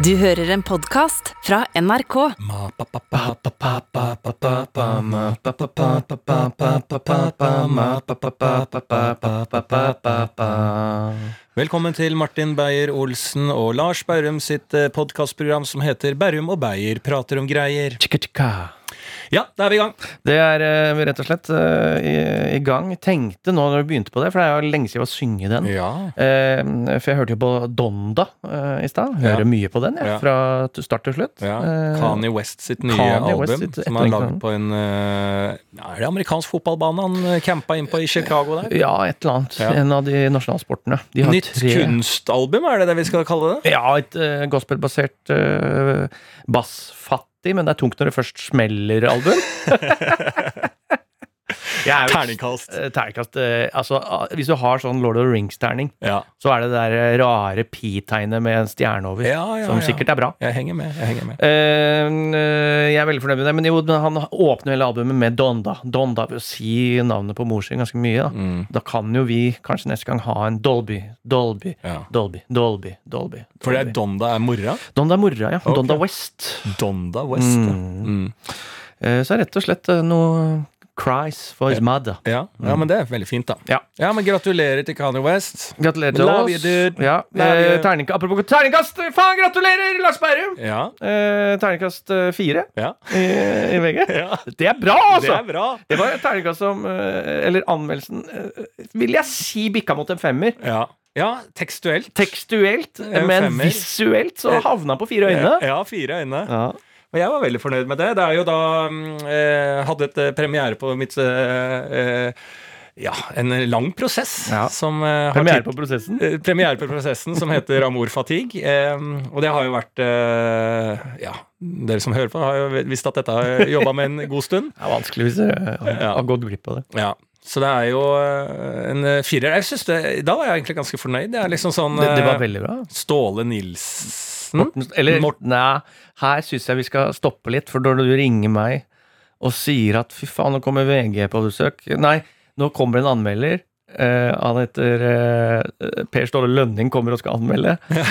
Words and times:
Du 0.00 0.14
hører 0.16 0.48
en 0.54 0.62
podkast 0.64 1.34
fra 1.44 1.58
NRK. 1.76 2.14
Velkommen 11.60 11.98
til 12.00 12.16
Martin 12.16 12.56
Beyer-Olsen 12.56 13.52
og 13.52 13.74
Lars 13.76 14.00
Berrum 14.08 14.40
sitt 14.40 14.72
podkastprogram 14.96 15.68
som 15.68 15.84
heter 15.84 16.16
Berrum 16.16 16.48
og 16.48 16.62
Beyer 16.64 17.04
prater 17.04 17.44
om 17.44 17.50
greier. 17.50 18.00
Ja, 19.34 19.44
da 19.56 19.66
er 19.66 19.70
vi 19.72 19.76
i 19.76 19.80
gang. 19.82 19.94
Det 20.26 20.36
er 20.40 20.64
eh, 20.66 21.00
rett 21.10 21.20
og 21.22 21.26
slett 21.28 21.50
eh, 21.54 21.98
i, 22.02 22.14
i 22.56 22.60
gang. 22.66 22.90
Tenkte 23.02 23.52
nå 23.54 23.66
når 23.72 23.82
vi 23.84 23.88
begynte 23.94 24.12
på 24.14 24.22
det, 24.24 24.32
for 24.34 24.40
det 24.42 24.46
er 24.48 24.60
jo 24.64 24.70
lenge 24.74 24.90
siden 24.92 25.06
å 25.06 25.10
synge 25.10 25.50
den. 25.52 25.68
Ja. 25.70 25.90
Eh, 26.16 26.62
for 27.00 27.12
jeg 27.12 27.18
hørte 27.20 27.34
jo 27.36 27.40
på 27.42 27.52
Donda 27.78 28.26
eh, 28.46 28.84
i 28.86 28.90
stad. 28.90 29.16
Hører 29.22 29.44
Ja. 29.44 29.48
mye 29.50 29.68
på 29.72 29.82
den, 29.84 29.96
jeg, 30.00 30.06
Ja. 30.10 30.18
fra 30.22 30.34
t- 30.68 30.82
start 30.84 31.04
til 31.08 31.14
slutt. 31.18 31.36
ja. 31.44 31.58
Eh, 31.60 32.00
Kanye 32.00 32.32
West 32.34 32.60
sitt 32.64 32.82
nye 32.84 32.96
Kanye 32.96 33.34
album, 33.34 33.58
sitt 33.64 33.74
som 33.84 33.96
er 33.96 34.06
etterlengtede. 34.06 34.20
lagd 34.30 34.40
på 34.42 34.54
en 34.54 34.70
eh, 34.72 35.58
ja, 35.78 35.92
Er 35.94 35.98
det 36.04 36.08
amerikansk 36.10 36.50
fotballbane 36.54 37.06
han 37.06 37.16
eh, 37.36 37.40
campa 37.44 37.76
inn 37.78 37.86
på 37.90 38.00
i 38.02 38.06
Chicago 38.10 38.60
der? 38.62 38.70
ja, 38.78 38.92
et 39.08 39.20
eller 39.24 39.40
annet. 39.40 39.58
Ja. 39.60 39.70
En 39.80 39.92
av 39.92 40.04
de 40.04 40.24
nasjonalsportene. 40.30 41.00
De 41.14 41.22
har 41.26 41.32
Nytt 41.32 41.52
kunstalbum, 41.54 42.64
er 42.70 42.78
det 42.82 42.88
det 42.90 42.96
vi 43.00 43.04
skal 43.08 43.24
kalle 43.28 43.54
det? 43.60 43.70
Ja, 43.72 43.96
et 44.00 44.14
uh, 44.18 44.44
gospelbasert 44.50 45.30
uh, 45.34 46.06
bassfattig, 47.40 47.56
men 47.56 47.66
det 47.66 47.72
er 47.74 47.78
tungt 47.80 47.98
når 47.98 48.10
det 48.10 48.14
først 48.14 48.38
smeller 48.38 49.08
album. 49.08 49.38
Er 51.88 52.08
Terningkast. 52.12 52.72
Eh, 52.76 52.88
Terningkast 52.92 53.36
eh, 53.40 53.68
Altså, 53.76 54.00
hvis 54.36 54.48
du 54.50 54.54
har 54.60 54.80
sånn 54.82 55.00
Lord 55.00 55.16
of 55.20 55.24
the 55.26 55.32
Rings-terning, 55.32 55.90
Ja. 56.04 56.20
så 56.42 56.52
er 56.54 56.60
det 56.64 56.70
det 56.72 56.80
der 56.80 56.94
eh, 56.98 57.16
rare 57.22 57.64
pi-tegnet 57.64 58.42
med 58.42 58.58
en 58.58 58.68
stjerne 58.70 59.06
over, 59.08 59.24
Ja, 59.24 59.44
ja, 59.58 59.66
som 59.66 59.80
ja. 59.80 59.86
sikkert 59.86 60.08
er 60.12 60.18
bra. 60.18 60.30
Jeg 60.42 60.54
henger 60.54 60.74
med. 60.76 60.92
jeg 60.98 61.06
henger 61.12 61.26
med 61.30 61.40
eh, 61.40 62.90
jeg 62.90 62.98
er 63.00 63.06
veldig 63.08 63.22
fornøyd 63.24 63.40
med 63.40 63.46
det, 63.48 63.54
men 63.58 63.68
jo, 63.70 63.80
han 64.04 64.18
åpner 64.30 64.74
hele 64.74 64.88
albumet 64.90 65.16
med 65.22 65.36
Donda. 65.38 65.76
Donda 65.84 66.26
vil 66.30 66.42
si 66.44 66.74
navnet 67.06 67.36
på 67.38 67.46
mor 67.48 67.62
sin 67.66 67.80
ganske 67.82 67.98
mye. 68.00 68.24
Da. 68.24 68.30
Mm. 68.30 68.66
da 68.72 68.80
kan 68.84 69.14
jo 69.14 69.24
vi 69.28 69.40
kanskje 69.64 69.92
neste 69.92 70.08
gang 70.10 70.20
ha 70.26 70.36
en 70.46 70.58
Dolby, 70.60 71.00
Dolby. 71.24 71.74
Dolby, 72.12 72.42
Dolby, 72.50 72.96
Dolby. 73.08 73.44
For 73.62 73.72
det 73.76 73.80
er 73.86 73.92
Donda 73.96 74.34
er 74.34 74.42
mora? 74.42 74.76
Donda 74.96 75.16
er 75.16 75.22
mora, 75.22 75.54
ja. 75.56 75.60
Okay. 75.62 75.74
Donda 75.78 75.96
West. 76.00 76.50
Donda 76.80 77.24
West. 77.28 77.56
ja. 77.56 77.72
Mm. 77.72 78.10
Mm. 78.10 78.28
Så 79.24 79.32
er 79.32 79.40
rett 79.46 79.56
og 79.56 79.64
slett 79.64 79.88
noe 80.04 80.66
cries 81.00 81.38
for 81.56 81.70
his 81.72 81.80
mother. 81.80 82.18
Ja. 82.28 82.44
ja, 82.60 82.76
men 82.76 82.88
det 82.90 82.98
er 83.00 83.08
veldig 83.08 83.28
fint, 83.28 83.48
da. 83.48 83.56
Ja. 83.70 83.78
Ja, 84.00 84.10
men 84.16 84.24
Gratulerer 84.26 84.84
til 84.86 84.96
Kanye 84.98 85.22
West. 85.24 85.70
Gratulerer 85.80 86.16
til 86.16 86.26
Love 86.28 86.44
oss. 86.44 86.52
you, 86.52 86.60
dude. 86.60 87.04
Ja, 87.04 87.20
eh, 87.34 87.78
terning, 87.84 88.10
apropos 88.12 88.44
terningkast, 88.48 89.00
faen, 89.16 89.40
gratulerer, 89.40 89.96
Lars 90.04 90.20
Berrum! 90.20 90.58
Ja. 90.60 90.82
Eh, 91.00 91.54
terningkast 91.62 92.12
eh, 92.14 92.28
fire 92.36 92.66
ja. 92.76 92.92
i, 93.16 93.24
i 93.76 93.82
VG. 93.86 94.00
ja. 94.22 94.40
Det 94.50 94.70
er 94.74 94.78
bra, 94.80 94.98
altså! 95.14 95.32
Det 95.32 95.38
er 95.38 95.50
bra. 95.52 95.66
Det 95.88 96.00
var 96.00 96.14
et 96.14 96.24
terningkast 96.24 96.64
som 96.64 96.84
eh, 96.88 97.46
Eller 97.48 97.66
anmeldelsen 97.70 98.24
eh, 98.28 98.64
vil 99.00 99.16
jeg 99.16 99.28
si 99.30 99.68
bikka 99.72 99.96
mot 99.98 100.12
en 100.12 100.20
femmer. 100.20 100.52
Ja. 100.64 100.84
ja, 101.16 101.32
tekstuelt. 101.56 102.12
Tekstuelt, 102.16 103.00
men 103.08 103.48
femmer. 103.48 103.72
visuelt 103.72 104.40
så 104.42 104.60
havna 104.64 105.00
på 105.00 105.08
fire 105.10 105.32
øyne. 105.32 105.56
Ja, 105.64 105.80
fire 105.88 106.20
øyne. 106.22 106.44
Ja. 106.44 106.68
Og 107.10 107.18
jeg 107.18 107.30
var 107.32 107.42
veldig 107.42 107.58
fornøyd 107.62 107.88
med 107.90 107.98
det. 107.98 108.08
Det 108.18 108.22
er 108.24 108.34
jo 108.38 108.42
da 108.46 108.58
mm, 108.86 109.06
eh, 109.26 109.78
Hadde 109.88 110.06
et 110.10 110.18
eh, 110.22 110.32
premiere 110.38 110.76
på 110.78 110.92
mitt 110.98 111.16
eh, 111.18 111.94
eh, 112.00 112.50
Ja, 113.00 113.14
en 113.40 113.50
lang 113.70 113.88
prosess 113.96 114.50
Ja. 114.52 114.66
som 114.70 115.00
eh, 115.06 115.30
Premiere 115.34 115.64
på 115.66 115.72
prosessen. 115.74 116.20
eh, 116.22 116.36
Premiere 116.44 116.76
på 116.78 116.86
prosessen 116.90 117.34
som 117.38 117.50
heter 117.50 117.82
Amor 117.86 118.10
Fatigue. 118.12 118.60
Og 119.32 119.40
det 119.42 119.50
har 119.50 119.66
jo 119.66 119.72
vært 119.74 120.02
Ja, 121.22 121.34
dere 121.60 122.00
som 122.04 122.14
hører 122.14 122.30
på, 122.32 122.38
har 122.44 122.60
jo 122.60 122.84
visst 122.90 123.06
at 123.10 123.18
dette 123.18 123.34
har 123.34 123.50
jeg 123.56 123.72
jobba 123.74 123.92
med 123.96 124.10
en 124.12 124.28
god 124.30 124.46
stund. 124.46 124.70
Det 124.78 124.86
er 124.86 124.94
vanskelig 124.94 125.26
hvis 125.30 125.40
dere 125.42 125.76
Ja. 125.96 126.12
har 126.14 126.28
gått 126.30 126.46
glipp 126.46 126.70
av 126.70 126.78
det. 126.80 126.84
Ja. 127.02 127.10
Så 127.50 127.58
det 127.64 127.70
er 127.72 127.86
jo 127.90 128.00
en 128.92 129.06
firer. 129.24 129.54
Jeg 129.56 129.64
synes 129.64 129.84
det, 129.88 129.98
Da 130.28 130.34
var 130.36 130.46
jeg 130.50 130.60
egentlig 130.60 130.76
ganske 130.76 130.98
fornøyd. 131.00 131.30
Det 131.32 131.40
er 131.40 131.48
liksom 131.50 131.72
sånn 131.74 131.96
Det, 131.98 132.10
det 132.20 132.26
var 132.26 132.38
veldig 132.42 132.60
bra. 132.62 132.74
Ståle 132.92 133.46
Nilsen. 134.52 134.82
Morten, 134.84 134.98
eller 135.00 135.20
Morten. 135.24 135.48
nei, 135.48 135.80
her 136.22 136.40
syns 136.46 136.66
jeg 136.68 136.76
vi 136.80 136.86
skal 136.90 137.12
stoppe 137.16 137.50
litt, 137.54 137.70
for 137.72 137.80
når 137.84 138.02
du 138.04 138.14
ringer 138.18 138.50
meg 138.52 138.84
og 139.40 139.54
sier 139.56 139.96
at 140.02 140.12
fy 140.12 140.26
faen, 140.28 140.52
nå 140.52 140.60
kommer 140.60 140.84
VG 140.84 141.22
på 141.32 141.40
besøk 141.46 141.86
Nei, 141.96 142.18
nå 142.60 142.68
kommer 142.76 143.00
en 143.00 143.06
anmelder. 143.14 143.62
Uh, 143.90 144.30
han 144.38 144.58
heter 144.60 145.02
uh, 145.02 146.02
Per 146.12 146.26
Ståle 146.28 146.46
Lønning 146.52 146.90
kommer 146.94 147.16
og 147.16 147.18
skal 147.22 147.38
anmelde. 147.40 147.72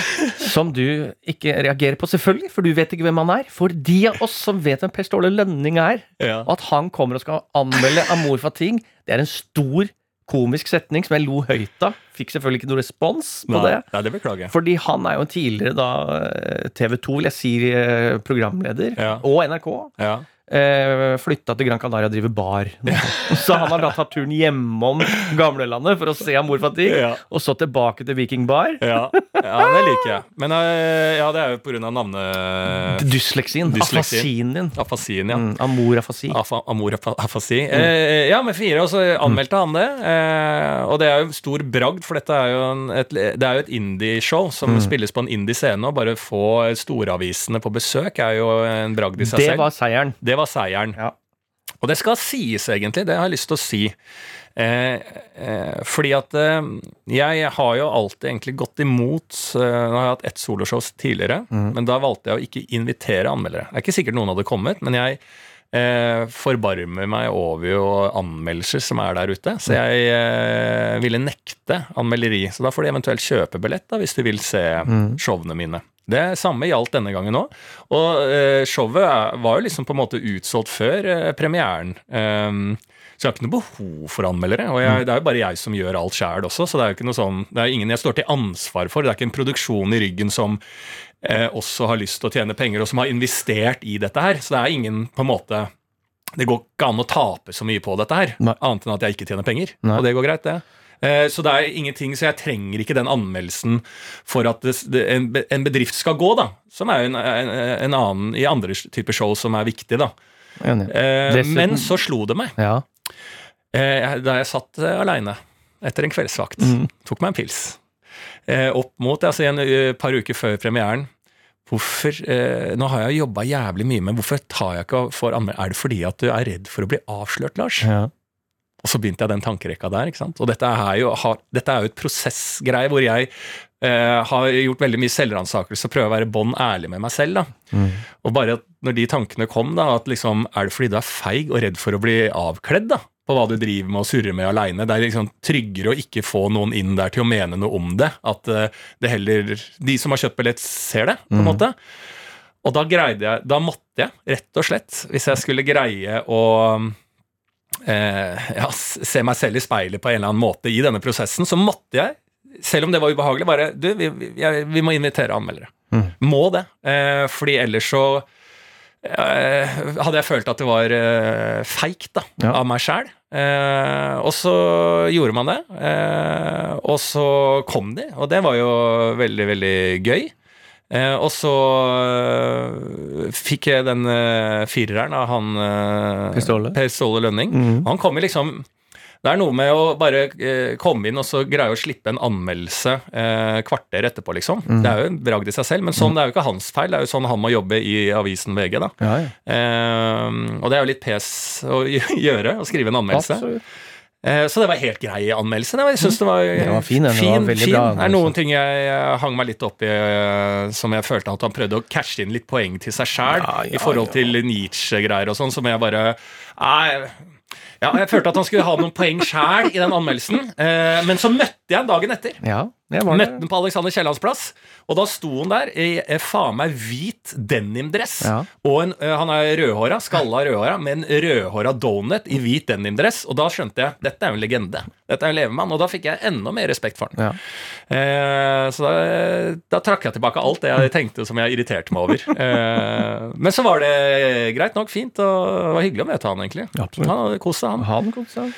Som 0.53 0.73
du 0.75 0.81
ikke 1.29 1.53
reagerer 1.63 1.95
på, 2.01 2.09
selvfølgelig, 2.09 2.49
for 2.51 2.65
du 2.65 2.73
vet 2.75 2.91
ikke 2.97 3.05
hvem 3.05 3.21
han 3.21 3.31
er. 3.37 3.45
For 3.53 3.69
de 3.71 3.99
av 4.09 4.17
oss 4.25 4.33
som 4.43 4.59
vet 4.65 4.81
hvem 4.83 4.91
Per 4.91 5.05
Ståle 5.07 5.29
Lønning 5.31 5.77
er, 5.79 6.01
Ja. 6.19 6.41
og 6.41 6.57
at 6.57 6.65
han 6.71 6.89
kommer 6.91 7.15
og 7.15 7.23
skal 7.23 7.45
anmelde 7.55 8.03
Amor 8.11 8.41
Fating, 8.41 8.81
det 9.07 9.15
er 9.15 9.23
en 9.23 9.29
stor 9.29 9.87
komisk 10.29 10.69
setning 10.71 11.03
som 11.07 11.15
jeg 11.17 11.25
lo 11.27 11.41
høyt 11.47 11.85
av. 11.87 11.97
Fikk 12.19 12.33
selvfølgelig 12.35 12.61
ikke 12.61 12.69
noe 12.71 12.79
respons 12.81 13.29
på 13.49 13.55
Nei, 13.57 13.63
det. 13.65 13.77
Nei, 13.95 14.01
det 14.05 14.11
beklager 14.15 14.45
jeg. 14.45 14.51
Fordi 14.53 14.75
han 14.85 15.07
er 15.09 15.15
jo 15.17 15.25
en 15.25 15.31
tidligere 15.33 15.75
da 15.79 15.89
TV 16.77 16.97
2, 16.97 17.15
vil 17.19 17.29
jeg 17.29 17.35
si, 17.37 17.53
eh, 17.73 18.17
programleder, 18.27 18.93
Ja. 18.99 19.15
og 19.23 19.41
NRK. 19.49 19.69
Ja. 19.99 20.17
Eh, 20.49 21.13
flytta 21.21 21.53
til 21.57 21.67
Gran 21.67 21.77
Canaria 21.81 22.07
og 22.09 22.13
driver 22.15 22.31
bar. 22.33 22.69
Så 23.37 23.53
han 23.59 23.69
har 23.69 23.83
da 23.83 23.91
tatt 23.93 24.09
turen 24.15 24.31
hjemom 24.33 25.03
gamlelandet 25.37 25.99
for 25.99 26.09
å 26.09 26.15
se 26.17 26.33
Amor 26.39 26.57
Fatigue, 26.63 26.97
Ja. 26.97 27.11
og 27.29 27.41
så 27.43 27.53
tilbake 27.59 28.05
til 28.07 28.17
Viking 28.17 28.47
Bar. 28.49 28.71
Ja, 28.81 29.03
ja, 29.13 29.59
det 29.75 29.83
liker 29.85 30.09
jeg. 30.15 30.23
Men 30.41 30.55
eh, 30.57 31.19
ja, 31.19 31.27
det 31.35 31.43
er 31.43 31.53
jo 31.53 31.59
pga. 31.61 31.79
navnet 31.89 33.03
Dysleksien. 33.11 33.69
Afasien 33.79 34.53
din. 34.55 34.71
Afasien, 34.79 35.29
ja. 35.29 35.37
Mm, 35.37 35.53
amor 35.61 35.97
afasi. 36.01 36.31
Afa, 36.35 36.61
amor 36.67 36.97
afasi. 36.97 37.61
Mm. 37.67 37.75
Eh, 37.77 38.29
ja, 38.31 38.41
med 38.43 38.55
fire, 38.57 38.81
og 38.83 38.89
så 38.91 39.03
anmeldte 39.21 39.59
han 39.61 39.73
det. 39.77 39.85
Eh, 40.09 40.81
og 40.89 40.97
det 41.01 41.09
er 41.11 41.23
jo 41.27 41.35
stor 41.35 41.63
bragd, 41.77 42.01
for 42.07 42.19
dette 42.19 42.33
er 42.35 42.53
jo 42.55 42.63
en, 42.71 42.83
et, 43.03 43.13
det 43.13 43.45
er 43.45 43.59
jo 43.59 43.65
et 43.67 43.71
indie-show 43.79 44.49
som 44.55 44.75
spilles 44.83 45.13
på 45.13 45.23
en 45.25 45.31
indie-scene. 45.37 45.85
Og 45.89 45.95
bare 45.97 46.15
få 46.19 46.41
storavisene 46.79 47.61
på 47.63 47.71
besøk 47.75 48.19
er 48.25 48.39
jo 48.39 48.49
en 48.65 48.97
bragd 48.97 49.21
i 49.21 49.29
seg 49.29 49.43
Det 49.43 49.51
selv. 49.53 49.63
var 49.63 49.75
seieren. 49.75 50.15
Det 50.23 50.38
var 50.39 50.49
seieren. 50.49 50.95
Ja. 50.97 51.13
Og 51.79 51.87
det 51.87 51.99
skal 51.99 52.17
sies, 52.19 52.65
egentlig. 52.73 53.05
Det 53.07 53.15
har 53.15 53.27
jeg 53.29 53.37
lyst 53.37 53.47
til 53.51 53.55
å 53.55 53.61
si. 53.61 53.81
Eh, 54.59 54.95
eh, 55.39 55.77
fordi 55.87 56.09
at 56.17 56.33
eh, 56.35 56.71
jeg 57.13 57.51
har 57.55 57.75
jo 57.79 57.85
alltid 57.87 58.25
egentlig 58.31 58.55
gått 58.59 58.81
imot 58.83 59.37
eh, 59.55 59.61
Nå 59.61 59.93
har 59.93 60.07
jeg 60.07 60.15
hatt 60.15 60.25
ett 60.27 60.41
soloshow 60.41 60.81
tidligere, 60.99 61.43
men 61.53 61.87
da 61.87 61.99
valgte 62.03 62.33
jeg 62.33 62.39
å 62.39 62.43
ikke 62.47 62.65
invitere 62.75 63.31
anmeldere. 63.31 63.69
Det 63.69 63.77
er 63.77 63.85
ikke 63.85 63.95
sikkert 64.01 64.17
noen 64.17 64.33
hadde 64.33 64.47
kommet, 64.49 64.81
men 64.83 64.97
jeg 64.97 65.19
eh, 65.77 66.25
forbarmer 66.33 67.07
meg 67.13 67.29
over 67.31 67.69
jo 67.69 67.85
anmeldelser 68.19 68.83
som 68.83 68.99
er 69.05 69.15
der 69.21 69.31
ute. 69.37 69.55
Så 69.63 69.77
jeg 69.77 70.09
eh, 70.17 70.97
ville 71.05 71.21
nekte 71.23 71.83
anmelderi. 72.01 72.47
Så 72.51 72.65
da 72.65 72.73
får 72.75 72.87
de 72.89 72.91
eventuelt 72.97 73.23
kjøpe 73.23 73.61
billett 73.63 73.87
da, 73.87 74.01
hvis 74.01 74.17
de 74.17 74.27
vil 74.27 74.43
se 74.43 74.65
showene 75.21 75.55
mine. 75.61 75.85
Det 76.09 76.25
samme 76.39 76.69
gjaldt 76.69 76.95
denne 76.95 77.13
gangen 77.15 77.37
òg. 77.39 77.57
Og 77.95 78.21
eh, 78.25 78.63
showet 78.69 79.39
var 79.43 79.59
jo 79.59 79.65
liksom 79.67 79.87
på 79.87 79.95
en 79.95 80.01
måte 80.01 80.21
utsolgt 80.21 80.71
før 80.71 81.09
eh, 81.13 81.31
premieren. 81.37 81.95
Um, 82.09 82.77
så 83.19 83.27
jeg 83.27 83.33
har 83.33 83.35
ikke 83.35 83.47
noe 83.49 83.55
behov 83.57 84.11
for 84.13 84.27
anmeldere. 84.29 84.69
Og 84.71 84.79
jeg, 84.79 85.03
det 85.03 85.11
er 85.11 85.19
jo 85.19 85.25
bare 85.27 85.41
jeg 85.41 85.59
som 85.59 85.75
gjør 85.75 85.97
alt 85.99 86.15
sjæl 86.15 86.45
også, 86.47 86.69
så 86.71 86.79
det 86.79 86.85
er 86.85 86.93
jo 86.93 86.95
ikke 86.95 87.07
noe 87.09 87.17
sånn 87.17 87.41
Det 87.49 87.61
er 87.65 87.73
ingen 87.75 87.91
jeg 87.91 87.99
står 87.99 88.15
til 88.15 88.29
ansvar 88.31 88.91
for. 88.93 89.03
Det 89.03 89.11
er 89.11 89.17
ikke 89.17 89.27
en 89.27 89.35
produksjon 89.35 89.95
i 89.97 89.99
ryggen 90.05 90.31
som 90.31 90.55
eh, 91.27 91.49
også 91.51 91.89
har 91.91 91.99
lyst 91.99 92.21
til 92.21 92.29
å 92.29 92.33
tjene 92.37 92.55
penger, 92.55 92.79
og 92.79 92.87
som 92.87 93.03
har 93.03 93.11
investert 93.11 93.83
i 93.83 93.97
dette 93.99 94.23
her. 94.23 94.39
Så 94.39 94.55
det 94.55 94.61
er 94.61 94.77
ingen 94.77 95.03
på 95.11 95.25
en 95.25 95.31
måte 95.33 95.65
Det 96.37 96.47
går 96.47 96.61
ikke 96.61 96.91
an 96.93 97.03
å 97.03 97.07
tape 97.09 97.55
så 97.57 97.67
mye 97.67 97.81
på 97.83 97.97
dette 97.99 98.21
her, 98.21 98.35
Nei. 98.39 98.53
annet 98.61 98.87
enn 98.87 98.95
at 98.95 99.03
jeg 99.03 99.17
ikke 99.17 99.27
tjener 99.33 99.47
penger. 99.47 99.75
Nei. 99.83 99.97
Og 99.97 100.05
det 100.05 100.15
går 100.15 100.27
greit, 100.29 100.47
det. 100.47 100.59
Eh, 101.01 101.27
Så 101.31 101.41
det 101.45 101.51
er 101.53 101.69
ingenting, 101.79 102.13
så 102.15 102.25
jeg 102.27 102.37
trenger 102.37 102.79
ikke 102.83 102.95
den 102.97 103.07
anmeldelsen 103.07 103.81
for 104.27 104.45
at 104.49 104.63
en, 104.65 105.63
bedrift 105.63 105.95
skal 105.95 106.15
gå, 106.19 106.35
da. 106.35 106.49
Som 106.69 106.89
er 106.89 107.03
jo 107.05 107.11
en, 107.11 107.15
en, 107.15 107.49
en 107.87 107.93
annen 107.93 108.35
i 108.35 108.45
andre 108.45 108.73
typer 108.73 109.13
show 109.15 109.33
som 109.35 109.55
er 109.55 109.63
viktig, 109.69 109.97
da. 109.97 110.09
Eh, 110.63 110.75
Dessuten- 111.37 111.55
Men 111.55 111.77
så 111.79 111.97
slo 111.97 112.25
det 112.27 112.35
meg, 112.35 112.51
Ja. 112.57 112.81
eh, 113.73 114.17
da 114.19 114.37
jeg 114.41 114.45
satt 114.49 114.79
aleine 114.79 115.37
etter 115.81 116.03
en 116.03 116.11
kveldsvakt, 116.11 116.59
Mm. 116.59 116.89
tok 117.05 117.21
meg 117.21 117.29
en 117.29 117.33
pils, 117.43 117.77
opp 118.75 118.91
mot 118.99 119.21
altså 119.23 119.45
en 119.47 119.93
par 119.95 120.11
uker 120.11 120.33
før 120.35 120.57
premieren 120.57 121.07
Hvorfor, 121.69 122.15
eh, 122.27 122.75
Nå 122.75 122.87
har 122.89 123.03
jeg 123.11 123.19
jobba 123.21 123.43
jævlig 123.45 123.85
mye, 123.85 124.01
men 124.01 124.15
hvorfor 124.17 124.39
tar 124.49 124.73
jeg 124.79 124.87
ikke 124.87 125.13
for 125.13 125.31
anmeldelse? 125.37 125.61
Er 125.61 125.69
det 125.69 125.77
fordi 125.77 125.99
at 126.07 126.17
du 126.17 126.31
er 126.31 126.43
redd 126.47 126.67
for 126.67 126.81
å 126.81 126.87
bli 126.89 126.97
avslørt, 127.07 127.59
Lars? 127.61 127.83
ja. 127.83 128.07
Og 128.79 128.91
så 128.91 128.99
begynte 129.01 129.25
jeg 129.25 129.33
den 129.33 129.43
tankerekka 129.43 129.91
der. 129.91 130.09
ikke 130.09 130.21
sant? 130.21 130.39
Og 130.39 130.47
dette 130.49 130.67
er 130.67 131.01
jo, 131.01 131.11
har, 131.23 131.41
dette 131.55 131.73
er 131.73 131.83
jo 131.83 131.91
et 131.91 131.99
prosessgreie 131.99 132.91
hvor 132.91 133.03
jeg 133.03 133.27
eh, 133.27 134.19
har 134.31 134.49
gjort 134.55 134.83
veldig 134.85 135.01
mye 135.03 135.13
selvransakelse 135.13 135.89
og 135.89 135.93
prøver 135.93 136.09
å 136.09 136.15
være 136.15 136.31
bånn 136.31 136.55
ærlig 136.55 136.91
med 136.93 137.03
meg 137.03 137.13
selv. 137.13 137.41
da. 137.41 137.45
Mm. 137.75 137.89
Og 138.23 138.35
bare 138.35 138.57
at 138.59 138.65
når 138.85 138.95
de 138.95 139.07
tankene 139.11 139.49
kom, 139.51 139.73
da, 139.75 139.89
at 139.97 140.07
liksom 140.07 140.45
Er 140.55 140.69
det 140.69 140.75
fordi 140.75 140.93
du 140.93 140.99
er 140.99 141.05
feig 141.05 141.51
og 141.51 141.59
redd 141.65 141.79
for 141.81 141.95
å 141.95 142.03
bli 142.03 142.21
avkledd, 142.31 142.91
da? 142.95 143.01
på 143.29 143.35
hva 143.37 143.45
du 143.45 143.59
driver 143.61 143.91
med 143.93 144.01
og 144.01 144.07
surrer 144.09 144.33
med 144.33 144.47
aleine. 144.49 144.85
Det 144.89 144.95
er 144.95 145.03
liksom 145.03 145.27
tryggere 145.45 145.91
å 145.91 145.99
ikke 146.01 146.23
få 146.25 146.47
noen 146.49 146.71
inn 146.73 146.95
der 146.97 147.11
til 147.13 147.21
å 147.21 147.27
mene 147.29 147.59
noe 147.61 147.77
om 147.77 147.91
det. 147.99 148.09
At 148.25 148.49
eh, 148.49 148.71
det 148.97 149.11
heller 149.11 149.51
De 149.53 149.97
som 150.01 150.15
har 150.15 150.23
kjøpt 150.23 150.39
billett, 150.39 150.63
ser 150.63 151.11
det, 151.11 151.19
på 151.29 151.37
en 151.37 151.45
måte. 151.45 151.69
Og 152.65 152.73
da 152.75 152.83
greide 152.89 153.27
jeg 153.27 153.45
Da 153.47 153.59
måtte 153.61 154.01
jeg, 154.01 154.15
rett 154.33 154.59
og 154.59 154.65
slett, 154.65 155.03
hvis 155.11 155.29
jeg 155.29 155.43
skulle 155.43 155.67
greie 155.67 156.23
å 156.25 156.41
eh, 157.85 158.49
ja, 158.57 158.67
se 158.73 159.21
meg 159.23 159.37
selv 159.39 159.59
i 159.59 159.63
speilet 159.63 160.01
på 160.01 160.09
en 160.11 160.19
eller 160.19 160.31
annen 160.33 160.41
måte 160.41 160.71
i 160.71 160.81
denne 160.85 160.99
prosessen, 161.03 161.45
så 161.49 161.57
måtte 161.59 161.99
jeg, 161.99 162.17
selv 162.65 162.87
om 162.87 162.91
det 162.95 162.99
var 163.03 163.13
ubehagelig, 163.13 163.45
bare 163.47 163.69
Du, 163.77 163.91
vi, 163.95 164.09
vi, 164.09 164.31
jeg, 164.41 164.65
vi 164.67 164.81
må 164.83 164.91
invitere 164.97 165.35
anmeldere. 165.37 165.69
Må 166.21 166.49
det. 166.53 166.65
Eh, 166.85 167.25
fordi 167.31 167.55
ellers 167.63 167.87
så 167.89 168.01
eh, 169.05 169.77
hadde 170.03 170.19
jeg 170.19 170.27
følt 170.27 170.49
at 170.51 170.59
det 170.61 170.67
var 170.67 170.91
eh, 170.93 171.61
feigt 171.67 172.11
da, 172.17 172.23
Ja. 172.43 172.51
av 172.59 172.67
meg 172.69 172.81
sjæl. 172.83 173.09
Eh, 173.29 174.17
og 174.25 174.33
så 174.33 174.53
gjorde 175.13 175.35
man 175.37 175.49
det, 175.51 175.59
eh, 175.77 176.73
og 176.81 176.97
så 177.01 177.25
kom 177.69 177.93
de, 177.97 178.07
og 178.17 178.29
det 178.31 178.41
var 178.45 178.57
jo 178.57 178.69
veldig, 179.19 179.45
veldig 179.53 179.75
gøy. 180.05 180.29
Eh, 180.89 181.13
og 181.21 181.29
så 181.29 181.53
eh, 182.33 183.29
fikk 183.35 183.67
jeg 183.69 183.85
den 183.85 184.07
eh, 184.09 184.63
fireren 184.69 185.13
av 185.13 185.27
han 185.29 185.51
Per 186.33 186.41
Ståle. 186.41 186.71
Per 186.73 186.89
Ståle 186.89 187.27
Lønning. 187.27 187.53
Mm. 187.53 187.79
Han 187.85 187.99
kom 188.01 188.17
jo 188.17 188.23
liksom 188.25 188.55
Det 189.21 189.33
er 189.33 189.37
noe 189.37 189.51
med 189.53 189.69
å 189.75 189.83
bare 189.99 190.23
eh, 190.39 190.73
komme 190.81 191.11
inn 191.11 191.19
og 191.19 191.27
så 191.27 191.43
greie 191.45 191.73
å 191.73 191.77
slippe 191.77 192.09
en 192.13 192.21
anmeldelse 192.23 192.93
eh, 193.11 193.59
kvarter 193.67 194.07
etterpå, 194.09 194.33
liksom. 194.39 194.63
Mm. 194.65 194.79
Det 194.81 194.89
er 194.93 195.01
jo 195.03 195.09
en 195.11 195.19
bragd 195.27 195.51
i 195.51 195.55
seg 195.59 195.67
selv, 195.67 195.85
men 195.89 195.97
sånn 195.97 196.15
det 196.15 196.23
er 196.23 196.29
jo 196.31 196.33
ikke 196.37 196.45
hans 196.47 196.71
feil. 196.73 196.89
Det 196.93 197.01
er 197.01 197.05
jo 197.05 197.11
sånn 197.11 197.27
han 197.29 197.41
må 197.43 197.51
jobbe 197.51 197.81
i 197.83 197.97
avisen 198.15 198.55
VG, 198.57 198.79
da. 198.79 198.89
Ja, 199.03 199.17
ja. 199.25 199.29
Eh, 199.57 200.39
og 200.61 200.71
det 200.71 200.79
er 200.79 200.85
jo 200.85 200.89
litt 200.93 201.03
pes 201.03 201.29
å 201.67 201.83
gjøre, 202.29 202.57
å 202.63 202.65
skrive 202.69 202.93
en 202.95 203.01
anmeldelse. 203.03 203.37
Absolutt. 203.37 203.77
Eh, 204.27 204.47
Så 204.51 204.59
det 204.59 204.67
var 204.67 204.75
helt 204.75 204.99
grei 204.99 205.29
anmeldelse. 205.31 205.77
Det 205.79 205.83
var, 205.87 205.93
jeg 205.95 206.01
synes 206.01 206.17
det 206.19 206.25
var, 206.27 206.41
det 206.43 206.67
var 206.73 206.81
fin, 206.83 207.03
den. 207.03 207.15
Det 207.15 207.23
var 207.23 207.55
fin. 207.55 207.71
bra 207.71 207.83
Det 207.95 208.03
er 208.03 208.11
noen 208.11 208.33
ting 208.35 208.49
jeg 208.51 208.81
eh, 208.91 209.17
hang 209.21 209.37
meg 209.39 209.47
litt 209.53 209.63
opp 209.63 209.85
i 209.85 209.87
eh, 209.87 210.71
som 210.75 210.91
jeg 210.97 211.05
følte 211.07 211.31
at 211.37 211.45
han 211.47 211.55
prøvde 211.55 211.79
å 211.79 211.85
cashe 211.87 212.25
inn 212.25 212.33
litt 212.35 212.47
poeng 212.49 212.75
til 212.83 212.91
seg 212.95 213.07
sjæl 213.07 213.39
Ja, 213.45 213.53
ja, 213.63 213.75
i 213.79 213.79
forhold 213.79 214.11
ja. 214.11 214.17
til 214.19 214.41
Nietzsche-greier 214.43 215.31
og 215.31 215.39
sånn, 215.39 215.53
som 215.55 215.63
jeg 215.71 215.79
bare 215.79 216.01
Nei, 216.59 216.99
ja, 217.79 217.93
jeg 217.95 218.09
følte 218.11 218.33
at 218.33 218.35
han 218.41 218.47
skulle 218.49 218.65
ha 218.67 218.75
noen 218.81 218.91
poeng 218.91 219.21
sjæl 219.23 219.69
i 219.71 219.79
den 219.79 219.93
anmeldelsen, 219.95 220.49
eh, 220.59 220.99
men 221.07 221.15
så 221.21 221.31
møtte 221.31 221.55
jeg 221.71 221.79
ham 221.79 221.87
dagen 221.87 222.11
etter. 222.11 222.35
Ja, 222.43 222.65
Møtte 222.89 223.37
det. 223.37 223.49
på 223.51 223.57
Alexander 223.59 223.93
Kiellands 223.93 224.21
plass, 224.21 224.47
og 224.89 224.97
da 224.97 225.03
sto 225.05 225.29
han 225.43 225.51
der 225.51 225.69
i 225.77 225.89
eh, 226.01 226.21
faen 226.21 226.57
meg 226.57 226.73
hvit 226.73 227.35
denimdress. 227.37 228.15
Ja. 228.25 228.39
Og 228.65 228.79
en, 228.81 228.93
eh, 228.97 229.13
han 229.13 229.29
er 229.29 229.51
rødhåra, 229.59 229.99
skalla 230.01 230.41
rødhåra, 230.47 230.79
med 230.81 230.97
en 230.97 231.21
rødhåra 231.25 231.75
donut 231.77 232.25
i 232.25 232.39
hvit 232.41 232.65
denimdress. 232.71 233.21
Og 233.29 233.37
da 233.37 233.45
skjønte 233.53 233.83
jeg 233.83 233.93
dette 234.01 234.25
er 234.25 234.33
jo 234.33 234.39
en 234.39 234.41
legende. 234.41 234.81
Dette 235.09 235.27
er 235.27 235.35
en 235.35 235.37
levemann. 235.37 235.75
Og 235.75 235.81
da 235.81 235.89
fikk 235.91 236.07
jeg 236.09 236.21
enda 236.31 236.53
mer 236.55 236.69
respekt 236.71 236.97
for 236.97 237.13
han. 237.13 237.29
Ja. 237.29 237.29
Eh, 237.93 238.65
så 238.73 238.87
da, 238.87 238.95
da 239.69 239.83
trakk 239.85 240.09
jeg 240.09 240.17
tilbake 240.17 240.41
alt 240.41 240.65
det 240.65 240.73
jeg 240.73 240.93
tenkte 240.97 241.27
som 241.29 241.37
jeg 241.43 241.53
irriterte 241.53 241.93
meg 241.93 242.07
over. 242.07 242.25
Eh, 242.39 243.29
men 243.37 243.53
så 243.53 243.65
var 243.65 243.85
det 243.85 243.93
greit 244.57 244.77
nok, 244.77 244.89
fint, 244.89 245.21
og 245.21 245.45
det 245.45 245.77
var 245.77 245.85
hyggelig 245.85 246.05
å 246.07 246.09
møte 246.09 246.33
han, 246.33 246.43
egentlig. 246.45 246.67
Absolutt. 246.79 247.09
Han 247.09 247.23
hadde 247.27 247.41
kost 247.45 247.61
seg, 247.61 247.77
han. 247.77 247.87
Han 247.89 248.13
kom 248.15 248.25
seg. 248.33 248.53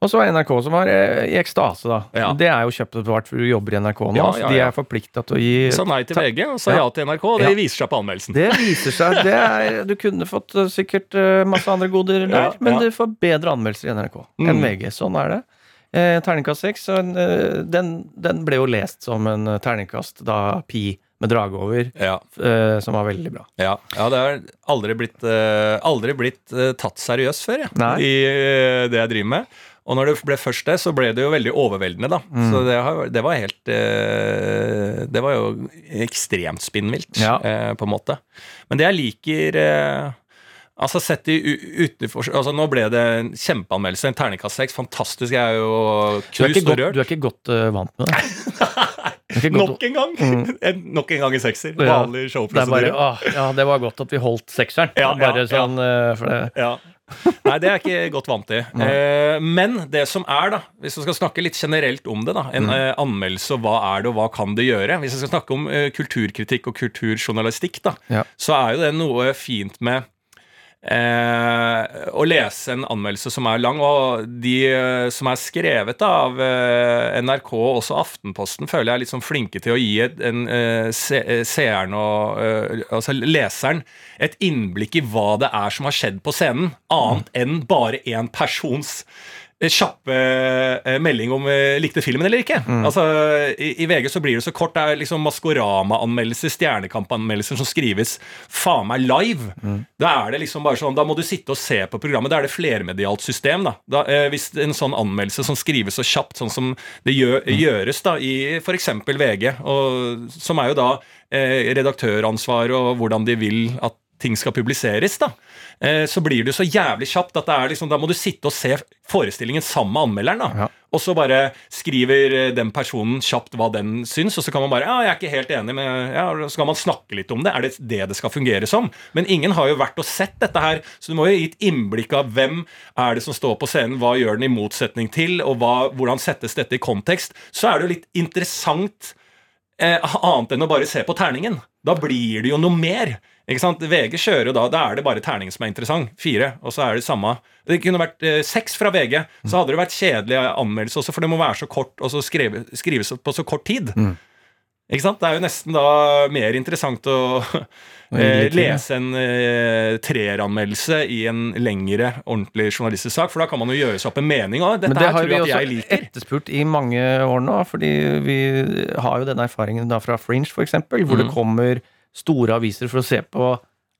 Og 0.00 0.08
så 0.08 0.20
er 0.24 0.30
NRK 0.32 0.50
som 0.64 0.72
var 0.72 0.88
eh, 0.88 1.26
i 1.28 1.36
ekstase, 1.36 1.84
da. 1.90 1.98
Ja. 2.16 2.30
Det 2.32 2.46
er 2.48 2.62
jo 2.64 2.72
kjøpt 2.72 3.00
hvert, 3.04 3.26
for 3.28 3.36
du 3.36 3.44
jobber 3.44 3.74
i 3.76 3.80
NRK 3.84 4.00
nå. 4.08 4.16
Ja, 4.16 4.28
ja, 4.40 4.48
de 4.48 4.60
er 4.64 4.72
forplikta 4.72 5.20
til 5.28 5.36
å 5.36 5.40
gi 5.42 5.52
Sa 5.76 5.84
nei 5.84 5.98
til 6.08 6.16
VG 6.16 6.40
og 6.46 6.56
sa 6.62 6.72
Ja. 6.78 6.86
til 6.96 7.04
NRK, 7.04 7.26
og 7.34 7.44
det 7.44 7.50
viser 7.58 7.82
seg 7.84 7.90
på 7.92 7.98
anmeldelsen. 8.00 8.32
Det 8.38 8.48
viser 8.56 8.96
seg. 8.96 9.18
Det 9.28 9.34
er, 9.36 9.82
du 9.84 9.92
kunne 10.00 10.24
fått 10.30 10.56
eh, 10.56 10.70
sikkert 10.72 11.14
eh, 11.20 11.44
masse 11.44 11.68
andre 11.68 11.90
goder 11.92 12.24
der, 12.32 12.56
men 12.64 12.80
du 12.80 12.88
får 12.96 13.12
bedre 13.20 13.52
anmeldelser 13.52 13.92
i 13.92 13.96
NRK 14.00 14.16
enn 14.40 14.56
Mm. 14.56 14.64
VG. 14.64 14.88
Sånn 14.96 15.20
er 15.20 15.34
det. 15.36 15.40
Eh, 15.92 16.16
terningkast 16.24 16.64
seks, 16.64 16.88
eh, 16.88 17.60
den, 17.68 17.92
den 18.16 18.44
ble 18.48 18.56
jo 18.62 18.66
lest 18.70 19.02
som 19.04 19.26
en 19.28 19.44
terningkast 19.60 20.24
da 20.24 20.62
Pi 20.70 20.94
med 21.20 21.28
drage 21.28 21.52
over, 21.60 21.90
Ja. 22.00 22.14
eh, 22.40 22.78
som 22.80 22.94
var 22.96 23.04
veldig 23.04 23.30
bra. 23.34 23.42
Ja, 23.60 23.74
ja 23.98 24.06
det 24.08 24.16
har 24.22 24.38
aldri 24.72 24.94
blitt, 24.96 25.18
eh, 25.28 25.76
aldri 25.84 26.14
blitt 26.16 26.54
eh, 26.56 26.70
tatt 26.80 26.96
seriøst 27.02 27.44
før, 27.44 27.66
jeg, 27.66 27.74
i 28.00 28.14
det 28.88 28.96
jeg 29.02 29.10
driver 29.12 29.28
med. 29.34 29.58
Og 29.90 29.98
når 29.98 30.06
det 30.12 30.14
ble 30.28 30.36
først 30.38 30.68
det, 30.70 30.76
så 30.78 30.92
ble 30.94 31.08
det 31.16 31.24
jo 31.24 31.32
veldig 31.32 31.50
overveldende, 31.58 32.10
da. 32.12 32.20
Mm. 32.30 32.46
Så 32.52 32.60
det, 32.68 32.76
det 33.16 33.22
var 33.26 33.40
helt 33.40 33.70
eh, 33.74 35.00
Det 35.10 35.22
var 35.24 35.34
jo 35.34 35.48
ekstremt 36.06 36.62
spinnvilt, 36.62 37.18
Ja. 37.18 37.40
eh, 37.42 37.72
på 37.74 37.88
en 37.88 37.94
måte. 37.96 38.20
Men 38.70 38.78
det 38.78 38.86
jeg 38.86 38.98
liker 39.00 39.58
eh, 39.58 40.12
Altså 40.80 41.00
Sett 41.02 41.28
i 41.28 41.34
utenfor 41.84 42.30
altså 42.32 42.54
Nå 42.56 42.64
ble 42.72 42.86
det 42.92 43.00
en 43.18 43.32
kjempeanmeldelse, 43.36 44.08
en 44.08 44.16
terningkast 44.16 44.56
seks. 44.62 44.76
Fantastisk. 44.78 45.34
Jeg 45.34 45.42
er 45.42 45.58
jo 45.58 46.22
Du 46.22 46.30
knust 46.38 46.70
og 46.70 46.78
rørt. 46.80 46.94
du 46.96 47.02
er 47.02 47.04
ikke 47.04 47.18
godt 47.26 47.50
uh, 47.52 47.66
vant 47.74 47.92
med 48.00 48.08
det? 48.08 49.50
Nok 49.54 49.84
en 49.86 49.98
gang! 49.98 50.14
Mm. 50.16 50.80
nok 50.96 51.12
en 51.14 51.20
gang 51.26 51.36
i 51.36 51.42
sekser. 51.42 51.74
Vanlig 51.78 52.30
showprosedyre. 52.32 52.94
åh, 52.96 53.20
ja, 53.28 53.44
det 53.56 53.66
var 53.68 53.82
godt 53.84 54.00
at 54.06 54.14
vi 54.16 54.18
holdt 54.24 54.50
sekseren. 54.50 54.90
Ja, 54.98 55.12
ja, 55.20 55.44
sånn, 55.52 55.76
Ja. 56.58 56.72
Nei, 57.44 57.56
det 57.58 57.68
er 57.70 57.78
jeg 57.78 57.82
ikke 57.84 58.12
godt 58.14 58.28
vant 58.30 58.46
til. 58.50 58.64
Eh, 58.80 59.40
men 59.40 59.76
det 59.90 60.04
som 60.08 60.24
er, 60.28 60.50
da, 60.54 60.60
hvis 60.82 60.96
vi 61.00 61.02
skal 61.06 61.16
snakke 61.18 61.42
litt 61.44 61.58
generelt 61.58 62.06
om 62.10 62.22
det, 62.26 62.34
da, 62.36 62.46
en 62.54 62.68
Mm. 62.68 62.74
eh, 62.76 62.94
anmeldelse, 63.02 63.54
og 63.56 63.64
hva 63.64 63.74
er 63.96 64.02
det, 64.04 64.12
og 64.12 64.16
hva 64.20 64.28
kan 64.32 64.54
det 64.58 64.66
gjøre? 64.68 65.00
Hvis 65.02 65.16
vi 65.16 65.22
skal 65.24 65.32
snakke 65.34 65.56
om 65.56 65.66
eh, 65.68 65.88
kulturkritikk 65.96 66.68
og 66.70 66.76
kulturjournalistikk, 66.80 67.82
da, 67.82 67.94
Ja. 68.10 68.24
så 68.38 68.54
er 68.60 68.74
jo 68.76 68.82
det 68.86 68.94
noe 68.94 69.32
fint 69.34 69.80
med 69.80 70.04
Eh, 70.80 72.06
å 72.16 72.22
lese 72.24 72.72
en 72.72 72.86
anmeldelse 72.88 73.28
som 73.34 73.44
er 73.50 73.60
lang, 73.60 73.82
og 73.84 74.24
de 74.40 74.54
eh, 74.64 75.08
som 75.12 75.28
er 75.28 75.36
skrevet 75.36 76.00
av 76.00 76.40
eh, 76.40 77.18
NRK 77.20 77.50
og 77.52 77.80
også 77.82 77.98
Aftenposten, 78.00 78.70
føler 78.70 78.88
jeg 78.88 78.94
er 78.94 79.02
litt 79.02 79.12
sånn 79.12 79.24
flinke 79.24 79.60
til 79.60 79.74
å 79.74 79.80
gi 79.80 79.90
et, 80.06 80.16
en, 80.24 80.46
eh, 80.48 80.88
se, 80.96 81.20
seeren 81.44 81.92
og 82.00 82.40
altså 82.88 83.12
leseren 83.12 83.82
et 84.24 84.38
innblikk 84.40 84.96
i 84.96 85.04
hva 85.04 85.34
det 85.42 85.52
er 85.52 85.76
som 85.76 85.88
har 85.88 85.98
skjedd 85.98 86.22
på 86.24 86.32
scenen, 86.32 86.72
annet 86.88 87.28
enn 87.36 87.60
bare 87.68 88.00
én 88.08 88.32
persons 88.32 89.02
kjappe 89.68 90.14
eh, 90.84 90.96
melding 91.02 91.32
om 91.36 91.44
eh, 91.50 91.76
likte 91.82 92.00
filmen 92.00 92.24
eller 92.24 92.40
ikke. 92.40 92.62
Altså, 92.88 93.04
i, 93.60 93.74
I 93.84 93.88
VG 93.90 94.08
så 94.12 94.22
blir 94.24 94.38
det 94.38 94.44
så 94.46 94.54
kort. 94.56 94.72
Det 94.76 94.80
er 94.80 95.00
liksom 95.00 95.20
Maskorama-anmeldelser, 95.26 96.52
Stjernekamp-anmeldelser 96.54 97.60
som 97.60 97.68
skrives 97.68 98.16
faen 98.48 98.88
meg 98.88 99.04
live. 99.04 99.52
Da 100.00 100.14
er 100.24 100.34
det 100.34 100.42
liksom 100.46 100.64
bare 100.64 100.80
sånn, 100.80 100.96
da 100.96 101.04
må 101.04 101.16
du 101.18 101.22
sitte 101.26 101.52
og 101.52 101.60
se 101.60 101.82
på 101.90 102.00
programmet. 102.00 102.32
Da 102.32 102.40
er 102.40 102.48
det 102.48 102.54
flermedialt 102.54 103.24
system. 103.24 103.68
da. 103.68 103.76
da 103.84 104.04
eh, 104.08 104.28
hvis 104.32 104.50
en 104.56 104.76
sånn 104.76 104.96
anmeldelse 104.96 105.44
som 105.46 105.58
skrives 105.58 106.00
så 106.00 106.06
kjapt, 106.06 106.40
sånn 106.40 106.52
som 106.52 106.74
det 107.04 107.16
gjør, 107.16 107.42
gjøres 107.44 108.00
da 108.06 108.16
i 108.16 108.34
f.eks. 108.62 108.92
VG, 109.10 109.50
og, 109.60 110.28
som 110.32 110.60
er 110.62 110.72
jo 110.72 110.78
da 110.78 110.90
eh, 111.28 111.72
redaktøransvar 111.76 112.72
og 112.76 112.94
hvordan 113.00 113.28
de 113.28 113.36
vil 113.40 113.66
at 113.82 113.98
ting 114.20 114.36
skal 114.38 114.54
publiseres, 114.56 115.16
da, 115.20 115.32
eh, 115.80 116.04
så 116.10 116.22
blir 116.24 116.44
det 116.44 116.52
jo 116.52 116.60
så 116.60 116.68
jævlig 116.68 117.08
kjapt 117.10 117.40
at 117.40 117.48
det 117.48 117.56
er 117.56 117.72
liksom, 117.72 117.90
da 117.90 117.98
må 118.00 118.08
du 118.10 118.14
sitte 118.16 118.50
og 118.50 118.54
se 118.54 118.76
forestillingen 119.10 119.64
sammen 119.64 119.92
med 119.96 120.08
anmelderen. 120.08 120.44
da, 120.44 120.50
Ja. 120.64 120.68
Og 120.90 120.98
så 120.98 121.14
bare 121.14 121.52
skriver 121.70 122.32
eh, 122.34 122.52
den 122.54 122.72
personen 122.74 123.20
kjapt 123.22 123.54
hva 123.54 123.68
den 123.70 124.04
syns, 124.04 124.36
og 124.38 124.44
så 124.44 124.50
kan 124.50 124.64
man 124.64 124.72
bare 124.72 124.88
Ja, 124.88 124.96
jeg 125.04 125.10
er 125.10 125.18
ikke 125.20 125.36
helt 125.36 125.52
enig, 125.54 125.74
men 125.78 126.14
ja, 126.14 126.24
så 126.48 126.56
kan 126.58 126.66
man 126.66 126.78
snakke 126.78 127.14
litt 127.14 127.30
om 127.30 127.44
det. 127.46 127.52
Er 127.54 127.62
det 127.62 127.76
det 127.78 128.08
det 128.10 128.16
skal 128.18 128.32
fungere 128.34 128.66
som? 128.66 128.90
Men 129.14 129.28
ingen 129.30 129.54
har 129.54 129.68
jo 129.70 129.78
vært 129.78 129.98
og 130.02 130.04
sett 130.08 130.34
dette 130.42 130.58
her, 130.58 130.82
så 130.98 131.12
du 131.12 131.18
må 131.18 131.28
jo 131.28 131.36
gi 131.38 131.46
et 131.52 131.60
innblikk 131.70 132.12
av 132.18 132.32
hvem 132.34 132.64
er 132.98 133.14
det 133.14 133.22
som 133.22 133.36
står 133.36 133.54
på 133.60 133.70
scenen, 133.70 134.00
hva 134.02 134.16
gjør 134.18 134.40
den 134.40 134.50
i 134.50 134.52
motsetning 134.52 135.08
til, 135.14 135.38
og 135.46 135.60
hva, 135.62 135.90
hvordan 135.94 136.18
settes 136.18 136.58
dette 136.58 136.74
i 136.74 136.82
kontekst. 136.82 137.38
Så 137.54 137.70
er 137.70 137.78
det 137.78 137.86
jo 137.86 137.94
litt 137.94 138.08
interessant 138.18 139.14
eh, 139.80 139.98
annet 140.02 140.56
enn 140.56 140.66
å 140.66 140.70
bare 140.70 140.88
se 140.90 141.04
på 141.06 141.16
terningen. 141.16 141.60
Da 141.86 141.94
blir 141.96 142.42
det 142.42 142.50
jo 142.52 142.58
noe 142.60 142.74
mer. 142.76 143.18
Ikke 143.50 143.58
sant? 143.64 143.80
VG 143.82 144.14
kjører 144.22 144.46
jo 144.46 144.54
da, 144.54 144.68
da 144.70 144.84
er 144.92 145.00
det 145.00 145.02
bare 145.04 145.20
terningen 145.24 145.50
som 145.50 145.64
er 145.66 145.72
interessant. 145.72 146.12
Fire, 146.22 146.52
og 146.62 146.70
så 146.76 146.84
er 146.86 146.94
det 147.00 147.02
samme. 147.06 147.32
Det 147.66 147.80
kunne 147.82 147.98
vært 147.98 148.22
eh, 148.22 148.40
seks 148.46 148.76
fra 148.78 148.92
VG, 148.94 149.16
så 149.42 149.58
hadde 149.60 149.74
det 149.74 149.80
vært 149.80 149.96
kjedelig 149.96 150.38
anmeldelse 150.54 151.00
også, 151.02 151.12
for 151.16 151.26
det 151.26 151.30
må 151.32 151.38
være 151.40 151.58
så 151.64 151.66
kort, 151.70 151.96
og 151.98 152.12
så 152.14 152.22
skrive, 152.22 152.62
skrives 152.78 153.10
på 153.18 153.34
så 153.34 153.42
kort 153.44 153.64
tid. 153.66 153.90
Ikke 154.90 155.02
sant? 155.04 155.20
Det 155.22 155.28
er 155.28 155.36
jo 155.36 155.42
nesten 155.44 155.74
da 155.74 155.82
mer 156.34 156.56
interessant 156.58 157.04
å 157.06 157.18
eh, 158.10 158.48
lese 158.54 158.96
en 158.96 159.12
eh, 159.18 159.98
treeranmeldelse 160.02 160.96
i 161.14 161.20
en 161.30 161.44
lengre, 161.62 162.08
ordentlig 162.26 162.70
journalistisk 162.72 163.14
sak, 163.14 163.30
for 163.30 163.42
da 163.44 163.46
kan 163.50 163.60
man 163.62 163.70
jo 163.70 163.78
gjøre 163.78 164.00
seg 164.02 164.10
opp 164.10 164.18
en 164.22 164.26
mening. 164.30 164.64
Og 164.66 164.78
dette 164.82 164.90
Men 164.90 164.98
det 164.98 165.06
her 165.06 165.14
har 165.14 165.22
tror 165.26 165.30
vi 165.30 165.38
at 165.38 165.52
jeg 165.52 165.70
liker. 165.74 165.94
etterspurt 166.08 166.50
i 166.54 166.64
mange 166.66 167.04
år 167.26 167.44
nå, 167.46 167.60
fordi 167.70 167.92
vi 168.26 168.38
har 168.98 169.22
jo 169.22 169.28
denne 169.30 169.46
erfaringen 169.46 169.90
da 169.90 169.98
fra 170.02 170.18
Fringe, 170.18 170.50
for 170.50 170.66
eksempel, 170.66 171.02
hvor 171.06 171.18
det 171.22 171.28
Mm. 171.30 171.34
kommer 171.38 171.80
store 172.14 172.54
aviser 172.58 172.88
for 172.90 173.00
å 173.00 173.04
se 173.06 173.22
på 173.22 173.58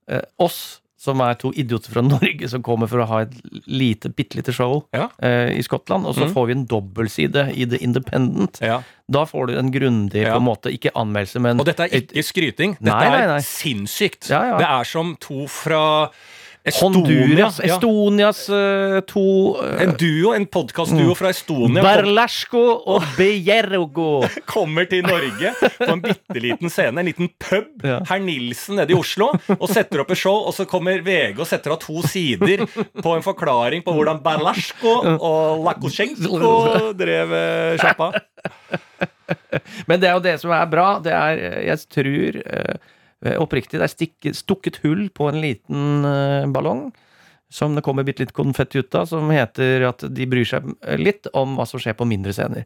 eh, 0.09 0.21
oss, 0.39 0.79
som 1.01 1.17
er 1.25 1.33
to 1.41 1.49
idioter 1.57 1.89
fra 1.95 2.01
Norge 2.05 2.47
som 2.51 2.61
kommer 2.61 2.85
for 2.87 3.01
å 3.01 3.07
ha 3.09 3.21
et 3.23 3.31
lite, 3.65 4.09
bitte 4.13 4.37
lite 4.37 4.53
show 4.53 4.83
Ja. 4.93 5.07
eh, 5.21 5.49
i 5.57 5.61
Skottland, 5.65 6.05
og 6.05 6.13
så 6.15 6.27
Mm. 6.27 6.33
får 6.35 6.45
vi 6.47 6.51
en 6.53 6.65
dobbeltside 6.67 7.45
i 7.57 7.65
The 7.65 7.79
Independent. 7.81 8.59
Ja. 8.61 8.81
Da 9.09 9.23
får 9.25 9.47
du 9.47 9.57
en 9.57 9.71
grundig, 9.71 10.21
Ja. 10.21 10.35
på 10.35 10.37
en 10.37 10.45
måte, 10.45 10.69
ikke 10.71 10.91
anmeldelse, 10.93 11.41
men 11.41 11.59
Og 11.59 11.65
dette 11.65 11.83
er 11.87 11.89
ikke 12.01 12.21
skryting. 12.23 12.77
Dette 12.77 12.93
Nei, 12.93 13.09
nei, 13.09 13.25
nei. 13.27 13.37
er 13.37 13.47
sinnssykt. 13.47 14.27
Det 14.29 14.67
er 14.67 14.83
som 14.85 15.15
to 15.19 15.47
fra 15.47 16.11
Honduras, 16.61 17.59
ja. 17.63 17.73
Estonias 17.73 18.49
uh, 18.49 18.99
to 19.09 19.21
uh, 19.57 19.81
En 19.81 19.95
duo, 19.97 20.33
en 20.37 20.45
podkastduo 20.45 21.15
fra 21.17 21.31
Estonia 21.33 21.81
Berlasco 21.81 22.61
og 22.85 23.01
Bejergo. 23.17 24.21
kommer 24.53 24.85
til 24.85 25.01
Norge 25.07 25.55
på 25.79 25.87
en 25.89 26.03
bitte 26.03 26.43
liten 26.43 26.69
scene, 26.69 27.01
en 27.01 27.09
liten 27.09 27.31
pub, 27.41 27.81
Ja. 27.81 27.97
herr 28.05 28.21
Nilsen 28.21 28.77
nede 28.77 28.93
i 28.93 28.97
Oslo, 28.99 29.31
og 29.57 29.65
setter 29.73 30.03
opp 30.03 30.13
et 30.13 30.21
show, 30.21 30.43
og 30.45 30.53
så 30.53 30.67
kommer 30.69 31.01
VG 31.01 31.41
og 31.41 31.49
setter 31.49 31.73
av 31.73 31.81
to 31.81 32.03
sider 32.05 32.67
på 33.01 33.15
en 33.17 33.25
forklaring 33.25 33.81
på 33.81 33.97
hvordan 33.97 34.21
Berlasco 34.21 34.99
og 35.17 35.65
Lakosjenko 35.65 36.93
drev 37.01 37.33
sjappa. 37.81 38.11
Men 39.89 39.97
det 39.97 40.11
er 40.11 40.17
jo 40.19 40.25
det 40.29 40.37
som 40.43 40.53
er 40.53 40.69
bra. 40.69 40.87
Det 41.01 41.13
er, 41.15 41.41
jeg 41.71 41.87
tror 41.89 42.41
oppriktig, 43.21 43.79
det 43.79 43.85
er 43.85 43.93
stikket, 43.93 44.37
stukket 44.39 44.81
hull 44.85 45.07
på 45.13 45.29
en 45.29 45.41
liten 45.43 46.07
eh, 46.07 46.49
ballong. 46.51 46.89
Som 47.51 47.75
det 47.75 47.83
kommer 47.83 48.05
bitte 48.07 48.23
litt 48.23 48.35
konfetti 48.35 48.79
ut 48.79 48.95
av, 48.95 49.09
som 49.09 49.27
heter 49.29 49.83
at 49.89 50.05
de 50.07 50.27
bryr 50.31 50.47
seg 50.47 50.69
litt 51.01 51.27
om 51.35 51.57
hva 51.57 51.65
som 51.67 51.81
skjer 51.83 51.97
på 51.99 52.07
mindre 52.07 52.31
scener. 52.31 52.63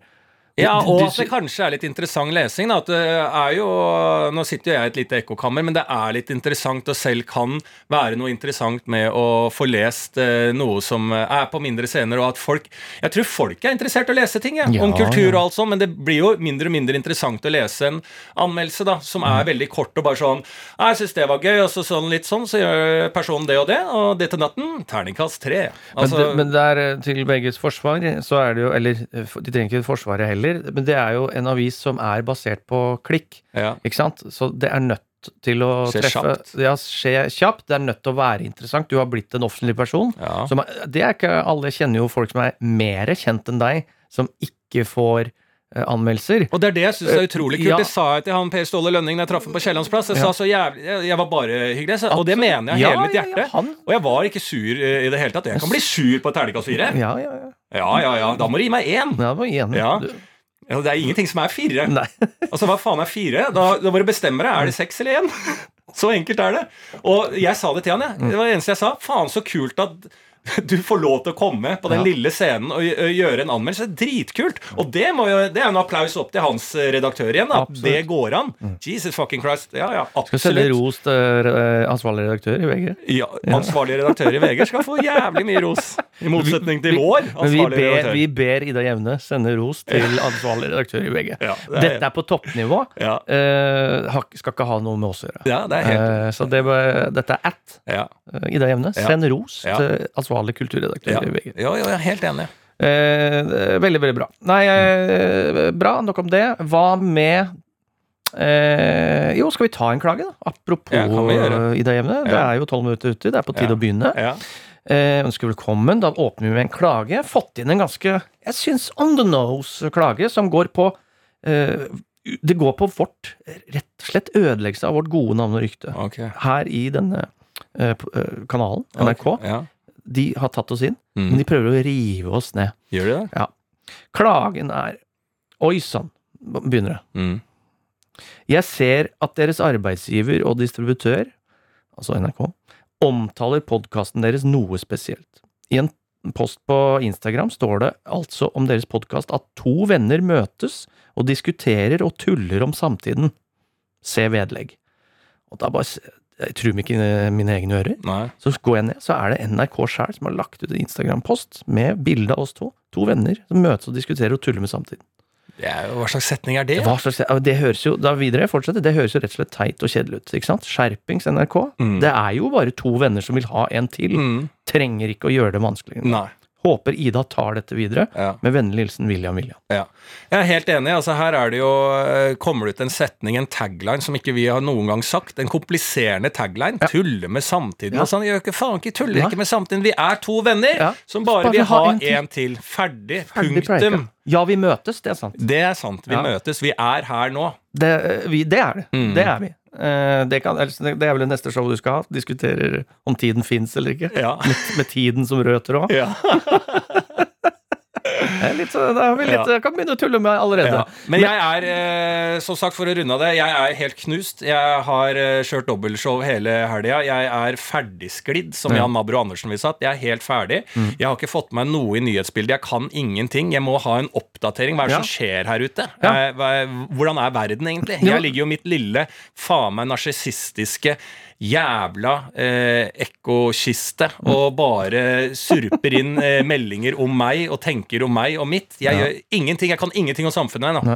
Ja, 0.55 0.77
og 0.87 1.01
at 1.03 1.17
det 1.19 1.25
kanskje 1.27 1.65
er 1.65 1.73
litt 1.73 1.83
interessant 1.83 2.31
lesing. 2.31 2.69
Da. 2.71 2.77
At 2.79 2.87
det 2.87 2.99
er 3.03 3.55
jo, 3.57 3.65
nå 4.31 4.43
sitter 4.47 4.71
jo 4.71 4.75
jeg 4.77 4.85
i 4.85 4.91
et 4.93 4.99
lite 5.01 5.17
ekkokammer, 5.19 5.65
men 5.67 5.75
det 5.75 5.83
er 5.91 6.13
litt 6.15 6.29
interessant, 6.31 6.87
og 6.87 6.95
selv 6.95 7.25
kan 7.27 7.57
være 7.91 8.15
noe 8.15 8.31
interessant 8.31 8.85
med 8.87 9.09
å 9.11 9.49
få 9.51 9.67
lest 9.67 10.15
eh, 10.21 10.53
noe 10.55 10.79
som 10.85 11.11
er 11.11 11.49
på 11.51 11.59
mindre 11.59 11.89
scener, 11.91 12.21
og 12.23 12.29
at 12.29 12.39
folk 12.39 12.69
Jeg 13.01 13.11
tror 13.11 13.27
folk 13.27 13.65
er 13.67 13.75
interessert 13.75 14.07
i 14.07 14.13
å 14.13 14.15
lese 14.15 14.39
ting, 14.39 14.55
ja, 14.61 14.69
Ja, 14.71 14.83
om 14.85 14.93
kultur 14.95 15.33
og 15.35 15.41
alt 15.41 15.57
sånt, 15.57 15.73
men 15.73 15.81
det 15.81 15.89
blir 15.91 16.21
jo 16.21 16.31
mindre 16.39 16.71
og 16.71 16.75
mindre 16.77 16.95
interessant 16.95 17.43
å 17.43 17.51
lese 17.51 17.87
en 17.91 17.99
anmeldelse 18.37 18.85
da, 18.87 18.99
som 19.03 19.25
Mm. 19.25 19.39
er 19.41 19.45
veldig 19.51 19.67
kort 19.69 19.97
og 19.97 20.03
bare 20.05 20.15
sånn 20.15 20.43
«Ah, 20.79 20.93
'Jeg 20.93 20.97
syns 21.01 21.13
det 21.15 21.27
var 21.27 21.39
gøy', 21.39 21.63
og 21.63 21.69
så 21.69 21.81
sånn 21.83 22.09
litt 22.09 22.23
sånn, 22.25 22.45
så 22.47 22.59
gjør 22.61 23.11
personen 23.11 23.47
det 23.47 23.57
og 23.57 23.67
det, 23.67 23.79
og 23.89 24.17
det 24.19 24.29
til 24.29 24.39
natten 24.39 24.85
terningkast 24.85 25.41
tre. 25.41 25.71
Altså, 25.97 26.15
men, 26.15 26.27
det, 26.27 26.35
men 26.37 26.51
der, 26.51 26.77
eh, 26.77 26.95
til 27.01 27.25
begges 27.25 27.57
forsvar, 27.57 27.99
så 28.23 28.37
er 28.39 28.53
det 28.53 28.61
jo 28.61 28.71
Eller 28.71 28.91
eh, 29.13 29.25
de 29.41 29.51
trenger 29.51 29.69
ikke 29.81 29.83
Forsvaret 29.85 30.27
heller, 30.27 30.44
men 30.53 30.85
det 30.85 30.95
er 30.95 31.13
jo 31.17 31.27
en 31.33 31.47
avis 31.47 31.75
som 31.85 31.97
er 31.99 32.21
basert 32.27 32.65
på 32.67 32.79
klikk. 33.03 33.41
ja. 33.53 33.75
Ikke 33.85 33.95
sant? 33.99 34.23
Så 34.31 34.51
det 34.53 34.69
er 34.71 34.79
nødt 34.79 35.01
til 35.41 35.63
å 35.65 35.87
Skje 35.89 36.01
treffe 36.03 36.21
kjapt. 36.21 36.51
Ja, 36.61 36.73
skje 36.77 37.13
kjapt. 37.33 37.63
Det 37.67 37.73
er 37.79 37.79
nødt 37.81 38.03
til 38.05 38.13
å 38.13 38.17
være 38.19 38.45
interessant. 38.45 38.87
Du 38.91 38.97
har 38.99 39.07
blitt 39.09 39.33
en 39.33 39.41
offentlig 39.47 39.75
person. 39.75 40.11
Ja. 40.21 40.45
Som 40.47 40.61
det 40.85 41.01
er 41.01 41.15
ikke 41.17 41.31
alle 41.49 41.71
kjenner 41.73 42.03
jo 42.03 42.07
folk 42.13 42.29
som 42.35 42.43
er 42.45 42.53
mer 42.61 43.09
kjent 43.17 43.49
enn 43.49 43.57
deg, 43.57 43.87
som 44.13 44.29
ikke 44.45 44.83
får 44.85 45.31
eh, 45.31 45.81
anmeldelser. 45.89 46.45
Og 46.53 46.61
det 46.61 46.67
er 46.69 46.75
det 46.77 46.83
jeg 46.85 46.97
syns 46.99 47.15
er 47.15 47.25
utrolig 47.25 47.57
kult. 47.63 47.71
Ja. 47.71 47.79
Det 47.81 47.87
sa 47.89 48.05
jeg 48.19 48.27
til 48.27 48.37
han 48.37 48.51
Per 48.53 48.69
Ståle 48.69 48.93
Lønning 48.93 49.17
da 49.17 49.25
jeg 49.25 49.31
traff 49.33 49.47
ham 49.49 49.55
på 49.57 49.63
Kiellands 49.65 49.89
plass. 49.89 50.11
Jeg 50.13 50.21
Ja. 50.21 50.27
sa 50.29 50.37
så 50.43 50.45
jævlig 50.45 50.85
Jeg, 51.09 51.17
var 51.17 51.25
bare 51.33 51.57
hyggelig. 51.73 51.97
Så, 52.05 52.11
og 52.13 52.23
det 52.29 52.37
mener 52.37 52.75
jeg 52.77 52.81
Ja, 52.85 52.93
hele 52.93 53.07
mitt 53.07 53.17
hjerte. 53.17 53.47
Og 53.87 53.91
jeg 53.97 54.03
var 54.05 54.29
ikke 54.29 54.39
sur 54.45 54.77
eh, 54.77 55.07
i 55.07 55.09
det 55.09 55.19
hele 55.23 55.33
tatt. 55.33 55.49
Jeg 55.49 55.59
kan 55.65 55.73
bli 55.73 55.81
sur 55.81 56.19
på 56.21 56.29
et 56.29 56.37
terningkast 56.37 56.69
fire. 56.69 56.93
Ja, 57.01 57.15
ja, 57.17 57.33
ja. 57.33 57.51
Ja, 57.81 57.89
ja, 58.05 58.13
ja. 58.21 58.29
Da 58.37 58.45
må 58.47 58.61
du 58.61 58.63
gi 58.63 58.69
meg 58.69 58.85
én. 58.85 59.17
Ja, 59.17 59.33
det 59.33 59.37
var 59.41 59.45
enig. 59.49 59.81
Ja. 59.81 59.97
Ja, 60.71 60.79
det 60.81 60.91
er 60.91 61.01
ingenting 61.01 61.27
som 61.29 61.41
er 61.43 61.53
fire. 61.53 61.87
Nei. 61.91 62.07
Altså, 62.51 62.67
hva 62.69 62.77
faen 62.79 63.01
er 63.03 63.09
fire? 63.09 63.47
Da, 63.53 63.63
da 63.81 63.91
bare 63.91 64.07
bestemmer 64.07 64.45
bestemme 64.45 64.45
deg. 64.47 64.53
Er 64.55 64.69
det 64.69 64.75
seks 64.77 65.01
eller 65.03 65.21
én? 65.21 65.31
Så 65.99 66.11
enkelt 66.11 66.41
er 66.43 66.55
det. 66.55 66.61
Og 67.07 67.35
jeg 67.39 67.55
sa 67.59 67.71
det 67.75 67.85
til 67.85 67.95
han, 67.95 68.03
jeg. 68.03 68.31
Det 68.31 68.37
var 68.39 68.47
det 68.49 68.55
eneste 68.57 68.73
jeg 68.73 68.79
sa. 68.81 68.89
Faen, 69.03 69.29
så 69.31 69.43
kult 69.45 69.79
at 69.79 70.07
du 70.69 70.77
får 70.83 70.99
lov 71.01 71.23
til 71.25 71.33
å 71.33 71.37
komme 71.37 71.75
på 71.81 71.89
den 71.91 71.99
Ja. 72.01 72.05
lille 72.05 72.31
scenen 72.33 72.71
og 72.75 72.81
gjøre 72.83 73.41
en 73.45 73.51
anmeldelse. 73.55 73.87
Dritkult! 73.97 74.59
Og 74.77 74.91
det, 74.93 75.07
må 75.17 75.25
jo, 75.29 75.39
det 75.53 75.61
er 75.63 75.69
en 75.71 75.79
applaus 75.81 76.15
opp 76.21 76.31
til 76.33 76.43
hans 76.45 76.67
eh, 76.75 76.91
redaktør 76.95 77.31
igjen. 77.33 77.49
da. 77.49 77.63
Absolutt. 77.65 77.85
Det 77.85 78.01
går 78.09 78.35
an. 78.39 78.51
Jesus 78.85 79.15
fucking 79.15 79.41
Christ. 79.41 79.73
Ja, 79.73 79.87
ja, 79.95 80.03
absolutt. 80.13 80.27
Skal 80.41 80.43
sende 80.53 80.67
ros 80.73 80.99
til 81.05 81.49
eh, 81.51 81.85
ansvarlig 81.89 82.27
redaktør 82.27 82.61
i 82.61 82.69
VG. 82.69 82.87
Ja, 83.17 83.29
ansvarlig 83.57 83.97
redaktør 84.01 84.35
i 84.37 84.41
VG 84.43 84.65
skal 84.69 84.85
få 84.85 84.99
jævlig 85.09 85.45
mye 85.49 85.63
ros. 85.65 85.95
I 86.21 86.29
motsetning 86.31 86.79
til 86.85 86.99
vår 86.99 87.25
Men 87.33 87.51
vi 87.51 87.63
ber, 87.65 87.75
redaktør. 87.75 88.13
vi 88.15 88.27
ber 88.41 88.67
Ida 88.69 88.85
Jevne 88.85 89.17
sende 89.23 89.55
ros 89.59 89.81
til 89.87 90.19
ansvarlig 90.23 90.69
redaktør 90.71 91.03
i 91.09 91.11
VG. 91.15 91.33
Ja, 91.41 91.55
det 91.65 91.75
er- 91.75 91.81
Dette 91.89 92.05
er 92.11 92.13
på 92.15 92.23
toppnivå. 92.29 92.83
Ja. 93.01 93.17
Eh, 93.27 94.21
skal 94.37 94.53
ikke 94.53 94.67
ha 94.69 94.77
noe 94.83 94.97
med 94.99 95.09
oss 95.09 95.23
å 95.25 95.31
gjøre. 95.31 95.43
Ja, 95.49 95.63
det 95.71 95.81
er 95.81 95.89
helt 95.89 96.03
Eh, 96.05 96.29
så 96.35 96.45
det, 96.49 96.59
dette 97.15 97.33
er 97.39 97.49
at 97.49 97.75
ja. 97.89 98.03
eh, 98.33 98.47
Ida 98.55 98.67
Jevne. 98.69 98.91
Send 98.95 99.25
ros 99.31 99.61
til 99.63 100.05
ansvarlig 100.13 100.34
kulturredaktør 100.53 101.11
Ja. 101.11 101.21
i 101.21 101.29
VG. 101.31 101.53
Ja, 101.55 101.75
ja, 101.75 101.83
jeg 101.85 101.93
er 101.93 101.97
helt 101.97 102.21
enig. 102.23 102.47
Eh, 102.79 103.79
veldig, 103.79 104.01
veldig 104.01 104.15
bra. 104.15 104.27
Nei, 104.41 104.65
eh, 104.67 105.71
bra. 105.71 106.01
Nok 106.01 106.17
om 106.19 106.27
det. 106.27 106.57
Hva 106.59 106.99
med 106.99 107.47
eh, 108.37 109.33
Jo, 109.37 109.49
skal 109.51 109.67
vi 109.67 109.73
ta 109.73 109.91
en 109.93 109.99
klage, 109.99 110.25
da? 110.27 110.33
Apropos 110.45 110.91
Ja, 110.93 111.05
eh, 111.05 111.75
Jevne. 111.79 112.23
Det 112.25 112.33
er 112.35 112.55
jo 112.59 112.65
tolv 112.65 112.83
minutter 112.83 113.11
ute. 113.15 113.31
Det 113.31 113.35
er 113.35 113.41
på 113.47 113.55
tide 113.55 113.69
Ja. 113.69 113.75
å 113.75 113.79
begynne. 113.79 114.11
Ja. 114.15 114.35
Eh, 114.87 115.23
ønsker 115.23 115.47
velkommen. 115.53 115.99
Da 116.01 116.11
åpner 116.11 116.49
vi 116.49 116.53
med 116.53 116.61
en 116.67 116.69
klage. 116.69 117.23
Fått 117.25 117.57
inn 117.59 117.69
en 117.71 117.79
ganske, 117.79 118.21
jeg 118.45 118.53
syns, 118.53 118.91
on 118.97 119.15
the 119.15 119.23
nose-klage, 119.23 120.29
som 120.29 120.49
går 120.51 120.67
på 120.73 120.91
eh, 121.45 121.87
Det 122.43 122.57
går 122.57 122.73
på 122.75 122.87
vårt 122.89 123.35
rett 123.71 123.85
og 124.01 124.05
slett 124.09 124.29
ødeleggelse 124.35 124.83
av 124.87 124.95
vårt 124.95 125.09
gode 125.09 125.35
navn 125.37 125.53
og 125.55 125.61
rykte. 125.61 125.93
Ok. 125.95 126.17
Her 126.41 126.65
i 126.65 126.89
denne 126.89 127.27
kanalen, 128.49 128.83
NRK. 128.97 129.39
Ja. 129.43 129.59
De 130.05 130.33
har 130.37 130.49
tatt 130.53 130.71
oss 130.71 130.81
inn, 130.85 130.95
men 131.15 131.31
Mm. 131.33 131.37
de 131.39 131.43
prøver 131.49 131.71
å 131.71 131.83
rive 131.85 132.31
oss 132.37 132.53
ned. 132.53 132.71
Gjør 132.91 133.05
de 133.05 133.13
det? 133.19 133.29
Ja. 133.39 133.47
Klagen 134.13 134.71
er 134.71 134.97
Oi 135.61 135.79
sann, 135.79 136.11
begynner 136.43 136.97
det. 136.97 137.01
Mm. 137.15 137.41
Jeg 138.47 138.63
ser 138.67 139.09
at 139.23 139.35
deres 139.35 139.59
arbeidsgiver 139.63 140.43
og 140.45 140.57
distributør, 140.59 141.29
altså 141.97 142.17
NRK, 142.19 142.53
omtaler 143.01 143.61
podkasten 143.61 144.21
deres 144.21 144.43
noe 144.43 144.77
spesielt. 144.77 145.41
I 145.71 145.79
en 145.79 145.89
post 146.35 146.59
på 146.67 147.01
Instagram 147.05 147.49
står 147.53 147.79
det 147.79 147.91
altså 148.05 148.51
om 148.55 148.67
deres 148.67 148.85
podkast 148.85 149.31
at 149.33 149.43
to 149.55 149.85
venner 149.87 150.19
møtes 150.21 150.85
og 151.15 151.27
diskuterer 151.27 152.01
og 152.03 152.17
tuller 152.17 152.63
om 152.63 152.73
samtiden. 152.73 153.31
Se 154.03 154.27
vedlegg. 154.29 154.75
Og 155.51 155.59
da 155.59 155.69
bare 155.69 155.85
Jeg 156.41 156.55
tror 156.59 156.79
ikke 156.81 156.99
mine 157.31 157.53
egne 157.55 157.77
ører. 157.79 157.97
Nei. 158.03 158.25
Så 158.43 158.51
går 158.59 158.79
jeg 158.79 158.87
ned, 158.89 159.03
så 159.03 159.15
er 159.15 159.33
det 159.33 159.49
NRK 159.53 159.77
sjæl 159.87 160.15
som 160.17 160.27
har 160.27 160.35
lagt 160.35 160.63
ut 160.63 160.71
en 160.71 160.81
Instagram-post 160.81 161.61
med 161.71 162.01
bilde 162.03 162.35
av 162.35 162.43
oss 162.43 162.55
to. 162.57 162.73
To 162.95 163.05
venner 163.07 163.39
som 163.47 163.61
møtes 163.63 163.87
og 163.91 163.95
diskuterer 163.95 164.35
og 164.35 164.41
tuller 164.43 164.63
med 164.63 164.71
samtiden. 164.71 165.03
Det 165.55 165.69
er 165.71 165.85
jo, 165.87 166.01
hva 166.01 166.07
slags 166.11 166.27
setning 166.27 166.57
er 166.59 166.67
det? 166.67 166.81
Hva 166.83 166.97
slags, 166.99 167.21
det 167.45 167.53
høres 167.61 167.85
jo, 167.85 167.93
da 167.95 168.11
videre, 168.19 168.49
fortsetter, 168.51 168.83
det 168.83 168.91
høres 168.97 169.13
jo 169.15 169.21
rett 169.23 169.31
og 169.31 169.37
slett 169.37 169.53
teit 169.55 169.85
og 169.85 169.91
kjedelig 169.91 170.19
ut. 170.19 170.33
ikke 170.35 170.49
sant? 170.49 170.67
Skjerpings 170.67 171.29
NRK. 171.31 171.55
Mm. 171.79 171.93
Det 172.03 172.11
er 172.11 172.33
jo 172.35 172.49
bare 172.51 172.73
to 172.75 172.91
venner 172.99 173.23
som 173.23 173.39
vil 173.39 173.47
ha 173.53 173.63
en 173.71 173.87
til. 173.91 174.17
Mm. 174.19 174.41
Trenger 174.67 175.13
ikke 175.13 175.29
å 175.29 175.31
gjøre 175.31 175.55
det 175.55 175.63
vanskeligere. 175.63 176.11
Nei. 176.11 176.27
Håper 176.65 176.95
Ida 176.97 177.21
tar 177.29 177.55
dette 177.59 177.75
videre. 177.77 178.07
Ja. 178.17 178.31
Med 178.41 178.53
vennlig 178.55 178.87
hilsen 178.87 179.05
William 179.07 179.35
William. 179.37 179.59
Ja. 179.69 179.83
Jeg 180.31 180.39
er 180.39 180.47
helt 180.49 180.69
enig. 180.73 180.93
altså 180.97 181.13
Her 181.15 181.35
er 181.37 181.51
det 181.53 181.59
jo, 181.59 181.69
eh, 182.01 182.35
kommer 182.41 182.65
det 182.65 182.75
ut 182.75 182.81
en 182.87 182.89
setning, 182.89 183.37
en 183.37 183.45
tagline, 183.45 184.01
som 184.01 184.15
ikke 184.17 184.33
vi 184.33 184.47
har 184.49 184.61
noen 184.65 184.87
gang 184.89 185.03
sagt. 185.05 185.37
En 185.39 185.47
kompliserende 185.51 186.31
tagline. 186.33 186.79
Tulle 186.89 187.29
med 187.29 187.43
samtiden 187.45 187.93
Ja. 187.99 188.01
og 188.01 188.09
sånn. 188.09 188.25
Gjør 188.25 188.41
ikke 188.41 188.53
faen 188.57 188.79
ikke 188.81 188.95
tuller 188.97 189.27
ikke 189.27 189.37
med 189.37 189.47
samtiden. 189.47 189.83
Vi 189.85 189.93
er 189.97 190.15
to 190.25 190.39
venner 190.41 190.75
Ja. 190.79 190.93
som 191.05 191.23
bare 191.23 191.43
Bare 191.43 191.51
vil 191.51 191.65
ha 191.65 191.83
en 191.91 191.99
til. 191.99 192.13
en 192.17 192.27
til. 192.27 192.55
Ferdig. 192.57 193.25
Ferdig 193.29 193.65
Punktum. 193.67 194.09
Ja, 194.25 194.43
vi 194.45 194.55
møtes, 194.57 195.01
det 195.05 195.11
er 195.11 195.15
sant. 195.21 195.35
Det 195.37 195.61
er 195.61 195.73
sant. 195.75 196.01
Vi 196.07 196.15
Ja. 196.15 196.23
møtes. 196.23 196.59
Vi 196.61 196.71
er 196.77 197.03
her 197.05 197.29
nå. 197.29 197.53
Det, 197.77 198.25
vi, 198.27 198.43
det 198.43 198.57
er 198.59 198.73
det. 198.73 198.85
Mm. 198.91 199.13
Det 199.13 199.25
er 199.27 199.39
vi. 199.39 199.53
Eh, 199.79 200.25
Det, 200.31 200.39
kan, 200.43 200.55
det 200.57 200.93
er 201.03 201.13
vel 201.13 201.19
det 201.25 201.29
neste 201.31 201.51
show 201.51 201.67
du 201.69 201.75
skal 201.79 201.99
ha. 202.01 202.03
Diskuterer 202.13 202.83
om 203.05 203.15
tiden 203.15 203.43
fins 203.43 203.75
eller 203.77 203.95
ikke. 203.95 204.09
Ja. 204.15 204.35
Med, 204.45 204.55
med 204.77 204.87
tiden 204.91 205.25
som 205.27 205.43
rød 205.43 205.63
tråd. 205.67 205.91
ja. 205.95 206.09
Litt, 208.55 208.71
da 208.71 209.09
vi 209.17 209.27
litt, 209.27 209.51
Jeg 209.51 209.63
kan 209.63 209.75
begynne 209.75 209.95
å 209.95 209.99
tulle 209.99 210.21
med 210.23 210.37
allerede. 210.37 210.83
Ja. 210.83 211.09
Men 211.11 211.23
jeg 211.25 211.41
er, 211.43 211.67
eh, 211.73 212.39
som 212.45 212.55
sagt, 212.59 212.77
for 212.77 212.87
å 212.87 212.95
runde 212.95 213.17
av 213.17 213.23
det, 213.25 213.33
jeg 213.37 213.55
er 213.65 213.75
helt 213.81 213.99
knust. 214.05 214.45
Jeg 214.45 214.81
har 214.87 215.19
eh, 215.19 215.41
kjørt 215.47 215.67
dobbeltshow 215.67 216.23
hele 216.25 216.55
helga. 216.71 217.01
Jeg 217.05 217.29
er 217.31 217.59
ferdigsklidd, 217.59 218.55
som 218.55 218.75
Jan 218.75 218.93
Mabro 218.95 219.19
Andersen 219.25 219.51
ville 219.51 219.61
sagt. 219.61 219.83
Jeg 219.83 219.91
er 219.91 220.01
helt 220.03 220.25
ferdig. 220.25 220.63
Jeg 220.75 221.03
har 221.07 221.17
ikke 221.17 221.31
fått 221.31 221.51
med 221.51 221.65
meg 221.65 221.73
noe 221.73 221.97
i 221.99 222.03
nyhetsbildet. 222.05 222.57
Jeg 222.57 222.65
kan 222.65 222.89
ingenting. 222.93 223.53
Jeg 223.55 223.63
må 223.65 223.77
ha 223.81 223.99
en 224.01 224.09
oppdatering. 224.17 224.77
Hva 224.77 224.85
er 224.85 224.93
det 224.93 225.01
som 225.01 225.09
skjer 225.09 225.49
her 225.49 225.65
ute? 225.65 225.89
Ja. 226.03 226.13
Eh, 226.29 226.73
hvordan 226.95 227.19
er 227.21 227.35
verden 227.35 227.71
egentlig? 227.71 228.01
Jeg 228.05 228.23
ligger 228.23 228.43
jo 228.43 228.49
i 228.49 228.53
mitt 228.55 228.67
lille, 228.69 229.07
faen 229.37 229.77
meg 229.79 229.89
narsissistiske 229.91 230.97
Jævla 231.43 232.13
eh, 232.39 232.87
ekkokiste 233.05 234.07
og 234.31 234.53
bare 234.55 235.01
surper 235.35 235.97
inn 235.99 236.13
eh, 236.23 236.39
meldinger 236.47 236.95
om 237.03 237.11
meg 237.19 237.49
og 237.51 237.59
tenker 237.65 238.05
om 238.07 238.13
meg 238.15 238.37
og 238.39 238.47
mitt. 238.47 238.77
Jeg 238.79 238.93
Ja. 238.95 239.01
gjør 239.03 239.17
ingenting, 239.35 239.69
jeg 239.73 239.79
kan 239.81 239.91
ingenting 239.93 240.25
om 240.29 240.31
samfunnet 240.31 240.71
ennå. 240.71 240.95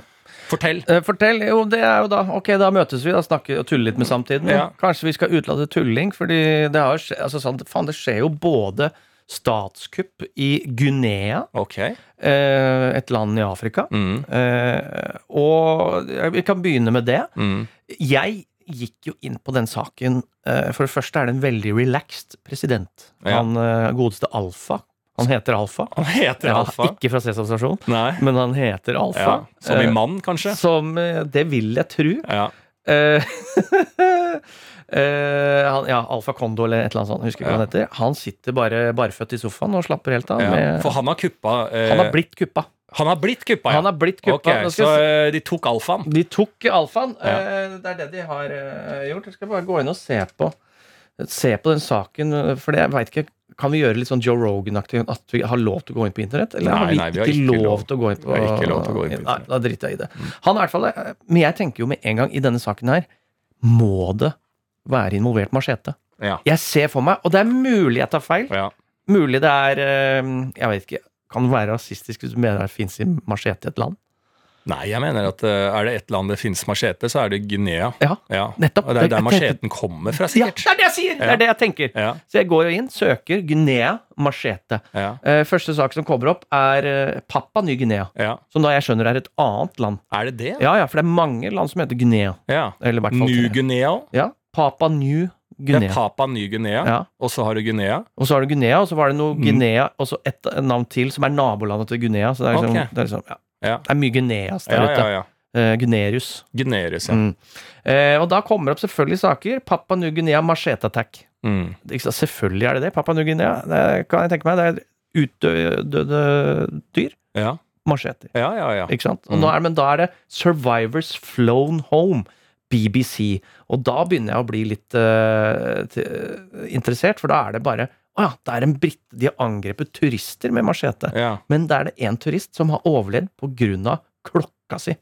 Fortell. 0.49 0.79
Eh, 0.87 1.01
Fortell. 1.05 1.43
Jo, 1.45 1.65
det 1.69 1.81
er 1.83 1.99
jo 2.01 2.07
da 2.07 2.21
Ok, 2.39 2.47
da 2.57 2.71
møtes 2.71 3.03
vi, 3.05 3.11
da 3.11 3.21
snakker 3.21 3.59
og 3.59 3.67
tuller 3.67 3.91
litt 3.91 3.99
med 3.99 4.07
samtiden. 4.07 4.47
Ja. 4.49 4.69
Kanskje 4.81 5.09
vi 5.09 5.13
skal 5.13 5.29
utelate 5.35 5.67
tulling, 5.69 6.11
fordi 6.15 6.39
det 6.71 6.81
har 6.81 6.97
skje, 6.97 7.19
altså, 7.21 7.37
sånn, 7.43 7.59
faen, 7.67 7.85
det 7.85 7.95
skjer 7.99 8.23
jo 8.23 8.29
både 8.29 8.89
statskupp 9.29 10.23
i 10.41 10.63
Guinea, 10.73 11.43
Okay. 11.53 11.91
eh, 12.17 12.97
et 12.97 13.11
land 13.11 13.37
i 13.37 13.43
Afrika, 13.45 13.85
Mm. 13.91 14.25
eh, 14.31 15.19
og 15.29 16.07
vi 16.33 16.41
kan 16.41 16.63
begynne 16.63 16.91
med 16.91 17.05
det. 17.05 17.21
Mm. 17.37 17.67
Jeg, 17.99 18.45
gikk 18.69 19.09
jo 19.09 19.13
inn 19.25 19.37
på 19.43 19.53
den 19.55 19.67
saken 19.69 20.21
eh, 20.47 20.69
For 20.75 20.85
det 20.85 20.93
første 20.93 21.19
er 21.21 21.25
det 21.29 21.35
en 21.37 21.41
veldig 21.43 21.73
relaxed 21.77 22.37
president. 22.47 23.09
Ja. 23.25 23.39
Han 23.39 23.57
eh, 23.57 23.89
godeste 23.97 24.29
Alfa. 24.35 24.79
Han 25.19 25.27
heter 25.27 25.57
Alfa. 25.57 25.87
Han 25.97 26.05
heter 26.07 26.47
Ja, 26.47 26.61
Alfa. 26.61 26.85
ikke 26.93 27.09
fra 27.11 27.19
Sesam 27.19 27.43
stasjon, 27.49 27.77
men 28.23 28.37
han 28.39 28.53
heter 28.55 28.95
Alfa. 28.95 29.19
Ja. 29.19 29.33
Som 29.59 29.81
i 29.81 29.87
Eh, 29.89 29.91
mann, 29.91 30.21
kanskje? 30.23 30.53
Som 30.55 30.93
Det 30.95 31.43
vil 31.51 31.73
jeg 31.75 31.89
tro. 31.91 32.13
Ja. 32.29 32.49
Han, 34.89 35.85
ja, 35.85 35.99
Alfa 36.09 36.33
Kondo 36.33 36.63
eller 36.65 36.81
et 36.81 36.91
eller 36.95 37.03
annet 37.03 37.11
sånt. 37.11 37.25
Husker 37.27 37.43
ikke 37.43 37.51
hva 37.51 37.57
han 37.59 37.65
heter. 37.67 37.83
Han 37.99 38.15
sitter 38.17 38.55
bare 38.57 38.79
barføtt 38.97 39.35
i 39.37 39.39
sofaen 39.41 39.75
og 39.77 39.83
slapper 39.85 40.15
helt 40.17 40.31
av. 40.33 40.41
ja. 40.41 40.49
Med, 40.49 40.79
For 40.81 40.95
han 40.95 41.05
har 41.11 41.17
kuppa 41.19 41.55
uh, 41.69 41.83
han 41.91 42.01
har 42.01 42.09
blitt 42.15 42.33
kuppa. 42.39 42.63
Han 42.97 43.07
har 43.07 43.15
blitt 43.21 43.43
kuppa, 43.45 43.69
ja. 43.69 43.75
Han 43.81 43.85
har 43.85 43.93
blitt 44.01 44.21
kuppa. 44.21 44.39
Ok, 44.39 44.63
Nå 44.65 44.69
så 44.73 44.87
eh, 44.97 45.31
de 45.35 45.39
tok 45.45 45.67
alfaen. 45.69 46.07
De 46.09 46.23
tok 46.25 46.65
alfaen. 46.73 47.15
Ja. 47.21 47.35
Eh, 47.39 47.75
Det 47.83 47.91
er 47.91 47.97
det 47.99 48.07
de 48.15 48.21
har 48.25 48.49
eh, 48.55 49.03
gjort. 49.11 49.25
Jeg 49.29 49.33
skal 49.37 49.47
bare 49.51 49.65
gå 49.67 49.79
inn 49.81 49.91
og 49.91 49.95
se 49.99 50.17
på 50.37 50.51
Se 51.27 51.49
på 51.59 51.73
den 51.73 51.81
saken, 51.83 52.29
for 52.63 52.71
jeg 52.79 52.89
veit 52.93 53.09
ikke 53.11 53.25
Kan 53.59 53.73
vi 53.73 53.81
gjøre 53.81 53.97
litt 53.99 54.07
sånn 54.07 54.21
Joe 54.23 54.39
Rogan-aktig 54.39 55.01
at 55.11 55.33
vi 55.35 55.41
har 55.43 55.59
lov 55.59 55.81
til 55.83 55.97
å 55.97 55.99
gå 55.99 56.05
inn 56.07 56.13
på 56.15 56.21
internett? 56.23 56.53
Eller 56.55 56.71
har 56.71 56.85
Nei, 56.85 56.93
vi, 56.93 56.97
nei, 57.01 57.07
vi 57.11 57.19
har 57.19 57.27
ikke, 57.33 57.47
lov, 57.49 57.63
lov. 57.65 57.81
til 57.89 57.97
å 57.97 57.99
gå 57.99 58.11
inn 58.13 58.21
på 58.23 58.29
Vi 58.31 58.39
har 58.39 58.53
ikke 58.55 58.69
lov 58.71 58.83
til 58.85 58.93
å 58.93 58.95
gå 58.95 59.03
inn 59.03 59.11
på 59.11 59.17
Nei, 59.17 59.19
internett. 59.35 59.49
da 59.51 59.59
driter 59.65 59.91
jeg 59.91 59.97
i 59.97 59.99
det. 59.99 60.07
Han 60.47 60.55
er 60.55 60.59
i 60.59 60.63
hvert 60.63 60.71
fall 60.77 60.87
Men 61.27 61.41
jeg 61.43 61.57
tenker 61.59 61.83
jo 61.83 61.89
med 61.91 61.99
en 62.07 62.21
gang 62.23 62.31
i 62.31 62.43
denne 62.47 62.61
saken 62.63 62.93
her 62.93 63.03
Må 63.67 64.13
det 64.15 64.31
være 64.95 65.19
involvert 65.19 65.51
machete? 65.59 65.97
Ja. 66.23 66.37
Jeg 66.47 66.59
ser 66.63 66.87
for 66.95 67.03
meg, 67.03 67.19
og 67.27 67.31
det 67.35 67.41
er 67.43 67.51
mulig 67.51 67.99
jeg 67.99 68.09
tar 68.15 68.23
feil. 68.23 68.47
ja. 68.49 68.69
Mulig 69.09 69.39
det 69.43 69.49
er 69.49 69.79
Jeg 69.83 70.67
vet 70.71 70.83
ikke. 70.87 71.03
Kan 71.31 71.45
det 71.47 71.51
være 71.53 71.73
rasistisk 71.75 72.21
hvis 72.25 72.33
du 72.35 72.39
mener 72.41 72.63
det 72.65 72.71
fins 72.73 72.99
machete 73.29 73.69
i 73.69 73.73
et 73.73 73.77
land? 73.81 73.97
Nei, 74.69 74.83
jeg 74.91 74.99
mener 75.01 75.25
at 75.31 75.39
eh, 75.47 75.67
er 75.79 75.85
det 75.87 75.93
ett 75.97 76.11
land 76.13 76.29
det 76.29 76.35
finnes 76.37 76.59
machete, 76.67 77.07
så 77.09 77.21
er 77.23 77.29
det 77.31 77.39
Guinea. 77.49 77.87
Ja, 78.03 78.17
Ja. 78.29 78.43
nettopp. 78.59 78.89
Og 78.91 78.93
det 78.97 79.05
er 79.07 79.11
der 79.15 79.23
macheten 79.25 79.71
kommer 79.71 80.13
fra, 80.13 80.27
sikkert. 80.29 80.61
Ja, 80.65 80.73
det 80.75 80.75
er 80.75 80.77
det 80.77 80.83
jeg 80.83 80.93
sier! 80.97 81.15
Det 81.21 81.29
er 81.33 81.39
det 81.41 81.47
jeg 81.47 81.57
tenker. 81.61 81.89
Ja. 81.95 82.11
Så 82.29 82.37
jeg 82.41 82.49
går 82.51 82.67
jo 82.67 82.73
inn, 82.77 82.89
søker 82.93 83.41
Guinea 83.49 83.95
machete. 84.19 84.81
Ja. 84.93 85.15
Eh, 85.23 85.41
første 85.49 85.73
sak 85.73 85.95
som 85.95 86.05
kommer 86.05 86.33
opp, 86.35 86.43
er 86.53 86.85
eh, 86.91 87.19
Papua 87.31 87.63
Ny-Guinea. 87.65 88.09
ja. 88.19 88.35
Som 88.53 88.61
da 88.67 88.75
jeg 88.75 88.83
skjønner 88.89 89.09
er 89.13 89.21
et 89.23 89.31
annet 89.41 89.79
land. 89.79 90.03
Er 90.13 90.29
det 90.29 90.37
det? 90.43 90.53
Ja, 90.61 90.75
ja, 90.83 90.85
for 90.91 90.99
det 91.01 91.05
er 91.07 91.13
mange 91.17 91.49
land 91.55 91.71
som 91.71 91.81
heter 91.81 91.97
Guinea. 91.97 92.35
Ja. 92.51 92.67
Eller 92.83 92.99
i 93.01 93.07
hvert 93.07 93.17
fall. 93.17 93.31
New-Guinea. 93.31 93.95
Ja, 94.13 94.29
Papa 94.53 94.89
New 94.91 95.29
Det 95.59 95.75
er 95.83 95.93
Papa 95.93 96.25
Ny-Guinea, 96.27 96.83
Ja. 96.87 96.99
og 97.19 97.29
så 97.31 97.43
har 97.43 97.55
du 97.55 97.61
Guinea. 97.61 98.03
Og 98.17 98.27
så 98.27 98.35
har 98.35 98.41
du 98.41 98.47
Guinea, 98.47 98.79
og 98.79 98.87
så 98.87 98.95
var 98.95 99.09
det 99.11 99.17
noe 99.17 99.35
Mm. 99.35 99.43
Guinea, 99.43 99.89
og 99.99 100.07
så 100.07 100.17
et 100.25 100.47
navn 100.63 100.85
til 100.89 101.11
som 101.11 101.23
er 101.27 101.29
nabolandet 101.29 101.87
til 101.87 101.99
Guinea. 101.99 102.33
Så 102.33 102.45
det 102.45 102.49
er 102.49 102.53
liksom, 102.57 102.71
okay. 102.71 102.87
det 102.93 102.97
er, 102.97 103.03
liksom 103.09 103.23
ja. 103.29 103.35
Ja. 103.61 103.77
det 103.83 103.91
er 103.91 103.99
mye 103.99 104.13
Guineas 104.15 104.65
der 104.65 104.83
ute. 104.83 104.97
ja, 104.97 105.09
ja. 105.17 105.23
Uh, 105.57 105.75
Gunerius. 105.81 106.45
Gunerius, 106.55 107.09
ja. 107.09 107.15
Mm. 107.15 107.35
Uh, 107.83 108.21
og 108.21 108.29
da 108.29 108.41
kommer 108.45 108.69
det 108.69 108.77
opp 108.77 108.83
selvfølgelig 108.83 109.19
saker. 109.19 109.59
Papa 109.65 109.95
New 109.95 110.11
Guinea 110.11 110.41
machete 110.41 110.85
attack. 110.85 111.25
Mm. 111.43 111.73
Selvfølgelig 111.89 112.67
er 112.69 112.73
det 112.73 112.83
det. 112.83 112.93
Papa 112.93 113.13
New 113.13 113.25
Guinea. 113.25 113.55
Det 113.65 114.07
kan 114.09 114.27
jeg 114.27 114.29
tenke 114.35 114.45
meg. 114.45 114.57
Det 114.57 114.65
er 114.67 115.23
utdøde 115.23 116.67
dyr. 116.95 117.09
Ja. 117.35 117.55
Macheter. 117.87 118.29
ja, 118.35 118.51
ja, 118.53 118.67
ja. 118.83 118.85
Ikke 118.91 119.07
sant? 119.07 119.25
Mm. 119.29 119.43
er, 119.43 119.59
men 119.65 119.73
da 119.73 119.87
er 119.93 119.97
det 120.03 120.09
Survivors 120.29 121.17
Flown 121.17 121.79
Home. 121.89 122.25
BBC. 122.69 123.39
Og 123.69 123.83
da 123.85 124.03
begynner 124.05 124.35
jeg 124.35 124.43
å 124.43 124.49
bli 124.49 124.63
litt 124.71 124.97
uh, 124.97 125.83
interessert, 126.69 127.21
for 127.21 127.31
da 127.31 127.47
er 127.47 127.57
det 127.57 127.63
bare 127.65 127.89
Å 128.19 128.23
ja, 128.25 128.31
det 128.45 128.55
er 128.55 128.65
en 128.65 128.73
britt... 128.81 129.01
De 129.15 129.29
har 129.29 129.35
angrepet 129.39 129.93
turister 129.95 130.51
med 130.51 130.65
machete. 130.67 131.11
Ja. 131.15 131.37
Men 131.47 131.69
da 131.69 131.79
er 131.79 131.89
det 131.89 132.03
én 132.03 132.17
turist 132.19 132.57
som 132.57 132.73
har 132.73 132.81
overlevd 132.89 133.29
på 133.39 133.51
grunn 133.55 133.87
av 133.87 134.01
klokka 134.27 134.79
si. 134.81 134.95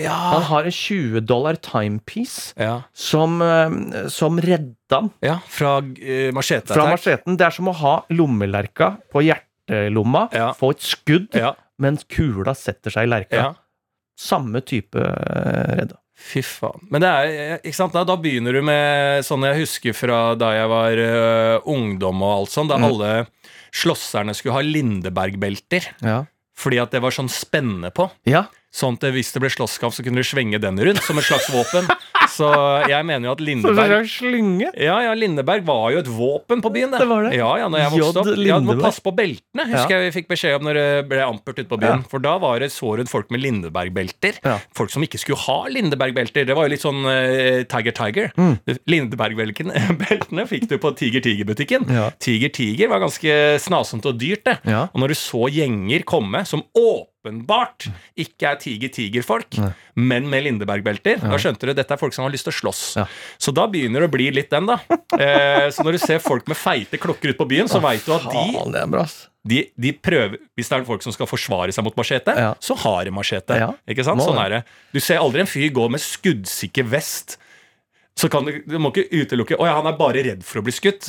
Han 0.00 0.42
har 0.48 0.64
en 0.64 0.72
20 0.72 1.20
dollar 1.28 1.58
timepiece 1.60 2.54
ja. 2.56 2.82
som, 2.92 3.40
uh, 3.44 4.08
som 4.08 4.40
redda 4.40 5.00
han 5.02 5.10
ja. 5.24 5.38
Fra 5.48 5.78
uh, 5.80 6.28
machete 6.34 6.74
fra 6.74 6.86
macheten. 6.90 7.36
Det 7.40 7.46
er 7.48 7.56
som 7.56 7.68
å 7.68 7.76
ha 7.76 7.94
lommelerka 8.12 8.94
på 9.12 9.24
hjertelomma, 9.24 10.28
Ja. 10.32 10.52
få 10.56 10.72
et 10.76 10.84
skudd, 10.84 11.28
Ja. 11.38 11.54
mens 11.78 12.04
kula 12.04 12.54
setter 12.56 12.92
seg 12.92 13.08
i 13.08 13.12
lerka. 13.12 13.36
ja. 13.36 13.50
Samme 14.18 14.60
type 14.60 14.98
uh, 15.00 15.72
redda. 15.76 15.96
Fy 16.22 16.40
faen. 16.46 16.84
Men 16.92 17.02
det 17.02 17.08
er, 17.10 17.56
ikke 17.66 17.76
sant, 17.76 17.92
da, 17.96 18.04
da 18.08 18.14
begynner 18.20 18.54
du 18.54 18.62
med 18.64 19.24
sånn 19.26 19.42
jeg 19.48 19.58
husker 19.64 19.96
fra 19.96 20.20
da 20.38 20.52
jeg 20.54 20.68
var 20.70 21.00
uh, 21.02 21.70
ungdom 21.72 22.22
og 22.22 22.34
alt 22.38 22.52
sånn, 22.54 22.70
da 22.70 22.78
Mm. 22.78 22.86
alle 22.88 23.10
slåsserne 23.74 24.34
skulle 24.36 24.54
ha 24.54 24.62
Lindeberg-belter. 24.64 25.90
Ja. 26.04 26.22
Fordi 26.56 26.78
at 26.82 26.92
det 26.94 27.00
var 27.02 27.10
sånn 27.14 27.30
spenne 27.32 27.90
på. 27.94 28.10
ja. 28.28 28.46
Sånn 28.72 28.94
at 28.96 29.04
hvis 29.12 29.28
det 29.34 29.40
ble 29.42 29.50
slåsskamp, 29.52 29.92
så 29.92 30.00
kunne 30.00 30.22
du 30.22 30.24
svenge 30.24 30.56
den 30.56 30.78
rundt 30.80 31.02
som 31.04 31.18
et 31.20 31.26
slags 31.26 31.50
våpen. 31.52 31.84
Så 32.32 32.48
jeg 32.88 33.06
mener 33.08 33.28
jo 33.28 33.34
at 33.36 33.42
Lindeberg 33.48 33.92
slags 33.92 34.16
slynge. 34.20 34.70
ja, 34.76 34.96
ja, 35.06 35.12
Lindeberg 35.16 35.64
var 35.66 35.92
jo 35.94 36.02
et 36.02 36.10
våpen 36.10 36.62
på 36.64 36.72
byen. 36.74 36.94
Det 36.96 37.08
var 37.08 37.26
det. 37.28 37.34
Ja, 37.38 37.50
ja, 37.60 37.68
når 37.72 37.84
jeg 37.84 37.92
vokste 37.96 38.22
opp. 38.24 38.30
Ja, 38.46 38.58
du 38.62 38.68
må 38.70 38.76
passe 38.80 39.04
på 39.04 39.12
beltene, 39.16 39.66
husker 39.70 39.96
jeg 39.96 40.08
vi 40.08 40.14
fikk 40.18 40.30
beskjed 40.32 40.58
om 40.58 40.66
når 40.68 40.78
det 40.78 40.86
ble 41.10 41.22
ampert 41.24 41.60
ute 41.60 41.68
på 41.70 41.78
byen. 41.82 42.04
For 42.10 42.22
da 42.24 42.36
var 42.42 42.62
det 42.64 42.72
så 42.74 42.94
rundt 42.98 43.12
folk 43.12 43.30
med 43.34 43.42
Lindeberg-belter. 43.44 44.40
Folk 44.76 44.92
som 44.94 45.04
ikke 45.04 45.20
skulle 45.20 45.40
ha 45.44 45.58
Lindeberg-belter. 45.72 46.46
Det 46.48 46.56
var 46.56 46.68
jo 46.68 46.74
litt 46.74 46.84
sånn 46.84 47.02
uh, 47.06 47.62
Tiger 47.70 47.96
Tiger. 47.96 48.32
Mm. 48.38 48.54
Lindeberg-beltene 48.92 50.46
fikk 50.52 50.68
du 50.70 50.76
på 50.82 50.94
Tiger 50.98 51.24
Tiger-butikken. 51.24 51.88
Tiger 52.22 52.52
Tiger 52.54 52.92
var 52.92 53.04
ganske 53.04 53.38
snasomt 53.62 54.06
og 54.08 54.18
dyrt, 54.20 54.44
det. 54.48 54.58
Og 54.92 55.02
når 55.02 55.14
du 55.14 55.18
så 55.18 55.46
gjenger 55.52 56.06
komme 56.08 56.44
som 56.48 56.64
åpenbart 57.22 57.86
ikke 58.18 58.50
er 58.50 58.56
Tiger 58.60 58.88
Tiger-folk, 58.92 59.54
men 59.94 60.26
med 60.30 60.44
Lindeberg-belter, 60.44 61.20
da 61.22 61.38
skjønte 61.38 61.66
du 61.68 61.72
dette 61.74 61.94
er 61.94 62.00
folk 62.00 62.14
som 62.14 62.24
har 62.26 62.32
lyst 62.34 62.44
til 62.48 62.52
å 62.52 62.56
slåss. 62.58 62.82
Ja. 62.98 63.06
Så 63.38 63.52
da 63.54 63.66
begynner 63.70 64.02
det 64.02 64.08
å 64.10 64.12
bli 64.12 64.30
litt 64.34 64.50
den, 64.50 64.66
da. 64.66 64.78
Eh, 65.18 65.68
så 65.70 65.84
når 65.86 65.92
du 65.98 65.98
ser 66.02 66.18
folk 66.22 66.48
med 66.50 66.56
feite 66.58 66.98
klokker 66.98 67.30
ute 67.32 67.38
på 67.38 67.46
byen, 67.48 67.68
så 67.70 67.80
veit 67.82 68.04
du 68.06 68.12
at 68.16 68.26
de, 68.26 68.56
de, 69.44 69.60
de 69.74 69.90
prøver 69.98 70.38
Hvis 70.56 70.68
det 70.70 70.76
er 70.78 70.84
folk 70.86 71.02
som 71.02 71.12
skal 71.14 71.26
forsvare 71.26 71.72
seg 71.74 71.84
mot 71.86 71.96
machete, 71.98 72.34
Ja. 72.38 72.52
så 72.62 72.76
har 72.78 73.04
de 73.04 73.10
machete. 73.14 73.56
Ja. 73.58 73.72
Ikke 73.90 74.04
sant? 74.06 74.22
Sånn 74.22 74.38
er 74.42 74.48
det. 74.58 74.60
Du 74.94 75.00
ser 75.02 75.18
aldri 75.22 75.40
en 75.42 75.50
fyr 75.50 75.68
gå 75.74 75.88
med 75.90 76.00
skuddsikker 76.02 76.86
vest. 76.90 77.38
Så 78.18 78.28
kan 78.30 78.44
du, 78.44 78.58
du 78.68 78.76
må 78.78 78.90
ikke 78.92 79.08
utelukke 79.08 79.56
Å 79.56 79.66
ja, 79.66 79.76
han 79.80 79.86
er 79.88 79.96
bare 79.96 80.22
redd 80.22 80.42
for 80.44 80.60
å 80.60 80.66
bli 80.66 80.74
skutt. 80.74 81.08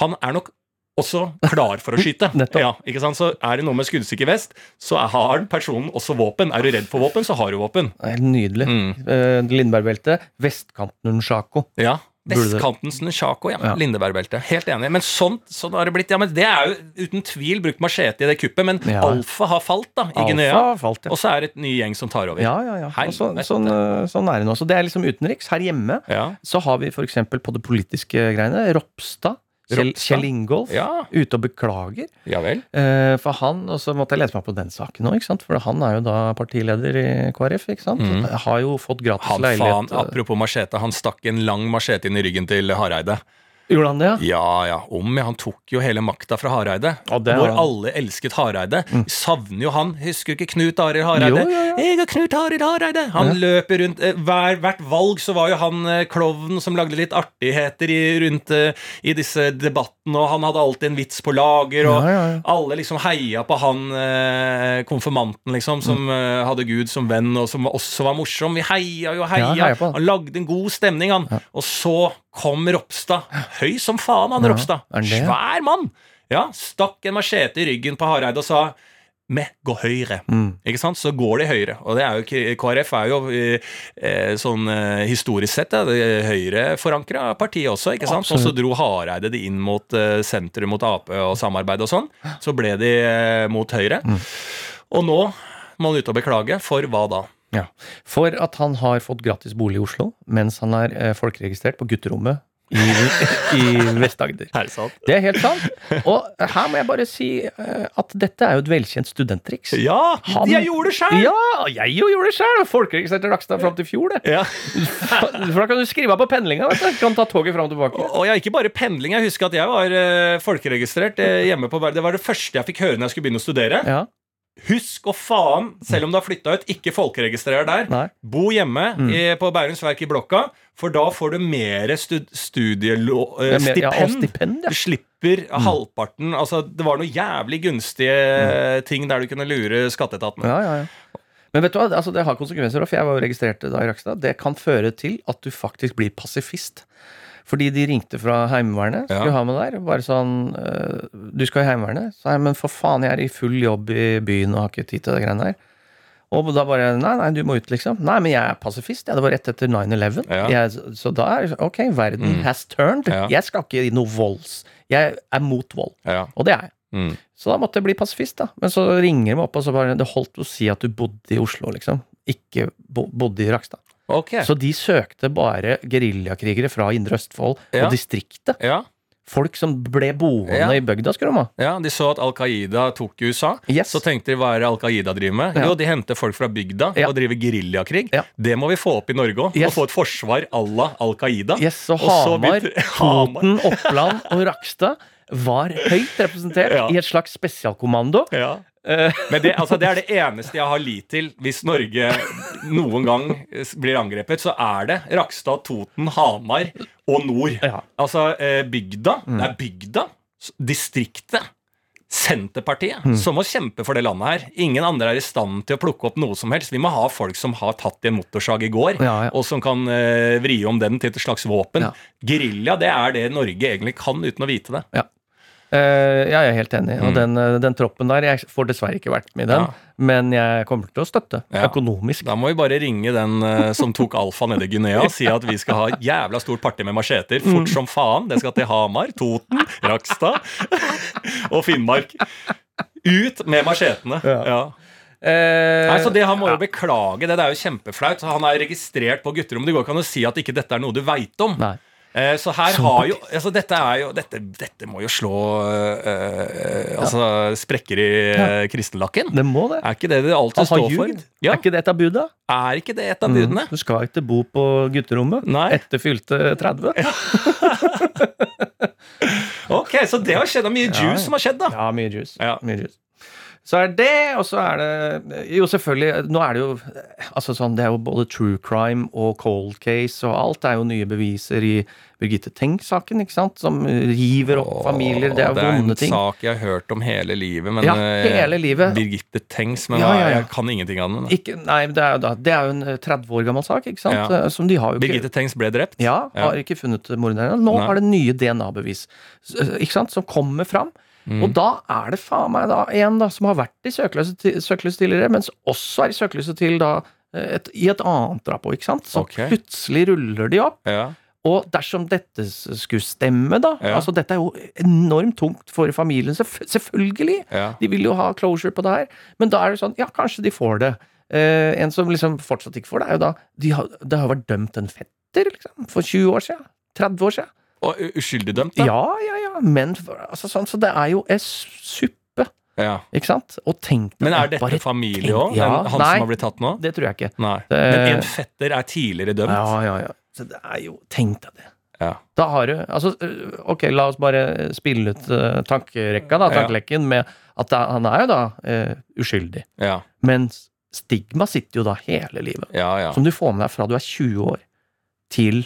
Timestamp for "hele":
45.80-46.00, 287.02-287.34, 288.36-288.58, 352.06-352.42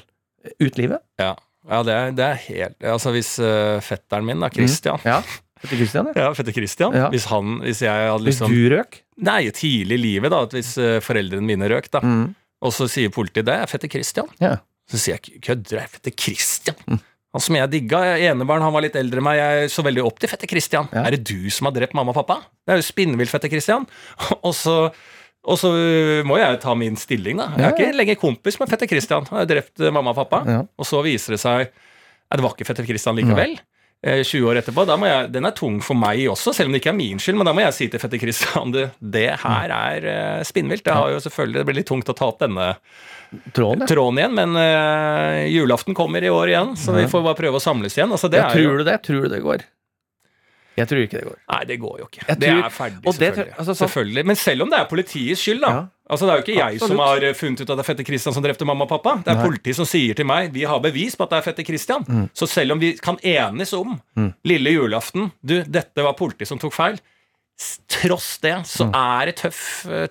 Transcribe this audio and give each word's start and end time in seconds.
utlivet. 0.61 1.01
ja. 1.19 1.35
Ja 1.71 1.83
det, 1.87 1.97
er, 1.97 2.15
det 2.17 2.25
er 2.27 2.39
helt 2.47 2.89
Altså, 2.95 3.13
hvis 3.15 3.33
uh, 3.43 3.83
fetteren 3.85 4.27
min, 4.29 4.41
da, 4.43 4.51
Christian 4.53 5.03
Ja. 5.07 5.21
fetter 5.63 5.81
Christian, 5.81 6.11
ja. 6.13 6.17
Ja, 6.27 6.31
fetter 6.37 6.55
Christian. 6.57 6.97
Ja. 6.97 7.11
Hvis 7.13 7.29
han 7.33 7.59
Hvis 7.65 7.83
jeg 7.85 8.11
hadde 8.13 8.29
liksom 8.29 8.53
Hvis 8.53 8.71
du 8.71 8.77
røk. 8.77 9.01
Nei, 9.27 9.41
tidlig 9.57 9.97
i 9.99 10.03
livet, 10.03 10.33
da. 10.35 10.45
At 10.47 10.57
hvis 10.57 10.75
uh, 10.79 10.99
foreldrene 11.05 11.47
mine 11.49 11.69
røk, 11.73 11.91
da. 11.93 12.03
Mm. 12.05 12.31
Og 12.67 12.73
så 12.77 12.89
sier 12.91 13.13
politiet 13.13 13.47
det 13.49 13.55
er 13.57 13.69
fetter 13.71 13.91
Christian. 13.93 14.29
Ja. 14.43 14.59
Så 14.91 15.01
sier 15.03 15.17
jeg 15.19 15.43
kødder, 15.43 15.69
det 15.71 15.83
er 15.83 15.93
fetter 15.93 16.15
Christian. 16.15 17.01
Han 17.37 17.43
som 17.43 17.57
jeg 17.59 17.69
digga, 17.69 17.99
enebarn, 18.31 18.63
han 18.65 18.73
var 18.73 18.85
litt 18.87 18.95
eldre 18.97 19.21
enn 19.21 19.27
meg, 19.27 19.37
jeg 19.37 19.73
så 19.75 19.83
veldig 19.85 20.05
opp 20.09 20.23
til 20.23 20.31
fetter 20.31 20.49
Christian. 20.49 20.87
Ja. 20.95 21.03
Er 21.05 21.17
det 21.17 21.27
du 21.29 21.51
som 21.53 21.69
har 21.69 21.75
drept 21.77 21.97
mamma 21.97 22.15
og 22.15 22.17
pappa? 22.23 22.39
Det 22.65 22.73
er 22.73 22.81
jo 22.81 22.87
spinnvill, 22.87 23.29
fetter 23.29 23.53
Christian. 23.53 23.85
og 24.47 24.55
så 24.57 24.77
og 25.47 25.59
så 25.61 25.71
øh, 25.79 26.25
må 26.27 26.41
jeg 26.41 26.59
ta 26.63 26.75
min 26.79 26.99
stilling, 26.99 27.39
da. 27.39 27.49
Jeg 27.55 27.69
er 27.69 27.77
ikke 27.77 27.97
lenger 28.01 28.19
kompis 28.19 28.59
med 28.59 28.71
fetter 28.73 28.91
Christian. 28.91 29.27
Han 29.31 29.43
har 29.45 29.49
drept 29.51 29.79
øh, 29.81 29.93
mamma 29.95 30.11
og 30.11 30.19
pappa. 30.19 30.43
Ja. 30.51 30.61
Og 30.77 30.89
så 30.89 31.01
viser 31.07 31.37
det 31.37 31.41
seg 31.43 31.69
at 31.71 32.41
det 32.41 32.43
var 32.43 32.57
ikke 32.57 32.67
fetter 32.67 32.87
Christian 32.89 33.15
likevel. 33.21 33.55
eh, 34.03 34.23
20 34.27 34.49
år 34.51 34.59
etterpå, 34.61 34.83
da 34.87 34.97
må 34.99 35.07
jeg, 35.07 35.29
den 35.35 35.47
er 35.47 35.55
tung 35.55 35.79
for 35.83 35.95
meg 35.99 36.25
også, 36.33 36.53
selv 36.55 36.69
om 36.69 36.75
det 36.75 36.81
ikke 36.83 36.91
er 36.91 36.99
min 36.99 37.23
skyld. 37.23 37.39
Men 37.39 37.47
da 37.47 37.55
må 37.55 37.63
jeg 37.63 37.77
si 37.77 37.87
til 37.93 38.03
fetter 38.03 38.19
Christian 38.23 38.75
du, 38.75 38.81
det 39.01 39.29
her 39.45 39.77
er 39.77 40.09
uh, 40.11 40.43
spinnvilt. 40.47 40.85
Det 40.87 40.95
har 40.99 41.15
jo 41.15 41.23
selvfølgelig, 41.23 41.61
det 41.61 41.67
blir 41.71 41.79
litt 41.81 41.89
tungt 41.89 42.11
å 42.11 42.17
ta 42.19 42.33
opp 42.33 42.43
denne 42.43 42.73
Tråden, 43.53 43.83
ja. 43.83 43.87
tråden 43.91 44.21
igjen, 44.21 44.35
men 44.39 44.53
uh, 44.55 45.41
julaften 45.51 45.97
kommer 45.99 46.23
i 46.23 46.31
år 46.31 46.53
igjen, 46.53 46.77
så 46.79 46.95
vi 46.95 47.09
får 47.11 47.25
bare 47.25 47.39
prøve 47.41 47.59
å 47.59 47.63
samles 47.63 47.97
igjen. 47.99 48.13
Altså, 48.15 48.31
det 48.31 48.39
Ja, 48.39 48.51
er 48.53 48.63
jo 48.63 48.69
tror 48.71 48.79
du 48.79 48.85
det? 48.87 48.95
Tror 49.03 49.25
du 49.27 49.33
det 49.33 49.41
går? 49.43 49.65
Jeg 50.77 50.89
tror 50.89 50.99
ikke 51.07 51.19
det 51.21 51.25
går. 51.25 51.37
Nei, 51.53 51.61
det 51.65 51.77
går 51.81 51.99
jo 52.01 52.07
ikke. 52.11 52.25
Jeg 52.29 52.39
det 52.41 52.49
tror- 52.51 52.65
er 52.65 52.71
ferdig, 52.71 53.03
det- 53.03 53.15
selvfølgelig. 53.15 53.55
altså, 53.59 53.75
så, 53.75 53.79
selvfølgelig. 53.87 54.25
Men 54.27 54.37
selv 54.37 54.63
om 54.63 54.71
det 54.71 54.79
er 54.79 54.85
politiets 54.91 55.41
skyld, 55.41 55.61
da. 55.65 55.71
Ja. 55.73 55.85
Altså, 56.11 56.27
Det 56.27 56.33
er 56.33 56.37
jo 56.37 56.45
ikke 56.47 56.59
jeg 56.71 56.81
som 56.81 56.99
har 56.99 57.35
funnet 57.35 57.61
ut 57.61 57.71
at 57.71 57.77
det 57.77 57.79
er 57.83 57.89
fetter 57.95 58.05
Christian 58.05 58.35
som 58.35 58.43
drepte 58.45 58.65
mamma 58.69 58.85
og 58.85 58.89
pappa. 58.91 59.17
Det 59.25 59.33
er 59.33 59.41
Nei. 59.41 59.47
politiet 59.49 59.75
som 59.75 59.85
sier 59.89 60.15
til 60.15 60.25
meg 60.29 60.53
vi 60.53 60.63
har 60.63 60.79
bevis 60.81 61.17
på 61.17 61.25
at 61.25 61.31
det 61.31 61.39
er 61.39 61.47
fetter 61.51 61.65
Christian. 61.65 62.05
Mm. 62.07 62.29
Så 62.35 62.47
selv 62.47 62.73
om 62.73 62.79
vi 62.79 62.93
kan 63.03 63.17
enes 63.25 63.73
om 63.73 64.01
lille 64.45 64.71
julaften 64.71 65.33
Du, 65.45 65.63
dette 65.63 65.97
var 66.05 66.13
politiet 66.15 66.47
som 66.47 66.59
tok 66.59 66.73
feil. 66.73 67.01
Tross 67.89 68.35
det 68.45 68.53
så 68.69 68.85
er 68.93 69.31
det 69.31 69.37
tøff, 69.41 69.61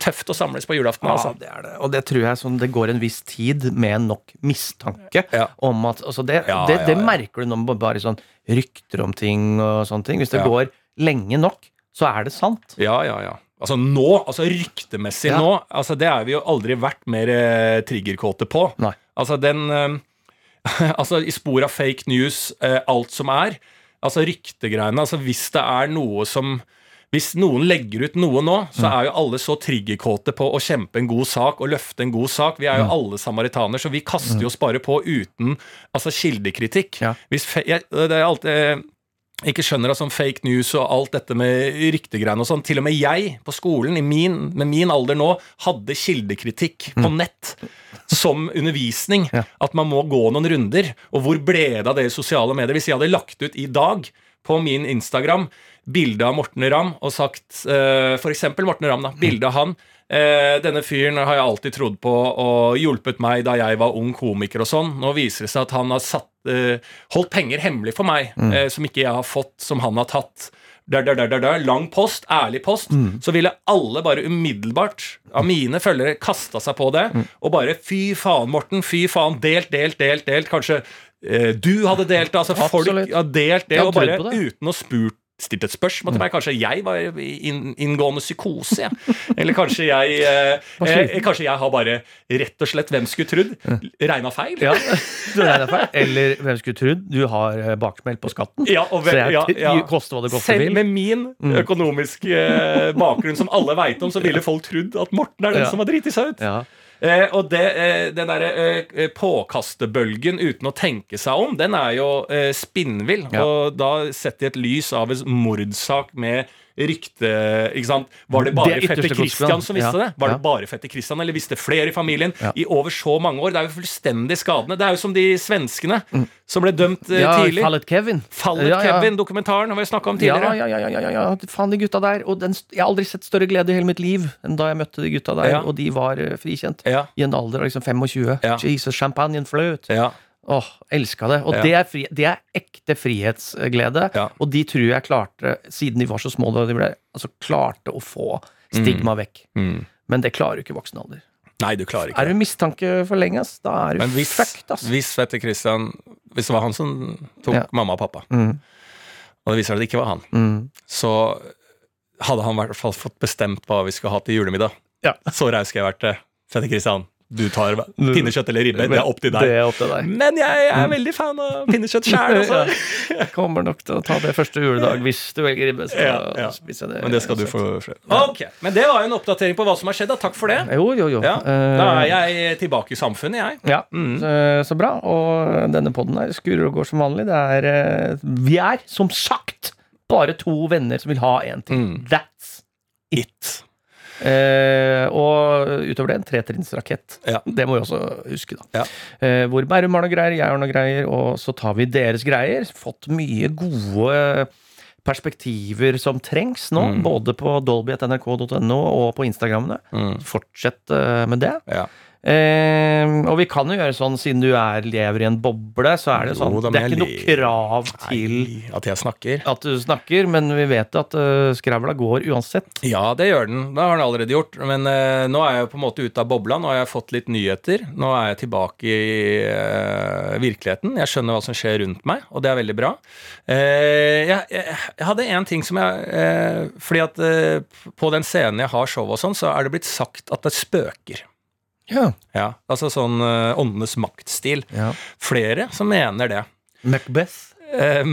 tøft 0.02 0.32
å 0.34 0.36
samles 0.36 0.66
på 0.66 0.74
julaften. 0.80 1.06
Mm. 1.06 1.12
Ja, 1.12 1.18
Altså. 1.20 1.34
det 1.40 1.50
er 1.52 1.62
det. 1.62 1.74
Og 1.86 1.92
det 1.94 2.02
tror 2.10 2.24
jeg 2.26 2.40
sånn, 2.42 2.56
det 2.58 2.72
går 2.74 2.90
en 2.96 3.00
viss 3.04 3.20
tid 3.22 3.68
med 3.74 4.08
nok 4.08 4.34
mistanke 4.42 5.26
Ja. 5.32 5.48
om 5.62 5.86
at 5.86 6.02
altså 6.02 6.26
det, 6.26 6.40
Ja, 6.48 6.66
det, 6.66 6.80
det 6.88 6.98
merker 6.98 7.44
du 7.46 7.52
når 7.52 7.62
man 7.62 7.78
bare 7.78 8.02
sånn 8.02 8.18
rykter 8.50 9.04
om 9.06 9.14
ting 9.14 9.60
og 9.62 9.86
sånne 9.86 10.04
ting. 10.08 10.20
Hvis 10.24 10.34
det 10.34 10.42
går 10.46 10.72
lenge 10.98 11.38
nok, 11.38 11.70
så 11.94 12.10
er 12.10 12.24
det 12.26 12.34
sant. 12.34 12.74
Ja, 12.82 13.04
ja, 13.06 13.20
ja. 13.22 13.36
Altså 13.62 13.78
nå, 13.80 14.26
altså 14.28 14.44
ryktemessig 14.50 15.32
nå, 15.32 15.54
altså 15.72 15.96
det 15.96 16.10
er 16.10 16.26
vi 16.28 16.34
jo 16.34 16.42
aldri 16.44 16.76
vært 16.76 17.06
mer 17.08 17.30
eh, 17.32 17.82
triggerkåte 17.88 18.50
på. 18.52 18.66
Nei. 18.84 18.92
Altså 19.16 19.38
den 19.40 19.70
eh, 19.72 19.96
Altså 21.00 21.22
i 21.22 21.32
spor 21.32 21.64
av 21.64 21.70
fake 21.72 22.10
news, 22.10 22.50
eh, 22.60 22.82
alt 22.90 23.14
som 23.14 23.30
er. 23.30 23.60
Altså 24.04 24.26
ryktegreiene. 24.26 24.98
Altså 25.06 25.18
hvis 25.22 25.46
det 25.54 25.62
er 25.62 25.94
noe 25.94 26.26
som 26.26 26.58
hvis 27.16 27.30
noen 27.40 27.64
legger 27.70 28.04
ut 28.10 28.18
noe 28.20 28.42
nå, 28.44 28.56
så 28.76 28.84
Mm. 28.84 28.92
er 28.92 29.06
jo 29.08 29.14
alle 29.22 29.38
så 29.40 29.56
triggerkåte 29.64 30.34
på 30.36 30.50
å 30.52 30.60
kjempe 30.60 31.00
en 31.00 31.08
god 31.08 31.28
sak 31.32 31.62
og 31.64 31.70
løfte 31.72 32.04
en 32.04 32.12
god 32.12 32.30
sak. 32.30 32.58
Vi 32.60 32.68
er 32.68 32.78
Mm. 32.82 32.84
jo 32.90 32.92
alle 32.98 33.18
samaritaner, 33.18 33.80
så 33.80 33.90
vi 33.90 34.02
kaster 34.04 34.42
jo 34.42 34.48
oss 34.52 34.58
bare 34.60 34.80
på 34.84 35.00
uten 35.06 35.56
altså 35.96 36.12
kildekritikk. 36.12 37.00
Ja. 37.02 37.14
Hvis 37.32 37.48
jeg, 37.66 37.84
det 37.90 38.12
er 38.12 38.26
alltid 38.28 38.52
eh, 38.52 38.84
ikke 39.52 39.64
skjønner 39.68 39.92
av 39.92 39.98
sånn 40.00 40.12
fake 40.16 40.46
news 40.48 40.70
og 40.80 40.88
alt 40.90 41.12
dette 41.12 41.36
med 41.36 41.74
ryktegreiene 41.94 42.40
og 42.40 42.48
sånn. 42.48 42.64
Til 42.64 42.80
og 42.80 42.86
med 42.88 42.96
jeg 42.96 43.40
på 43.44 43.52
skolen, 43.54 43.98
i 44.00 44.02
min, 44.02 44.52
med 44.56 44.68
min 44.72 44.90
alder 44.90 45.16
nå, 45.20 45.34
hadde 45.66 45.92
kildekritikk 45.94 46.94
på 46.96 47.10
nett 47.12 47.56
som 48.08 48.48
undervisning. 48.56 49.28
Ja. 49.34 49.44
At 49.60 49.74
man 49.76 49.90
må 49.92 50.04
gå 50.08 50.22
noen 50.32 50.48
runder. 50.50 50.94
Og 51.12 51.24
hvor 51.26 51.38
ble 51.44 51.82
det 51.84 51.88
av 51.88 51.96
det 52.00 52.06
i 52.08 52.14
sosiale 52.16 52.56
medier? 52.56 52.76
Hvis 52.78 52.88
jeg 52.88 52.96
hadde 52.98 53.12
lagt 53.12 53.42
ut 53.44 53.56
i 53.60 53.68
dag 53.68 54.08
på 54.46 54.60
min 54.64 54.86
Instagram 54.86 55.50
bilde 55.86 56.26
av 56.26 56.36
Morten 56.38 56.66
Ramm 56.72 56.96
og 57.00 57.14
sagt 57.14 57.66
uh, 57.70 58.16
For 58.22 58.34
eksempel 58.34 58.68
Morten 58.68 58.90
Ramm, 58.90 59.06
da. 59.06 59.14
Bilde 59.20 59.50
av 59.50 59.58
han. 59.58 59.76
Uh, 60.06 60.62
denne 60.62 60.84
fyren 60.86 61.18
har 61.18 61.34
jeg 61.34 61.46
alltid 61.48 61.76
trodd 61.80 61.96
på 62.04 62.12
og 62.14 62.76
hjulpet 62.78 63.18
meg 63.24 63.42
da 63.48 63.56
jeg 63.58 63.80
var 63.82 63.96
ung 63.98 64.12
komiker 64.18 64.62
og 64.62 64.70
sånn. 64.70 64.92
Nå 65.02 65.16
viser 65.18 65.48
det 65.48 65.54
seg 65.54 65.66
at 65.66 65.74
han 65.78 65.94
har 65.96 66.04
satt, 66.04 66.30
uh, 66.50 66.78
holdt 67.16 67.34
penger 67.34 67.64
hemmelig 67.64 67.96
for 67.98 68.06
meg, 68.06 68.36
eh, 68.52 68.68
som 68.70 68.86
ikke 68.86 69.02
jeg 69.02 69.18
har 69.18 69.26
fått, 69.26 69.56
som 69.66 69.82
han 69.82 69.98
har 70.02 70.10
tatt. 70.12 70.52
Der, 70.86 71.02
der, 71.02 71.18
der, 71.18 71.32
der, 71.32 71.42
der. 71.42 71.64
Lang 71.66 71.88
post, 71.90 72.28
ærlig 72.30 72.62
post. 72.62 72.92
Så 73.26 73.34
ville 73.34 73.56
alle 73.66 74.04
bare 74.06 74.22
umiddelbart 74.28 75.02
av 75.34 75.48
mine 75.48 75.82
følgere 75.82 76.20
kasta 76.22 76.62
seg 76.62 76.78
på 76.78 76.92
det 76.94 77.08
og 77.42 77.50
bare 77.56 77.74
fy 77.74 78.14
faen, 78.14 78.52
Morten, 78.54 78.86
fy 78.86 79.08
faen, 79.10 79.40
delt, 79.42 79.72
delt, 79.74 79.98
delt, 79.98 80.28
delt. 80.30 80.52
Kanskje 80.52 80.84
eh, 81.26 81.56
du 81.58 81.88
hadde 81.90 82.06
delt 82.06 82.30
det. 82.30 82.44
Altså 82.44 82.54
folk 82.70 82.94
har 82.94 83.32
delt 83.34 83.66
det, 83.74 83.82
og 83.82 83.96
bare 83.98 84.20
uten 84.22 84.70
å 84.70 84.78
spurt 84.78 85.18
stilt 85.42 85.66
et 85.68 85.74
spørsmål 85.74 86.16
til 86.16 86.22
meg. 86.22 86.32
Kanskje 86.32 86.54
jeg 86.56 86.84
var 86.86 87.00
i 87.20 87.30
inn, 87.50 87.74
inngående 87.82 88.24
psykose, 88.24 88.86
Ja. 88.86 88.90
Eller 89.38 89.56
kanskje 89.58 89.88
jeg 89.88 90.20
eh, 90.24 90.60
eh. 90.86 91.16
Kanskje 91.24 91.46
jeg 91.48 91.60
har 91.60 91.72
bare 91.74 91.98
rett 92.30 92.62
og 92.64 92.70
slett, 92.70 92.92
hvem 92.94 93.08
skulle 93.10 93.30
trodd, 93.30 93.52
regna 94.00 94.32
feil? 94.34 94.56
Ja, 94.64 94.76
du 94.76 95.42
feil. 95.72 95.88
Eller 96.04 96.36
hvem 96.40 96.62
skulle 96.62 96.80
trodd 96.80 97.04
du 97.12 97.22
har 97.32 97.60
eh, 97.60 97.76
baksmell 97.80 98.20
på 98.22 98.32
skatten? 98.32 98.70
Ja, 98.72 98.86
og 98.92 99.08
Så 99.08 99.18
jeg 99.18 99.60
ja, 99.60 99.76
koste 99.90 100.16
hva 100.16 100.24
det 100.26 100.32
koste 100.34 100.54
Selv 100.54 100.68
vil. 100.68 100.78
med 100.78 100.94
min 100.96 101.28
økonomiske 101.64 102.32
eh, 102.32 102.90
bakgrunn, 102.98 103.38
som 103.40 103.52
alle 103.56 103.76
veit 103.78 104.04
om, 104.06 104.14
så 104.14 104.24
ville 104.24 104.44
folk 104.46 104.66
trodd 104.68 104.96
at 105.00 105.14
Morten 105.16 105.50
er 105.50 105.60
den 105.60 105.70
som 105.70 105.82
har 105.84 105.90
driti 105.90 106.14
seg 106.14 106.36
ut. 106.36 106.44
Ja. 106.44 106.62
Eh, 107.04 107.26
og 107.36 107.50
det, 107.52 107.64
eh, 107.76 108.04
den 108.16 108.30
derre 108.32 108.52
eh, 108.56 109.08
påkastebølgen 109.16 110.40
uten 110.40 110.70
å 110.70 110.76
tenke 110.76 111.20
seg 111.20 111.42
om, 111.48 111.58
den 111.60 111.76
er 111.78 111.96
jo 111.98 112.10
eh, 112.32 112.52
spinnvill. 112.56 113.28
Ja. 113.34 113.44
Og 113.44 113.80
da 113.80 113.92
sett 114.16 114.44
i 114.44 114.50
et 114.50 114.60
lys 114.60 114.94
av 114.96 115.12
en 115.12 115.26
mordsak 115.44 116.14
med 116.14 116.52
rykte 116.78 117.30
ikke 117.76 117.88
sant? 117.88 118.08
Var 118.32 118.44
det 118.50 118.54
bare 118.58 118.80
Det 118.82 118.90
fetter 118.90 119.14
Christian 119.16 119.62
som 119.64 119.76
visste 119.78 119.94
Ja, 119.96 120.06
det? 120.06 120.14
Var 120.20 120.34
det 120.34 120.42
bare 120.44 120.68
fette 120.68 120.90
Christian, 120.92 121.22
eller 121.24 121.34
visste 121.36 121.56
flere 121.56 121.88
i 121.88 121.94
familien 121.96 122.34
i 122.56 122.66
over 122.68 122.90
så 122.92 123.16
mange 123.24 123.40
år? 123.40 123.54
Det 123.56 123.62
er 123.62 123.70
jo 123.70 123.76
fullstendig 123.78 124.38
skadende. 124.42 124.78
Det 124.80 124.86
er 124.88 124.96
jo 124.98 125.02
som 125.06 125.14
de 125.16 125.24
svenskene 125.40 126.02
som 126.46 126.62
ble 126.66 126.72
dømt 126.76 127.06
Mm. 127.06 127.20
ja, 127.22 127.32
tidlig. 127.44 127.62
Fallet 127.64 127.86
Kevin. 127.88 128.22
Fallet 128.30 128.68
ja. 128.70 128.82
Kevin-dokumentaren 128.82 129.70
har 129.70 129.78
vi 129.80 129.86
snakka 129.86 130.10
om 130.10 130.18
tidligere. 130.18 130.56
ja, 130.58 130.68
ja, 130.68 130.78
ja, 130.80 130.90
ja, 130.90 131.00
ja, 131.00 131.12
ja. 131.12 131.36
Faen, 131.48 131.70
de 131.72 131.78
gutta 131.78 132.00
der. 132.02 132.24
Og 132.28 132.40
den, 132.40 132.54
jeg 132.74 132.82
har 132.84 132.90
aldri 132.90 133.06
sett 133.06 133.24
større 133.24 133.48
glede 133.48 133.70
i 133.72 133.78
hele 133.78 133.86
mitt 133.88 134.00
liv 134.00 134.28
enn 134.44 134.56
da 134.60 134.68
jeg 134.72 134.78
møtte 134.78 135.02
de 135.06 135.10
gutta 135.16 135.36
der, 135.36 135.62
og 135.64 135.76
de 135.76 135.90
var 135.96 136.20
eh, 136.20 136.36
frikjent. 136.38 136.84
I 136.86 137.24
en 137.24 137.34
alder 137.34 137.60
av 137.64 137.66
liksom 137.70 137.82
25. 137.86 138.40
Ja. 138.44 138.58
Jesus, 138.62 138.96
champagnen 138.96 139.46
fløt. 139.46 139.88
Ja. 139.90 140.12
Åh, 140.48 140.66
elska 140.94 141.28
det. 141.28 141.40
Og 141.44 141.56
Ja. 141.56 141.62
det, 141.64 141.72
er 141.74 141.84
fri, 141.90 142.04
det 142.14 142.26
er 142.30 142.42
ekte 142.54 142.94
frihetsglede. 142.96 144.10
Ja. 144.14 144.28
Og 144.40 144.50
de 144.54 144.64
tror 144.64 144.84
jeg 144.92 145.04
klarte, 145.08 145.56
siden 145.74 146.00
de 146.00 146.06
var 146.06 146.18
så 146.22 146.30
små 146.30 146.52
da 146.54 146.66
de 146.70 146.76
ble 146.78 146.92
Altså 147.16 147.30
klarte 147.40 147.94
å 147.96 148.02
få 148.04 148.42
stigma 148.74 149.16
vekk. 149.16 149.46
Mm. 149.56 149.86
Men 150.12 150.22
det 150.22 150.34
klarer 150.36 150.60
jo 150.60 150.66
ikke 150.68 150.76
voksen 150.78 151.00
alder. 151.02 151.22
Nei, 151.64 151.76
du 151.80 151.86
klarer 151.88 152.12
ikke 152.12 152.20
Er 152.20 152.28
du 152.28 152.34
mistanke 152.36 152.90
for 153.08 153.16
lenge, 153.16 153.40
ass, 153.40 153.60
da 153.64 153.72
er 153.90 153.94
du 153.96 154.00
Men 154.04 154.10
hvis, 154.12 154.34
fucked, 154.36 154.70
ass. 154.76 154.84
hvis 154.92 155.14
fetter 155.16 155.40
Christian 155.40 155.86
Hvis 156.36 156.48
det 156.50 156.54
var 156.54 156.62
han 156.66 156.74
som 156.76 156.90
tok 157.42 157.54
Ja. 157.56 157.66
mamma 157.72 157.94
og 157.96 158.00
pappa, 158.00 158.26
Mm, 158.30 158.60
og 159.46 159.54
det 159.54 159.58
viser 159.62 159.72
seg 159.72 159.78
at 159.78 159.80
det 159.80 159.88
ikke 159.90 160.02
var 160.04 160.10
han, 160.12 160.22
mm. 160.34 160.70
så 160.86 161.12
hadde 162.22 162.44
han 162.44 162.54
i 162.56 162.60
hvert 162.60 162.76
fall 162.76 162.92
fått 162.92 163.18
bestemt 163.20 163.66
hva 163.68 163.86
vi 163.86 163.92
skulle 163.92 164.12
ha 164.12 164.20
til 164.20 164.36
julemiddag. 164.36 164.72
Ja. 165.04 165.14
Så 165.32 165.48
raus 165.52 165.70
skulle 165.70 165.86
jeg 165.86 165.94
vært 165.94 166.00
til 166.04 166.16
fetter 166.52 166.68
Christian. 166.68 167.06
Du 167.34 167.48
tar 167.50 167.74
pinnekjøtt 167.98 168.50
eller 168.52 168.64
ribbe. 168.68 168.86
Det 168.88 168.98
er 169.00 169.08
opp 169.10 169.18
til 169.20 169.32
Det 169.34 169.40
deg. 169.42 169.50
er 169.58 169.64
opp 169.66 169.78
til 169.80 169.90
deg. 169.90 170.06
Men 170.22 170.38
jeg 170.38 170.68
er 170.70 170.88
veldig 170.92 171.14
fan 171.18 171.40
av 171.42 171.66
pinnekjøtt 171.68 172.06
sjæl, 172.06 172.36
altså. 172.42 172.60
Jeg 173.10 173.28
kommer 173.34 173.66
nok 173.66 173.82
til 173.84 173.96
å 173.98 174.04
ta 174.06 174.20
det 174.22 174.36
første 174.38 174.62
juledag 174.62 175.02
hvis 175.02 175.34
du 175.34 175.42
velger 175.42 175.72
ribbe. 175.72 175.88
Så 175.90 175.98
Ja, 175.98 176.20
ja. 176.38 176.50
spiser 176.54 176.86
jeg 176.86 176.94
det. 176.94 177.02
Men 177.04 177.12
det 177.16 177.22
skal 177.26 177.36
du 177.40 177.46
få 177.50 177.64
Ok, 178.14 178.44
Men 178.62 178.74
det 178.78 178.86
var 178.86 179.02
jo 179.02 179.10
en 179.10 179.18
oppdatering 179.18 179.56
på 179.58 179.66
hva 179.66 179.74
som 179.80 179.90
har 179.90 179.98
skjedd. 179.98 180.14
da. 180.14 180.20
Takk 180.22 180.36
for 180.38 180.48
det. 180.54 180.60
Jo, 180.78 180.86
jo, 180.94 181.08
jo. 181.18 181.22
Ja, 181.26 181.36
Eh, 181.42 181.78
Da 181.82 181.90
er 182.04 182.30
jeg 182.30 182.60
tilbake 182.60 182.92
i 182.94 182.96
samfunnet, 182.96 183.42
jeg. 183.42 183.60
Ja, 183.74 183.82
Mm. 183.92 184.20
så, 184.22 184.32
så 184.70 184.78
bra. 184.78 184.94
Og 185.04 185.72
denne 185.74 185.92
podden 185.92 186.18
her 186.22 186.30
skurrer 186.30 186.68
og 186.68 186.76
går 186.78 186.86
som 186.94 187.00
vanlig. 187.00 187.26
Det 187.26 187.34
er 187.34 187.66
eh, 187.66 188.16
Vi 188.22 188.58
er, 188.62 188.78
som 188.86 189.10
sagt, 189.10 189.74
bare 190.08 190.34
to 190.38 190.68
venner 190.70 191.00
som 191.02 191.10
vil 191.10 191.20
ha 191.26 191.40
en 191.42 191.62
ting. 191.66 191.86
Mm. 191.98 192.08
That's 192.08 192.62
It. 193.12 193.64
Eh, 194.24 195.06
og 195.12 195.68
utover 195.90 196.14
det 196.14 196.16
en 196.22 196.28
tretrinnsrakett. 196.30 197.18
Ja. 197.28 197.42
Det 197.46 197.66
må 197.68 197.76
vi 197.76 197.84
også 197.84 198.00
huske, 198.30 198.56
da. 198.62 198.68
Ja. 198.82 198.86
Eh, 199.20 199.46
hvor 199.52 199.66
Bærum 199.68 199.98
har 199.98 200.06
noe 200.06 200.12
greier, 200.14 200.38
jeg 200.38 200.48
har 200.48 200.58
noe 200.62 200.72
greier, 200.72 201.10
og 201.10 201.36
så 201.42 201.52
tar 201.58 201.74
vi 201.76 201.86
deres 201.86 202.24
greier. 202.24 202.64
Fått 202.72 203.10
mye 203.12 203.50
gode 203.52 204.48
perspektiver 205.06 206.00
som 206.02 206.20
trengs 206.20 206.72
nå, 206.74 206.82
Mm. 206.96 207.04
både 207.04 207.36
på 207.38 207.60
dolby.nrk.no 207.66 208.80
og 208.80 209.16
på 209.16 209.26
Instagrammene. 209.28 209.78
Mm. 209.94 210.16
Fortsett 210.26 210.90
eh, 210.90 211.26
med 211.30 211.40
det. 211.44 211.54
Ja. 211.70 211.86
Eh, 212.26 213.14
og 213.30 213.36
vi 213.38 213.46
kan 213.50 213.70
jo 213.70 213.78
gjøre 213.78 213.94
sånn, 213.96 214.18
siden 214.18 214.42
du 214.42 214.50
er, 214.58 214.86
lever 214.86 215.26
i 215.26 215.28
en 215.30 215.38
boble, 215.42 215.94
så 216.02 216.16
er 216.16 216.32
det 216.32 216.36
Jo, 216.36 216.40
sånn 216.42 216.58
da, 216.58 216.72
Det 216.74 216.82
er 216.82 216.96
ikke 216.96 217.02
noe 217.04 217.20
krav 217.28 217.92
til 218.08 218.34
Nei, 218.34 218.62
at 218.80 218.90
jeg 218.90 219.02
snakker. 219.02 219.44
at 219.54 219.68
du 219.68 219.76
snakker, 219.82 220.30
men 220.32 220.50
vi 220.58 220.66
vet 220.70 220.98
at 220.98 221.14
uh, 221.18 221.52
skravla 221.58 221.94
går 221.98 222.26
uansett. 222.32 222.82
Ja, 222.86 223.14
det 223.18 223.30
gjør 223.30 223.50
den. 223.52 223.64
Det 223.78 223.86
har 223.86 223.98
den 223.98 224.06
allerede 224.08 224.34
gjort. 224.36 224.58
Men 224.58 224.90
uh, 224.90 225.26
nå 225.30 225.44
er 225.46 225.60
jeg 225.60 225.66
jo 225.68 225.72
på 225.76 225.80
en 225.80 225.86
måte 225.86 226.08
ute 226.08 226.24
av 226.24 226.30
bobla. 226.32 226.58
Nå 226.62 226.72
har 226.72 226.82
jeg 226.82 226.92
fått 226.92 227.14
litt 227.16 227.30
nyheter. 227.32 227.86
Nå 227.94 228.12
er 228.18 228.32
jeg 228.32 228.42
tilbake 228.46 228.90
i 228.90 229.30
uh, 229.46 230.36
virkeligheten. 230.42 230.98
Jeg 231.02 231.12
skjønner 231.12 231.38
hva 231.38 231.46
som 231.46 231.58
skjer 231.58 231.82
rundt 231.84 232.06
meg, 232.10 232.26
og 232.32 232.44
det 232.46 232.52
er 232.52 232.60
veldig 232.64 232.78
bra. 232.78 232.96
Eh, 233.46 234.26
jeg, 234.26 234.42
jeg, 234.50 234.76
jeg 234.98 235.06
hadde 235.06 235.28
en 235.36 235.46
ting 235.46 235.62
som 235.66 235.78
jeg 235.78 236.06
eh, 236.18 236.62
Fordi 236.82 237.02
at 237.04 237.20
eh, 237.22 237.84
på 237.94 238.10
den 238.14 238.26
scenen 238.26 238.64
jeg 238.64 238.72
har 238.74 238.90
show 238.90 239.06
og 239.06 239.22
sånn, 239.22 239.38
så 239.38 239.52
er 239.54 239.68
det 239.68 239.76
blitt 239.76 239.90
sagt 239.90 240.34
at 240.34 240.46
det 240.46 240.54
spøker. 240.56 241.22
Ja. 241.92 242.08
Ja, 242.34 242.48
Altså 242.72 242.90
sånn 242.94 243.20
uh, 243.22 243.54
åndenes 243.62 243.96
maktstil. 244.02 244.64
ja. 244.74 244.92
Flere 245.22 245.68
som 245.76 245.90
mener 245.92 246.32
det. 246.32 246.46
Macbeth. 246.84 247.36
Uh, 247.76 248.06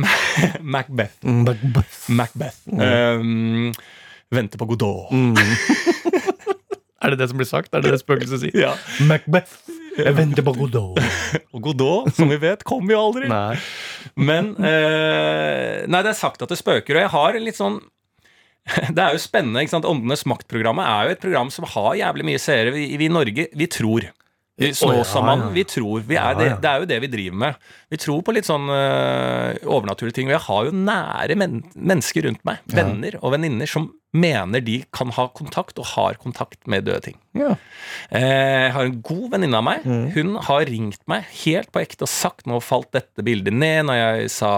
Macbeth. 0.65 1.21
Macbeth. 1.29 1.99
Macbeth. 2.11 2.63
Um, 2.67 3.69
vente 4.33 4.59
på 4.59 4.65
Godot. 4.73 5.13
Mm. 5.13 5.37
er 7.05 7.13
det 7.13 7.19
det 7.21 7.29
som 7.31 7.39
blir 7.39 7.47
sagt? 7.47 7.69
Er 7.77 7.85
det 7.85 7.93
det 7.93 8.01
spøkelset 8.01 8.43
sier? 8.43 8.57
Ja. 8.59 8.73
Macbeth. 9.07 9.53
Jeg 9.93 10.17
venter 10.17 10.43
på 10.47 10.55
Godot. 10.57 10.99
Og 11.55 11.61
Godot, 11.69 12.09
som 12.17 12.33
vi 12.33 12.41
vet, 12.43 12.65
kommer 12.67 12.95
jo 12.97 13.03
aldri. 13.05 13.29
Nei. 13.31 13.59
Men 14.17 14.55
eh, 14.57 15.85
Nei, 15.85 16.01
det 16.01 16.15
er 16.15 16.19
sagt 16.19 16.43
at 16.43 16.51
det 16.53 16.59
spøker, 16.59 16.97
og 16.97 17.05
jeg 17.05 17.13
har 17.13 17.39
en 17.39 17.47
litt 17.47 17.59
sånn 17.61 17.77
Det 18.97 19.03
er 19.03 19.15
jo 19.17 19.21
spennende. 19.23 19.63
ikke 19.63 19.75
sant? 19.75 19.89
Åndenes 19.89 20.27
makt-programmet 20.31 20.87
er 20.87 21.07
jo 21.07 21.15
et 21.17 21.23
program 21.23 21.53
som 21.55 21.67
har 21.69 21.95
jævlig 21.99 22.27
mye 22.31 22.43
seere. 22.43 22.75
Vi, 22.75 22.89
i 22.95 23.13
Norge, 23.13 23.49
vi 23.59 23.71
tror. 23.71 24.09
Vi 24.61 24.69
Snåsamannen, 24.77 25.51
vi 25.55 25.65
tror. 25.67 26.03
Vi 26.07 26.19
er 26.21 26.37
det, 26.39 26.49
det 26.63 26.69
er 26.71 26.83
jo 26.83 26.89
det 26.91 26.99
vi 27.03 27.11
driver 27.11 27.39
med. 27.47 27.71
Vi 27.91 27.99
tror 27.99 28.21
på 28.23 28.35
litt 28.37 28.47
sånn 28.47 28.69
uh, 28.69 29.57
overnaturlige 29.65 30.21
ting. 30.21 30.31
Jeg 30.31 30.45
har 30.45 30.69
jo 30.69 30.75
nære 30.77 31.39
men 31.41 31.63
mennesker 31.75 32.29
rundt 32.29 32.43
meg, 32.47 32.61
venner 32.71 33.17
og 33.23 33.33
venninner, 33.35 33.71
som 33.71 33.89
mener 34.13 34.61
de 34.61 34.83
kan 34.93 35.09
ha 35.17 35.25
kontakt, 35.33 35.79
og 35.81 35.87
har 35.95 36.15
kontakt 36.21 36.67
med 36.69 36.85
døde 36.85 37.01
ting. 37.07 37.15
Ja. 37.33 37.55
Eh, 38.13 38.21
Jeg 38.69 38.73
har 38.75 38.85
en 38.85 38.99
god 39.01 39.31
venninne 39.33 39.57
av 39.57 39.65
meg. 39.65 39.85
Mm. 39.89 40.11
Hun 40.13 40.35
har 40.45 40.67
ringt 40.69 41.01
meg 41.09 41.25
helt 41.47 41.71
på 41.73 41.81
ekte 41.81 42.05
og 42.05 42.11
sagt 42.13 42.45
nå 42.47 42.59
falt 42.61 42.91
dette 42.93 43.25
bildet 43.25 43.55
ned 43.57 43.87
når 43.89 43.97
jeg 44.03 44.31
sa 44.35 44.51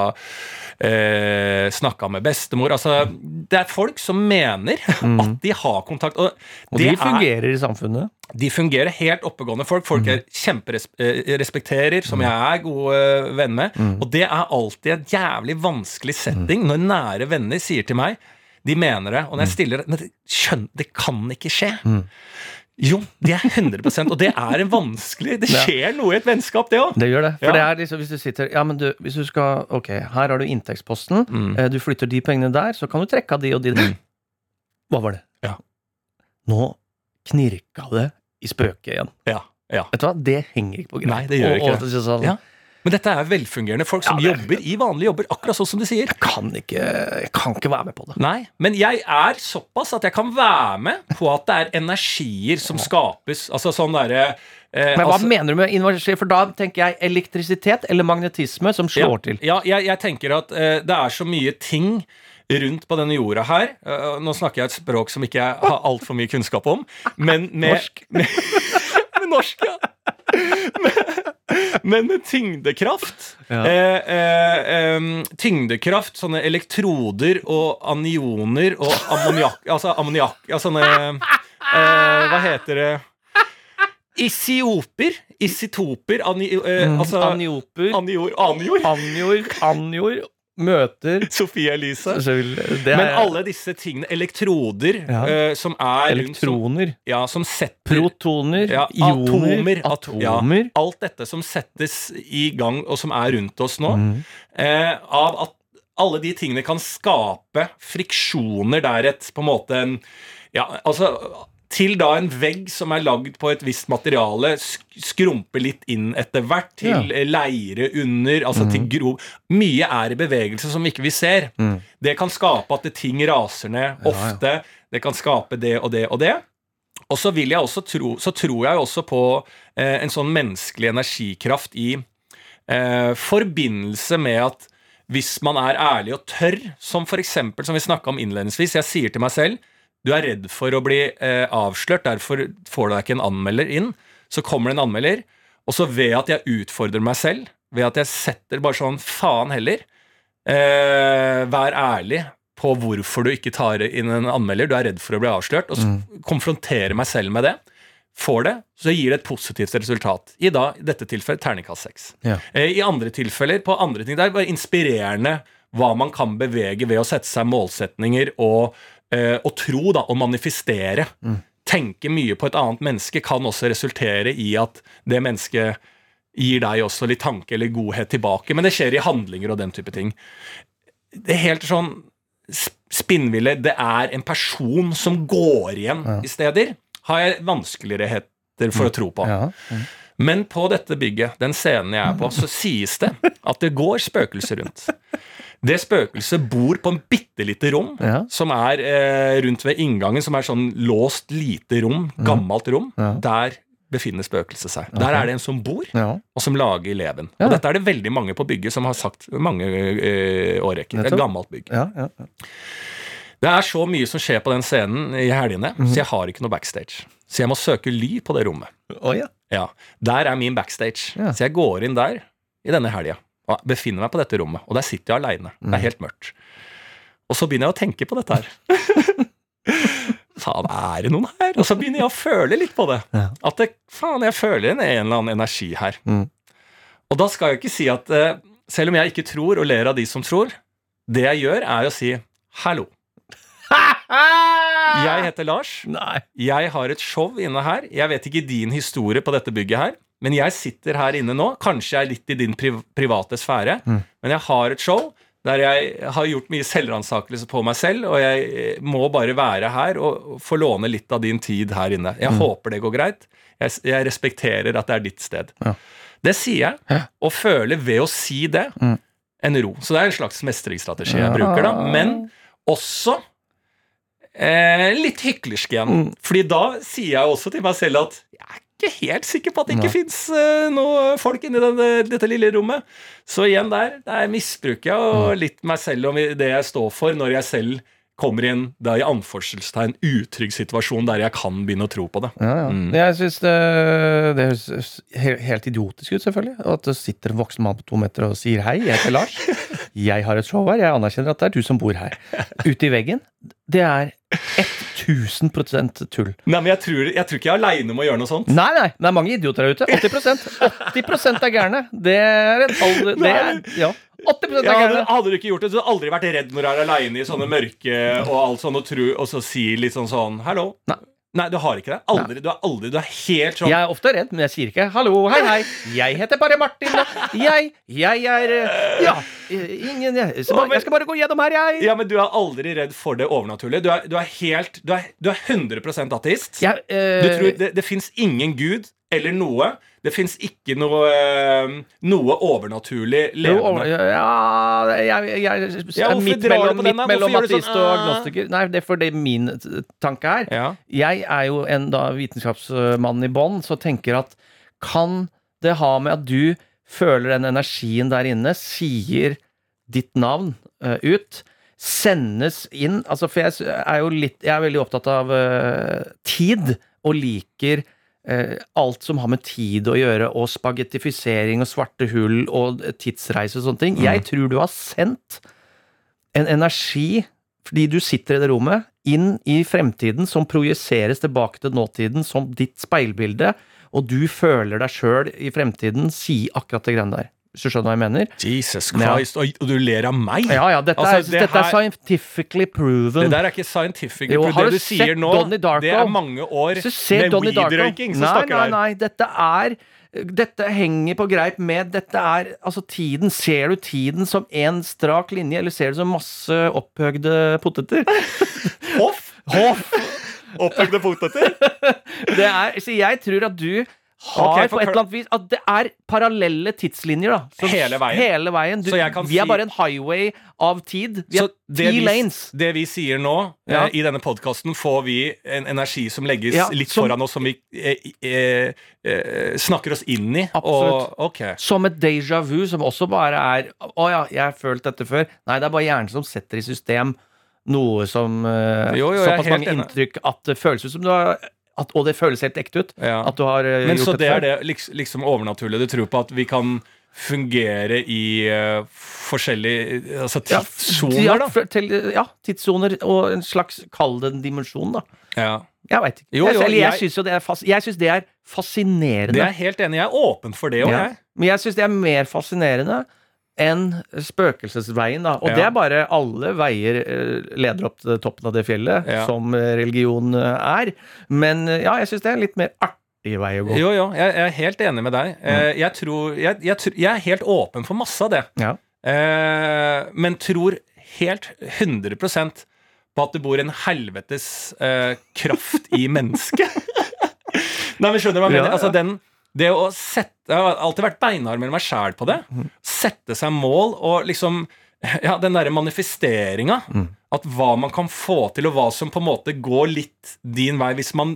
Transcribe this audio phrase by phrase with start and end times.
[0.80, 2.74] eh, Snakka med bestemor.
[2.74, 3.04] Altså,
[3.48, 4.74] det er folk som mener
[5.22, 6.18] at de har kontakt.
[6.18, 6.74] Og, Mm.
[6.74, 8.10] Og de de er- fungerer i samfunnet.
[8.34, 9.84] de fungerer helt oppegående folk.
[9.86, 13.76] Folk jeg kjemperespekterer, som jeg er gode venn med.
[14.00, 18.16] Og det er alltid en jævlig vanskelig setting når nære venner sier til meg
[18.64, 21.70] De mener det, og når jeg stiller det Men det- skjønn, det kan ikke skje.
[22.77, 26.70] Jo, det er 100% og det er en vanskelig Det skjer noe i et vennskap,
[26.72, 26.96] det òg.
[26.98, 27.33] Det gjør det.
[27.38, 27.53] For Ja.
[27.53, 30.38] det er liksom hvis du sitter Ja, men du, hvis du skal Ok, her har
[30.38, 31.27] du inntektsposten.
[31.29, 31.59] Mm.
[31.59, 33.74] eh, Du flytter de pengene der, så kan du trekke av de og de
[34.90, 35.22] Hva var det?
[35.44, 35.55] Ja.
[36.48, 36.74] Nå
[37.31, 38.09] knirka det
[38.42, 39.09] i spøket igjen.
[39.27, 39.40] Ja,
[39.72, 39.85] ja.
[39.92, 40.14] Vet du hva?
[40.24, 41.09] Det henger ikke på greip.
[41.14, 41.92] Nei, det gjør Og- ikke og det.
[41.94, 42.37] så sånn, Ja.
[42.85, 45.81] Men dette er velfungerende folk som Ja, er- jobber i vanlige jobber, akkurat sånn som
[45.81, 46.05] de sier.
[46.11, 46.83] Jeg kan ikke
[47.23, 48.16] Jeg kan ikke være med på det.
[48.20, 52.61] Nei, men jeg er såpass at jeg kan være med på at det er energier
[52.61, 53.47] som skapes.
[53.51, 54.35] Altså sånn derre
[54.75, 56.18] eh, Men hva altså, mener du med inversering?
[56.20, 59.38] For da tenker jeg elektrisitet eller magnetisme som slår til.
[59.42, 62.05] Ja, jeg, jeg tenker at eh, det er så mye ting
[62.53, 63.70] rundt på denne jorda her.
[63.87, 66.85] Eh, nå snakker jeg et språk som ikke jeg har altfor mye kunnskap om,
[67.16, 68.05] men med Norsk.
[68.12, 68.29] Med,
[69.25, 69.79] med norsk, ja.
[70.85, 70.92] Men,
[71.85, 73.37] men med tyngdekraft.
[73.49, 73.61] Ja.
[73.68, 75.09] Eh, eh, eh,
[75.40, 82.92] tyngdekraft, sånne elektroder og anioner og ammoniakk Altså ammoniakk ja, Sånne eh, Hva heter det?
[84.25, 85.16] Isioper?
[85.42, 86.23] Isitoper?
[86.31, 88.81] Ani, eh, altså Anioper, Anior, anior?
[88.87, 90.20] anjor, anjor
[90.60, 92.14] møter Sofie Elise.
[92.22, 95.22] det er Men alle disse tingene, elektroder, Ja.
[95.50, 100.22] uh, som er rundt som, elektroner, ja, som setter protoner, ja, ioner, atomer, atomer.
[100.22, 100.70] ja.
[100.80, 104.24] Alt dette som settes i gang, og som er rundt oss nå, Mm.
[104.54, 105.54] Uh, av at
[105.98, 109.96] alle de tingene kan skape friksjoner der et på en måte en
[110.54, 111.08] Ja, altså
[111.72, 116.12] til da en vegg som er lagd på et visst materiale, sk skrumper litt inn
[116.20, 117.24] etter hvert, til Ja.
[117.27, 121.50] leire under, altså til grov Mye er i bevegelse som ikke vi ser.
[121.59, 121.81] Mm.
[122.00, 124.11] Det kan skape at ting raser ned Ja, ja.
[124.11, 124.64] ofte.
[124.92, 126.37] Det kan skape det og det og det.
[127.11, 129.44] Og så vil jeg også tro, så tror jeg også på
[129.77, 131.96] eh, en sånn menneskelig energikraft i
[132.68, 134.68] eh, forbindelse med at
[135.12, 138.85] hvis man er ærlig og tørr, som for eksempel, som vi snakka om innledningsvis, jeg
[138.88, 139.59] sier til meg selv
[140.04, 143.70] du er redd for å bli eh, avslørt, derfor får du deg ikke en anmelder
[143.72, 143.90] inn.
[144.32, 145.24] Så kommer det en anmelder,
[145.64, 149.52] og så ved at jeg utfordrer meg selv, ved at jeg setter bare sånn faen
[149.54, 149.84] heller,
[150.48, 152.24] eh, vær ærlig
[152.60, 155.72] på hvorfor du ikke tar inn en anmelder, du er redd for å bli avslørt,
[155.72, 157.56] og så konfrontere meg selv med det.
[158.14, 160.36] Får det, så gir det et positivt resultat.
[160.38, 162.04] I da, i dette tilfellet terningkast seks.
[162.22, 162.38] Ja.
[162.54, 165.40] Eh, I andre tilfeller, på andre ting, der, er bare inspirerende
[165.74, 168.76] hva man kan bevege ved å sette seg målsetninger og,
[169.14, 171.07] eh, og tro, da, og manifestere.
[171.64, 175.79] Tenke mye på et annet menneske kan også resultere i at det mennesket
[176.37, 178.53] gir deg også litt tanke eller godhet tilbake.
[178.59, 180.11] Men det skjer i handlinger og den type ting.
[181.14, 181.92] Det er helt sånn
[182.50, 183.55] sp- spinnville.
[183.64, 186.74] Det er en person som går igjen i steder.
[187.09, 189.24] Har jeg vanskeligheter for å tro på.
[189.31, 189.48] Ja.
[190.24, 193.98] Men på dette bygget, den scenen jeg er på, så sies det at det går
[194.05, 194.85] spøkelser rundt.
[195.64, 198.24] Det spøkelset bor på en bitte lite rom, Ja.
[198.29, 202.90] som er eh, rundt ved inngangen, som er sånn låst lite rom, gammelt rom.
[202.98, 203.14] Ja.
[203.24, 203.57] Der
[203.94, 204.87] befinner spøkelset seg.
[204.92, 206.18] Der er det en som bor, Ja.
[206.35, 207.29] og som lager leven.
[207.40, 211.00] Og dette er det veldig mange på bygget som har sagt mange eh, årrekker.
[211.03, 211.68] Det er et gammelt bygg.
[211.70, 212.27] Ja, ja, ja.
[213.44, 215.88] Det er så mye som skjer på den scenen i helgene, Mhm.
[215.92, 217.05] så jeg har ikke noe backstage.
[217.29, 218.68] Så jeg må søke ly på det rommet.
[219.03, 219.27] Oh, ja.
[219.53, 219.68] Ja,
[220.03, 221.12] Der er min backstage.
[221.16, 222.22] Så jeg går inn der
[222.64, 223.16] i denne helga
[223.48, 224.62] og befinner meg på dette rommet.
[224.68, 225.52] Og der sitter jeg aleine.
[225.61, 225.74] Det Mm.
[225.74, 226.33] er helt mørkt.
[227.30, 228.46] Og så begynner jeg å tenke på dette her.
[230.44, 231.52] faen, er det noen her?
[231.61, 233.00] Og så begynner jeg å føle litt på det.
[233.16, 233.28] Ja.
[233.48, 235.96] At det, faen, jeg føler en, en eller annen energi her.
[236.09, 236.26] Mm.
[237.12, 238.37] Og da skal jeg ikke si at eh,
[238.68, 240.52] selv om jeg ikke tror og ler av de som tror,
[241.09, 242.14] det jeg gjør, er å si
[242.64, 242.87] hallo.
[245.04, 245.70] Jeg heter Lars.
[245.90, 246.20] Nei.
[246.38, 247.86] Jeg har et show inne her.
[247.90, 251.56] Jeg vet ikke din historie på dette bygget her, men jeg sitter her inne nå.
[251.60, 254.02] Kanskje jeg er litt i din priv private sfære, Mm.
[254.22, 255.14] men jeg har et show.
[255.44, 259.68] der jeg har gjort mye selvransakelse på meg selv, og jeg eh, må bare være
[259.68, 262.14] her og få låne litt av din tid her inne.
[262.18, 263.26] Jeg håper det går greit.
[263.60, 265.52] Jeg, jeg respekterer at det er ditt sted.
[265.60, 265.74] Ja.
[266.24, 268.96] Det sier jeg, og føler ved å si det Mm.
[269.42, 269.74] en ro.
[269.84, 271.36] Så det er en slags mestringsstrategi jeg Ja.
[271.36, 271.72] bruker, da.
[271.92, 272.30] Men
[272.66, 273.20] også
[274.34, 275.88] eh, litt hyklersk igjen.
[276.08, 276.14] Mm.
[276.24, 279.64] Fordi da sier jeg også til meg selv at jeg er ikke helt sikker på
[279.64, 282.85] at det ikke fins eh, noe folk inni denne, dette lille rommet.
[283.26, 285.18] Så igjen der, der misbruker jeg Mm.
[285.24, 287.80] og litt meg selv og det jeg står for, når jeg selv
[288.20, 292.22] kommer i en er i anførselstegn utrygg situasjon der jeg kan begynne å tro på
[292.24, 292.30] det.
[292.38, 292.68] Ja, ja.
[292.70, 292.88] Mm.
[292.94, 293.54] Jeg syns det,
[294.38, 294.92] det høres
[295.48, 296.56] helt idiotisk ut, selvfølgelig.
[296.74, 299.34] At det sitter en voksen mann på to meter og sier hei, jeg heter Lars.
[299.94, 302.16] Jeg har et show her, jeg anerkjenner at det er du som bor her.
[302.64, 303.22] Ute i veggen.
[303.70, 304.10] Det er
[305.04, 306.32] 1000% tull.
[306.46, 308.50] Nei, men jeg tror, jeg tror ikke jeg er aleine om å gjøre noe sånt.
[308.52, 309.88] Nei, nei, det er mange idioter der ute.
[309.98, 310.48] 80%
[310.94, 311.84] 80 er gærne.
[311.92, 313.92] Det er et alder det er, Ja.
[314.33, 316.66] 80 er Ja, hadde, du ikke gjort det, så hadde du aldri vært redd når
[316.66, 319.97] du er aleine i sånne mørke og alt sånn, og, tru, og så sier litt
[319.97, 320.72] sånn sånn Hallo?
[320.91, 321.01] Nei.
[321.35, 321.97] Nei, du har ikke det.
[322.12, 324.70] Aldri, du er aldri, du er helt sånn Jeg er ofte redd, men jeg sier
[324.70, 325.64] ikke 'hallo, hei, hei'.
[325.97, 326.95] Jeg heter bare Martin.
[327.35, 328.53] Jeg, jeg er
[329.03, 329.16] Ja,
[329.51, 331.83] ingen jeg, så jeg skal bare gå gjennom her, jeg.
[331.89, 333.83] Ja, men du er aldri redd for det overnaturlige.
[333.83, 336.62] Du er, du er helt Du er, du er 100 ateist.
[336.62, 337.22] Jeg, øh...
[337.25, 338.87] Du tror det, det fins ingen gud
[339.18, 339.74] eller noe.
[340.04, 341.76] Det fins ikke noe, eh,
[342.10, 343.54] noe overnaturlig jo,
[343.88, 343.94] ja,
[345.00, 348.50] jeg, jeg, jeg Ja, er midt mellom, midt mellom ateist sånn, og agnostiker.
[348.52, 349.48] Nei, det er fordi min
[350.04, 350.66] tanke er Ja.
[350.92, 354.36] Jeg er jo en da vitenskapsmann i bånn, så tenker at
[354.84, 355.24] kan
[355.64, 356.54] det ha med at du
[356.84, 359.38] føler den energien der inne, sier
[359.90, 360.52] ditt navn
[360.84, 361.42] uh, ut,
[361.80, 366.76] sendes inn Altså, for jeg er jo litt Jeg er veldig opptatt av uh, tid,
[367.04, 367.82] og liker
[368.25, 373.66] alt som har med tid å gjøre, og spagettifisering og svarte hull og tidsreise og
[373.66, 373.99] sånne ting.
[374.01, 375.43] Jeg tror du har sendt
[376.35, 377.25] en energi
[377.64, 382.51] fordi du sitter i det rommet, inn i fremtiden som projiseres tilbake til nåtiden som
[382.57, 383.55] ditt speilbilde,
[383.95, 387.31] og du føler deg sjøl i fremtiden si akkurat det greiene der.
[387.55, 388.30] Hvis du skjønner hva jeg mener?
[388.42, 390.48] Jesus Christ, og, og du ler av meg?
[390.50, 393.20] Ja, ja, dette, Altså, er, det dette er scientifically proven.
[393.20, 394.57] Det der er ikke scientifically proven.
[394.59, 398.50] det du du sier nå, det er mange år med weed-røyking som Nei, der.
[398.50, 399.78] nei, nei, nei, dette er
[400.14, 403.30] dette henger på greip med Dette er altså tiden.
[403.34, 408.07] Ser du tiden som én strak linje, eller ser du som masse opphøgde poteter?
[408.98, 409.32] Hoff!
[409.50, 409.90] Hoff!
[410.62, 411.55] Opphøgde poteter?
[412.38, 413.84] Det er, så jeg tror at du
[414.22, 417.40] har okay, på et eller annet vis At det er parallelle tidslinjer, da.
[417.58, 418.20] Så, Hele veien.
[418.20, 418.84] Hele veien.
[418.84, 418.90] Du,
[419.28, 420.30] vi er bare en highway
[420.62, 421.24] av tid.
[421.28, 421.48] Vi det
[421.90, 422.38] ti vi, lanes.
[422.54, 423.34] det vi sier nå,
[423.68, 423.84] Ja.
[423.84, 427.32] eh, i denne podkasten, får vi en energi som legges Ja, litt som- foran oss,
[427.32, 428.72] som vi eh, eh,
[429.04, 430.48] eh, snakker oss inn i.
[430.54, 431.10] Absolutt.
[431.18, 431.54] Og, okay.
[431.58, 435.26] Som et déjà vu, som også bare er Å ja, jeg har følt dette før.
[435.46, 437.16] Nei, det er bare hjernen som setter i system
[437.66, 441.38] noe som eh, Jo, jo, Såpass mange inntrykk at det føles ut som du har
[441.79, 442.93] at, Og det føles helt ekte ut.
[443.03, 443.22] Ja.
[443.29, 444.37] At du har uh, Men gjort så det før.
[444.37, 446.81] er det liksom, liksom overnaturlige du tror på at vi kan
[447.14, 451.64] fungere i uh, forskjellige altså Ja, tidssoner, ja, da?
[451.70, 455.05] til, ja, tidssoner og en slags Kall det en dimensjon, da.
[455.39, 455.53] Ja.
[455.91, 456.31] Jeg veit ikke.
[456.33, 457.33] Jo, jo, jeg jeg- syns det
[458.01, 459.35] det er fascinerende.
[459.37, 459.99] Det er helt enig.
[460.01, 461.03] Jeg er åpen for det òg, Ja.
[461.09, 461.16] jeg.
[461.37, 463.05] Men jeg syns det er mer fascinerende
[463.61, 465.36] enn spøkelsesveien, da.
[465.38, 465.55] Og Ja.
[465.55, 469.26] det er bare alle veier eh, leder opp til toppen av det fjellet, Ja.
[469.28, 470.92] som religion eh, er.
[471.30, 473.76] Men eh, ja, jeg syns det er en litt mer artig vei å gå.
[473.78, 475.36] Jo, jo, jeg, jeg er helt enig med deg.
[475.40, 475.78] Mm.
[475.78, 478.42] jeg, tror, jeg, jeg, jeg er helt åpen for masse av det.
[478.61, 478.74] Ja.
[479.07, 480.78] Eh, men tror
[481.20, 482.64] helt 100%
[483.14, 486.72] på at det bor en helvetes eh, kraft i mennesket.
[488.02, 488.72] Nei, men skjønner du hva jeg mener?
[488.74, 489.14] Altså, den,
[489.57, 492.40] det å sette Jeg har alltid vært beinhard med meg sjæl på det.
[492.52, 492.66] Mhm.
[492.84, 494.66] Sette seg mål og liksom
[495.22, 496.82] Ja, den derre manifesteringa.
[496.88, 497.09] Mm.
[497.32, 500.78] At hva man kan få til, og hva som på en måte går litt din
[500.80, 501.34] vei, hvis man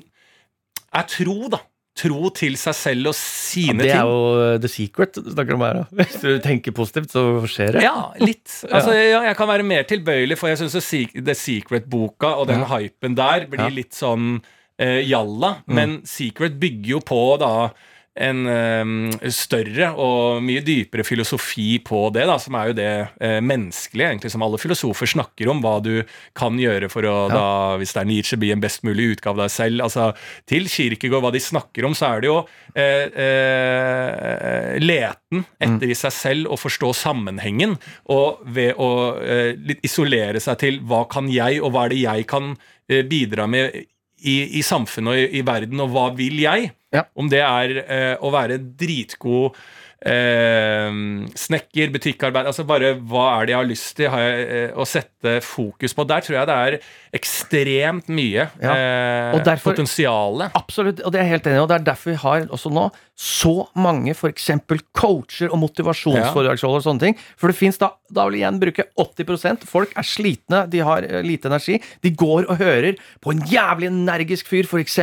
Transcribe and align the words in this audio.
er 0.95 1.05
tro, 1.11 1.49
da. 1.53 1.59
Tro 1.99 2.31
til 2.31 2.55
seg 2.57 2.75
selv 2.79 3.11
og 3.11 3.15
sine 3.19 3.75
ting. 3.75 3.79
det 3.83 3.91
er 3.97 4.07
jo 4.07 4.59
the 4.63 4.69
secret 4.71 5.19
du 5.19 5.33
snakker 5.35 5.57
om 5.59 5.65
her. 5.67 5.81
da. 5.81 5.85
Hvis 5.99 6.21
du 6.23 6.39
tenker 6.41 6.73
positivt, 6.73 7.11
så 7.11 7.25
skjer 7.51 7.73
det. 7.77 7.83
Ja, 7.83 8.13
litt. 8.23 8.47
Altså, 8.73 8.95
ja, 8.95 9.21
jeg 9.27 9.37
kan 9.37 9.49
være 9.51 9.67
mer 9.67 9.83
tilbøyelig, 9.85 10.39
for 10.39 10.49
jeg 10.49 10.61
syns 10.63 10.79
The 11.27 11.35
Secret-boka 11.35 12.37
og 12.39 12.47
den 12.49 12.61
Ja. 12.65 12.71
hypen 12.77 13.17
der 13.19 13.47
blir 13.51 13.67
Ja. 13.67 13.69
litt 13.69 13.93
sånn 13.93 14.41
eh, 14.79 15.03
jalla. 15.05 15.57
Men 15.67 16.01
Secret 16.07 16.57
bygger 16.61 16.89
jo 16.97 17.01
på 17.01 17.37
da 17.39 17.71
en 18.19 18.45
eh, 18.51 19.29
større 19.35 19.91
og 19.99 20.43
mye 20.45 20.63
dypere 20.65 21.05
filosofi 21.07 21.79
på 21.85 22.09
det, 22.15 22.27
da, 22.29 22.37
som 22.43 22.57
er 22.59 22.71
jo 22.71 22.77
det 22.79 22.91
eh, 23.25 23.39
menneskelige, 23.45 24.13
egentlig, 24.13 24.33
som 24.35 24.45
alle 24.47 24.61
filosofer 24.61 25.11
snakker 25.15 25.51
om. 25.53 25.63
Hva 25.65 25.79
du 25.85 25.93
kan 26.39 26.59
gjøre 26.61 26.91
for 26.93 27.07
å, 27.09 27.17
da, 27.33 27.45
hvis 27.81 27.95
det 27.95 28.03
er 28.03 28.11
Nietzsche, 28.11 28.41
bli 28.41 28.53
en 28.55 28.63
best 28.63 28.85
mulig 28.87 29.13
utgave 29.15 29.39
av 29.39 29.47
deg 29.47 29.55
selv. 29.55 29.85
Altså, 29.87 30.09
til 30.49 30.69
Kirkegård, 30.71 31.25
hva 31.27 31.35
de 31.35 31.43
snakker 31.43 31.87
om, 31.89 31.97
så 31.99 32.13
er 32.13 32.25
det 32.25 32.31
jo 32.31 32.39
eh, 32.75 33.21
eh, 33.27 34.79
leten 34.83 35.45
etter 35.59 35.91
i 35.91 35.99
seg 35.99 36.15
selv 36.15 36.55
å 36.55 36.59
forstå 36.61 36.93
sammenhengen, 36.97 37.77
og 38.15 38.43
ved 38.47 38.75
å 38.81 38.91
eh, 39.23 39.53
litt 39.59 39.85
isolere 39.87 40.43
seg 40.43 40.59
til 40.65 40.83
hva 40.89 41.05
kan 41.11 41.31
jeg, 41.33 41.63
og 41.63 41.75
hva 41.75 41.87
er 41.87 41.95
det 41.95 42.03
jeg 42.03 42.29
kan 42.31 42.53
eh, 42.89 43.05
bidra 43.07 43.49
med 43.51 43.87
i, 44.21 44.59
i 44.59 44.63
samfunnet 44.67 45.13
og 45.15 45.19
i, 45.19 45.27
i 45.39 45.45
verden, 45.47 45.81
og 45.85 45.91
hva 45.95 46.09
vil 46.19 46.39
jeg? 46.43 46.73
Ja. 46.95 47.03
Om 47.19 47.29
det 47.29 47.43
er 47.45 47.77
eh, 47.85 48.15
å 48.25 48.31
være 48.33 48.57
dritgod 48.81 49.53
eh, 50.09 50.89
snekker, 51.37 51.91
butikkarbeid 51.93 52.49
Altså 52.49 52.65
bare 52.69 52.95
hva 52.97 53.27
er 53.41 53.49
det 53.49 53.53
jeg 53.55 53.59
har 53.61 53.69
lyst 53.69 53.91
til 53.99 54.09
har 54.13 54.23
jeg, 54.25 54.47
eh, 54.49 54.73
å 54.79 54.87
sette 54.89 55.35
fokus 55.45 55.93
på? 55.97 56.07
Der 56.09 56.25
tror 56.25 56.39
jeg 56.39 56.49
det 56.49 56.57
er 56.65 56.79
ekstremt 57.19 58.09
mye 58.09 58.47
Ja. 58.63 58.73
eh, 58.73 59.35
Og 59.37 59.45
derfor- 59.45 59.75
potensiale. 59.75 60.51
Absolutt, 60.55 61.01
og 61.05 61.13
det 61.13 61.21
er 61.21 61.25
jeg 61.25 61.33
helt 61.37 61.47
enig 61.47 61.57
i. 61.59 61.63
Og 61.63 61.69
det 61.69 61.81
er 61.81 61.85
derfor 61.93 62.11
vi 62.11 62.17
har 62.25 62.47
også 62.49 62.73
nå 62.73 62.91
så 63.19 63.67
mange 63.75 64.13
f.eks. 64.15 64.45
coacher 64.95 65.51
og 65.51 65.59
motivasjonsforedragsholder 65.65 66.79
og 66.79 66.85
sånne 66.85 67.03
ting. 67.03 67.17
For 67.35 67.51
det 67.51 67.59
fins 67.59 67.81
da 67.81 67.91
Da 68.09 68.25
vil 68.25 68.39
jeg 68.39 68.45
igjen 68.45 68.61
bruke 68.63 68.85
80% 68.97 69.65
Folk 69.69 69.91
er 69.99 70.07
slitne, 70.07 70.61
de 70.71 70.79
har 70.87 71.05
eh, 71.05 71.19
lite 71.27 71.51
energi. 71.51 71.81
De 72.01 72.13
går 72.15 72.47
og 72.47 72.61
hører 72.63 72.97
på 73.21 73.35
en 73.35 73.43
jævlig 73.51 73.91
energisk 73.91 74.49
fyr, 74.49 74.65
f.eks. 74.71 75.01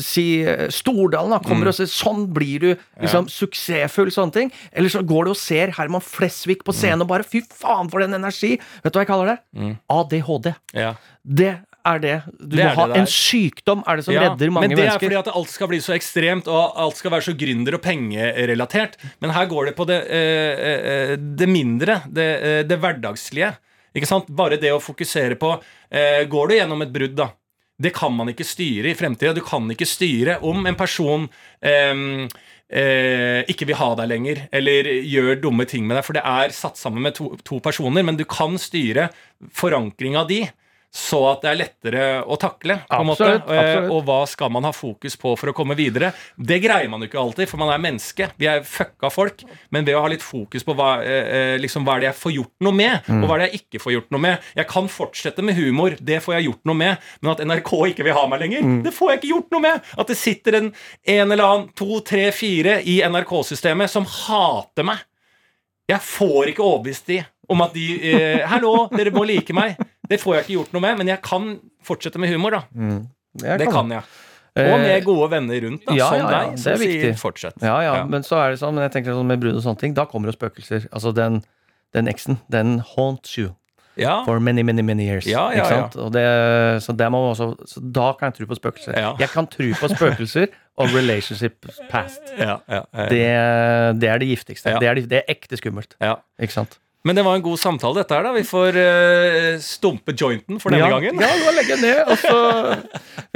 si 0.00 0.26
eh, 0.42 0.66
Stordalen, 0.72 1.36
da, 1.36 1.42
kommer 1.44 1.68
og 1.70 1.76
sier 1.76 1.90
'sånn 1.92 2.26
blir 2.34 2.64
du 2.64 2.70
liksom 3.02 3.28
suksessfull', 3.30 4.10
sånne 4.14 4.34
ting. 4.34 4.52
Eller 4.72 4.88
så 4.88 5.04
går 5.04 5.28
du 5.28 5.34
og 5.34 5.38
ser 5.38 5.76
Herman 5.76 6.02
Flesvig 6.02 6.64
på 6.64 6.74
scenen 6.74 7.04
og 7.04 7.12
bare 7.12 7.28
'fy 7.28 7.44
faen, 7.44 7.92
for 7.92 8.00
den 8.00 8.16
energi'. 8.16 8.56
Vet 8.82 8.92
du 8.92 8.98
hva 8.98 9.04
jeg 9.04 9.12
kaller 9.12 9.34
det? 9.34 9.76
ADHD. 9.92 10.54
Ja. 10.74 10.94
Det 11.22 11.60
er 11.86 11.98
det. 12.00 12.14
Du 12.38 12.56
Det 12.56 12.64
må 12.64 12.74
ha 12.74 12.86
en 12.96 13.06
sykdom, 13.06 13.82
er 13.86 13.96
det 13.96 14.04
som 14.06 14.14
Ja, 14.14 14.20
redder 14.30 14.50
mange 14.50 14.68
mennesker. 14.68 14.68
men 14.68 14.70
det 14.70 14.78
mennesker. 14.78 14.94
er 14.94 15.08
fordi 15.08 15.18
at 15.18 15.34
alt 15.36 15.48
skal 15.52 15.68
bli 15.68 15.78
så 15.84 15.94
ekstremt, 15.94 16.48
og 16.48 16.72
alt 16.80 16.96
skal 16.96 17.10
være 17.10 17.26
så 17.28 17.34
gründer- 17.36 17.74
og 17.74 17.82
pengerelatert. 17.82 18.96
Men 19.20 19.30
her 19.30 19.46
går 19.46 19.66
det 19.66 19.76
på 19.76 19.86
det, 19.86 20.00
eh, 20.10 21.12
eh, 21.12 21.16
det 21.16 21.48
mindre, 21.48 22.02
det, 22.10 22.42
eh, 22.42 22.62
det 22.62 22.78
hverdagslige. 22.80 23.56
Ikke 23.94 24.06
sant? 24.06 24.26
Bare 24.34 24.56
det 24.58 24.72
å 24.72 24.80
fokusere 24.82 25.36
på 25.38 25.60
eh, 25.92 26.24
Går 26.24 26.48
du 26.48 26.54
gjennom 26.56 26.82
et 26.82 26.92
brudd, 26.92 27.14
da? 27.14 27.28
Det 27.80 27.92
kan 27.92 28.12
man 28.14 28.28
ikke 28.28 28.44
styre 28.46 28.90
i 28.90 28.94
fremtida. 28.94 29.34
Du 29.34 29.40
kan 29.42 29.68
ikke 29.68 29.86
styre 29.86 30.38
om 30.42 30.64
en 30.66 30.74
person 30.76 31.28
eh, 31.62 32.28
eh, 32.70 33.42
ikke 33.50 33.66
vil 33.66 33.76
ha 33.76 33.94
deg 33.94 34.08
lenger, 34.08 34.48
eller 34.52 34.82
gjør 35.04 35.40
dumme 35.42 35.66
ting 35.66 35.86
med 35.86 35.96
deg, 35.98 36.04
for 36.04 36.12
det 36.14 36.22
er 36.24 36.48
satt 36.50 36.76
sammen 36.80 37.02
med 37.02 37.14
to, 37.14 37.36
to 37.44 37.60
personer, 37.60 38.02
men 38.02 38.16
du 38.16 38.24
kan 38.24 38.56
styre 38.58 39.10
forankringa 39.52 40.26
di. 40.26 40.42
Så 40.94 41.18
at 41.26 41.40
det 41.42 41.48
er 41.50 41.56
lettere 41.58 42.02
å 42.22 42.36
takle. 42.38 42.76
på 42.86 43.00
en 43.02 43.06
måte. 43.08 43.26
Absolutt. 43.26 43.90
Og 43.90 44.04
hva 44.06 44.18
skal 44.30 44.50
man 44.54 44.62
ha 44.62 44.70
fokus 44.70 45.16
på 45.18 45.32
for 45.36 45.50
å 45.50 45.54
komme 45.56 45.74
videre? 45.74 46.12
Det 46.38 46.60
greier 46.62 46.86
man 46.88 47.02
jo 47.02 47.08
ikke 47.08 47.18
alltid, 47.18 47.48
for 47.50 47.58
man 47.58 47.72
er 47.74 47.80
menneske. 47.82 48.28
Vi 48.38 48.46
er 48.46 48.60
fucka 48.62 49.10
folk. 49.10 49.42
Men 49.74 49.84
ved 49.88 49.96
å 49.98 50.04
ha 50.04 50.10
litt 50.12 50.22
fokus 50.22 50.62
på 50.62 50.76
hva, 50.78 51.02
eh, 51.02 51.26
eh, 51.34 51.58
liksom, 51.58 51.82
hva 51.84 51.96
er 51.96 52.00
det 52.04 52.08
jeg 52.12 52.20
får 52.22 52.32
gjort 52.36 52.54
noe 52.62 52.72
med, 52.78 53.02
Mm. 53.08 53.24
og 53.24 53.28
hva 53.28 53.34
er 53.34 53.38
det 53.42 53.50
jeg 53.52 53.60
ikke 53.64 53.82
får 53.82 53.92
gjort 53.96 54.10
noe 54.14 54.20
med 54.20 54.38
Jeg 54.56 54.68
kan 54.68 54.86
fortsette 54.88 55.42
med 55.42 55.54
humor, 55.56 55.96
det 56.00 56.22
får 56.22 56.34
jeg 56.38 56.44
gjort 56.46 56.64
noe 56.64 56.74
med, 56.76 56.98
men 57.22 57.32
at 57.32 57.40
NRK 57.44 57.72
ikke 57.90 58.04
vil 58.04 58.14
ha 58.14 58.26
meg 58.28 58.40
lenger, 58.40 58.62
Mm. 58.62 58.82
det 58.84 58.94
får 58.94 59.10
jeg 59.10 59.18
ikke 59.20 59.32
gjort 59.34 59.50
noe 59.50 59.60
med! 59.60 59.80
At 59.98 60.06
det 60.06 60.16
sitter 60.16 60.54
en, 60.54 60.72
en 61.06 61.32
eller 61.32 61.44
annen, 61.44 61.68
to, 61.74 62.00
tre, 62.00 62.30
fire 62.30 62.80
i 62.86 63.00
NRK-systemet 63.02 63.90
som 63.90 64.04
hater 64.06 64.84
meg. 64.84 64.98
Jeg 65.88 65.98
får 66.00 66.52
ikke 66.54 66.62
overbevist 66.64 67.06
de 67.06 67.24
om 67.50 67.60
at 67.60 67.74
de 67.74 67.98
eh, 68.14 68.46
'Hallo, 68.46 68.88
dere 68.94 69.10
må 69.10 69.26
like 69.26 69.52
meg'. 69.52 69.76
Det 70.08 70.20
får 70.20 70.34
jeg 70.36 70.44
ikke 70.44 70.54
gjort 70.58 70.72
noe 70.76 70.84
med, 70.84 70.98
men 71.00 71.10
jeg 71.14 71.22
kan 71.24 71.48
fortsette 71.84 72.20
med 72.20 72.28
humor, 72.32 72.50
da. 72.58 72.62
Det 73.58 73.68
kan 73.72 73.90
jeg. 73.90 74.02
Og 74.54 74.78
med 74.78 75.02
gode 75.04 75.30
venner 75.32 75.64
rundt, 75.64 75.82
da, 75.86 75.92
Eh, 75.92 75.98
ja, 75.98 76.06
som 76.08 76.18
ja, 76.20 76.30
ja, 76.30 76.30
deg, 76.44 76.50
det 76.54 76.60
som 76.62 76.72
er 76.72 76.76
sier. 76.78 77.12
'fortsett'. 77.18 77.62
Ja, 77.62 77.80
ja, 77.82 78.04
men 78.06 78.22
så 78.22 78.36
er 78.38 78.50
det 78.54 78.60
sånn, 78.60 78.74
men 78.76 78.84
jeg 78.86 78.92
tenker 78.92 79.16
sånn 79.16 79.26
med 79.26 79.40
brudd 79.42 79.56
og 79.58 79.62
sånne 79.64 79.80
ting, 79.80 79.94
da 79.94 80.04
kommer 80.06 80.30
det 80.30 80.36
spøkelser. 80.38 80.86
Altså 80.92 81.10
den, 81.14 81.42
den 81.92 82.06
eksen, 82.06 82.38
den 82.50 82.78
haunts 82.94 83.36
you 83.38 83.54
Ja. 83.96 84.24
for 84.24 84.40
many, 84.40 84.62
many, 84.62 84.82
many 84.82 85.04
years. 85.06 85.26
Ikke 85.26 85.66
sant? 85.66 85.92
Det, 86.12 86.82
så, 86.82 86.92
det 86.96 87.06
også, 87.06 87.54
så 87.66 87.80
da 87.92 88.12
kan 88.12 88.30
jeg 88.30 88.34
tro 88.40 88.46
på 88.54 88.58
spøkelser. 88.58 88.92
Jeg 89.18 89.28
kan 89.30 89.46
tro 89.46 89.70
på 89.80 89.88
spøkelser 89.90 90.46
og 90.78 90.88
relationship 90.94 91.66
past. 91.90 92.22
Ja, 92.38 92.58
ja, 92.68 92.82
ja. 92.92 93.08
Det, 93.08 94.00
det 94.00 94.08
er 94.10 94.18
det 94.18 94.28
giftigste. 94.28 94.78
Det, 94.80 94.88
er, 94.88 94.94
det 94.94 95.12
er 95.22 95.22
ekte 95.28 95.56
skummelt. 95.56 95.94
ja. 96.00 96.14
Ikke 96.40 96.52
sant? 96.52 96.78
Men 97.04 97.18
det 97.18 97.22
var 97.26 97.36
en 97.36 97.42
god 97.44 97.58
samtale, 97.60 98.00
dette 98.00 98.16
her. 98.16 98.24
da 98.24 98.30
Vi 98.32 98.42
får 98.48 98.76
uh, 98.80 99.58
stumpe 99.60 100.14
jointen 100.16 100.56
for 100.62 100.72
denne 100.72 100.86
ja, 100.86 100.92
gangen. 100.94 101.18
Ja, 101.20 101.28
nå 101.36 101.52
legger 101.52 101.74
jeg 101.76 101.82
ned, 101.84 102.00
og 102.08 102.16
så 102.22 102.38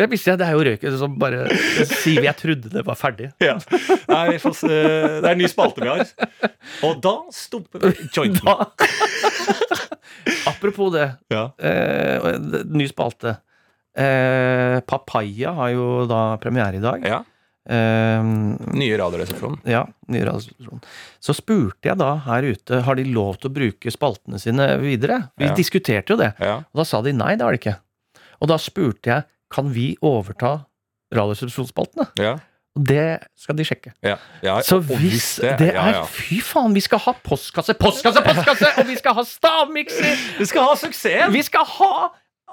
Jeg 0.00 0.08
visste 0.14 0.30
jeg, 0.32 0.40
det 0.40 0.46
er 0.48 0.54
jo 0.56 0.62
røyken 0.70 0.96
som 1.02 1.18
bare 1.20 1.42
sier 1.90 2.24
Jeg 2.24 2.36
trodde 2.40 2.72
det 2.72 2.84
var 2.86 2.96
ferdig. 2.96 3.28
Ja. 3.44 3.58
Nei, 4.08 4.22
vi 4.32 4.38
får 4.40 4.56
se. 4.62 4.70
Det 4.72 5.20
er 5.26 5.34
en 5.34 5.42
ny 5.42 5.50
spalte 5.52 5.84
vi 5.84 5.90
har. 5.92 6.04
Og 6.88 7.02
da 7.04 7.14
stumper 7.34 7.84
vi 7.90 8.08
jointen. 8.16 8.48
Da. 8.48 8.68
Apropos 10.48 10.92
det, 10.94 11.10
Ja. 11.34 11.50
eh, 11.60 12.38
ny 12.72 12.88
spalte. 12.88 13.36
Eh, 13.98 14.78
Papaya 14.86 15.52
har 15.58 15.70
jo 15.74 16.06
da 16.08 16.22
premiere 16.40 16.78
i 16.80 16.84
dag. 16.84 17.04
ja. 17.04 17.20
Eh, 17.68 18.22
Nye 18.78 18.96
Radioresepsjonen. 18.96 19.58
ja, 19.68 19.82
nye 20.08 20.24
radioresepsjonen. 20.24 20.80
Så 21.20 21.34
spurte 21.36 21.90
jeg 21.90 21.98
da 22.00 22.14
her 22.24 22.42
ute 22.48 22.80
har 22.86 22.96
de 22.96 23.04
lov 23.12 23.36
til 23.42 23.50
å 23.50 23.54
bruke 23.58 23.92
spaltene 23.92 24.40
sine 24.40 24.70
videre. 24.80 25.30
Vi 25.36 25.44
Ja. 25.50 25.54
diskuterte 25.54 26.14
jo 26.14 26.16
det. 26.16 26.32
Ja. 26.40 26.56
Og 26.72 26.80
da 26.80 26.84
sa 26.88 27.02
de 27.02 27.12
nei, 27.12 27.34
det 27.36 27.44
har 27.44 27.52
de 27.52 27.58
ikke. 27.60 27.76
Og 28.40 28.48
da 28.48 28.56
spurte 28.56 29.04
jeg 29.12 29.24
kan 29.52 29.68
vi 29.72 29.96
overta 30.02 30.64
Radioresepsjonsspaltene. 31.12 32.08
Ja. 32.20 32.36
Og 32.76 32.84
det 32.86 33.04
skal 33.34 33.56
de 33.58 33.64
sjekke. 33.66 33.92
Ja. 34.04 34.16
ja. 34.44 34.58
Så 34.62 34.78
hvis 34.84 35.36
det, 35.42 35.56
det 35.58 35.70
er 35.74 35.92
ja. 35.96 36.02
Fy 36.04 36.38
faen, 36.44 36.72
vi 36.76 36.80
skal 36.84 37.00
ha 37.02 37.14
postkasse, 37.26 37.74
postkasse, 37.74 38.22
postkasse! 38.22 38.70
Og 38.78 38.86
vi 38.86 38.96
skal 39.00 39.16
ha 39.18 39.24
stavmikser! 39.26 40.16
Vi 40.38 40.46
skal 40.46 40.68
ha 40.68 40.76
suksess! 40.78 41.32
Vi 41.34 41.42
skal 41.42 41.64
ha 41.66 41.92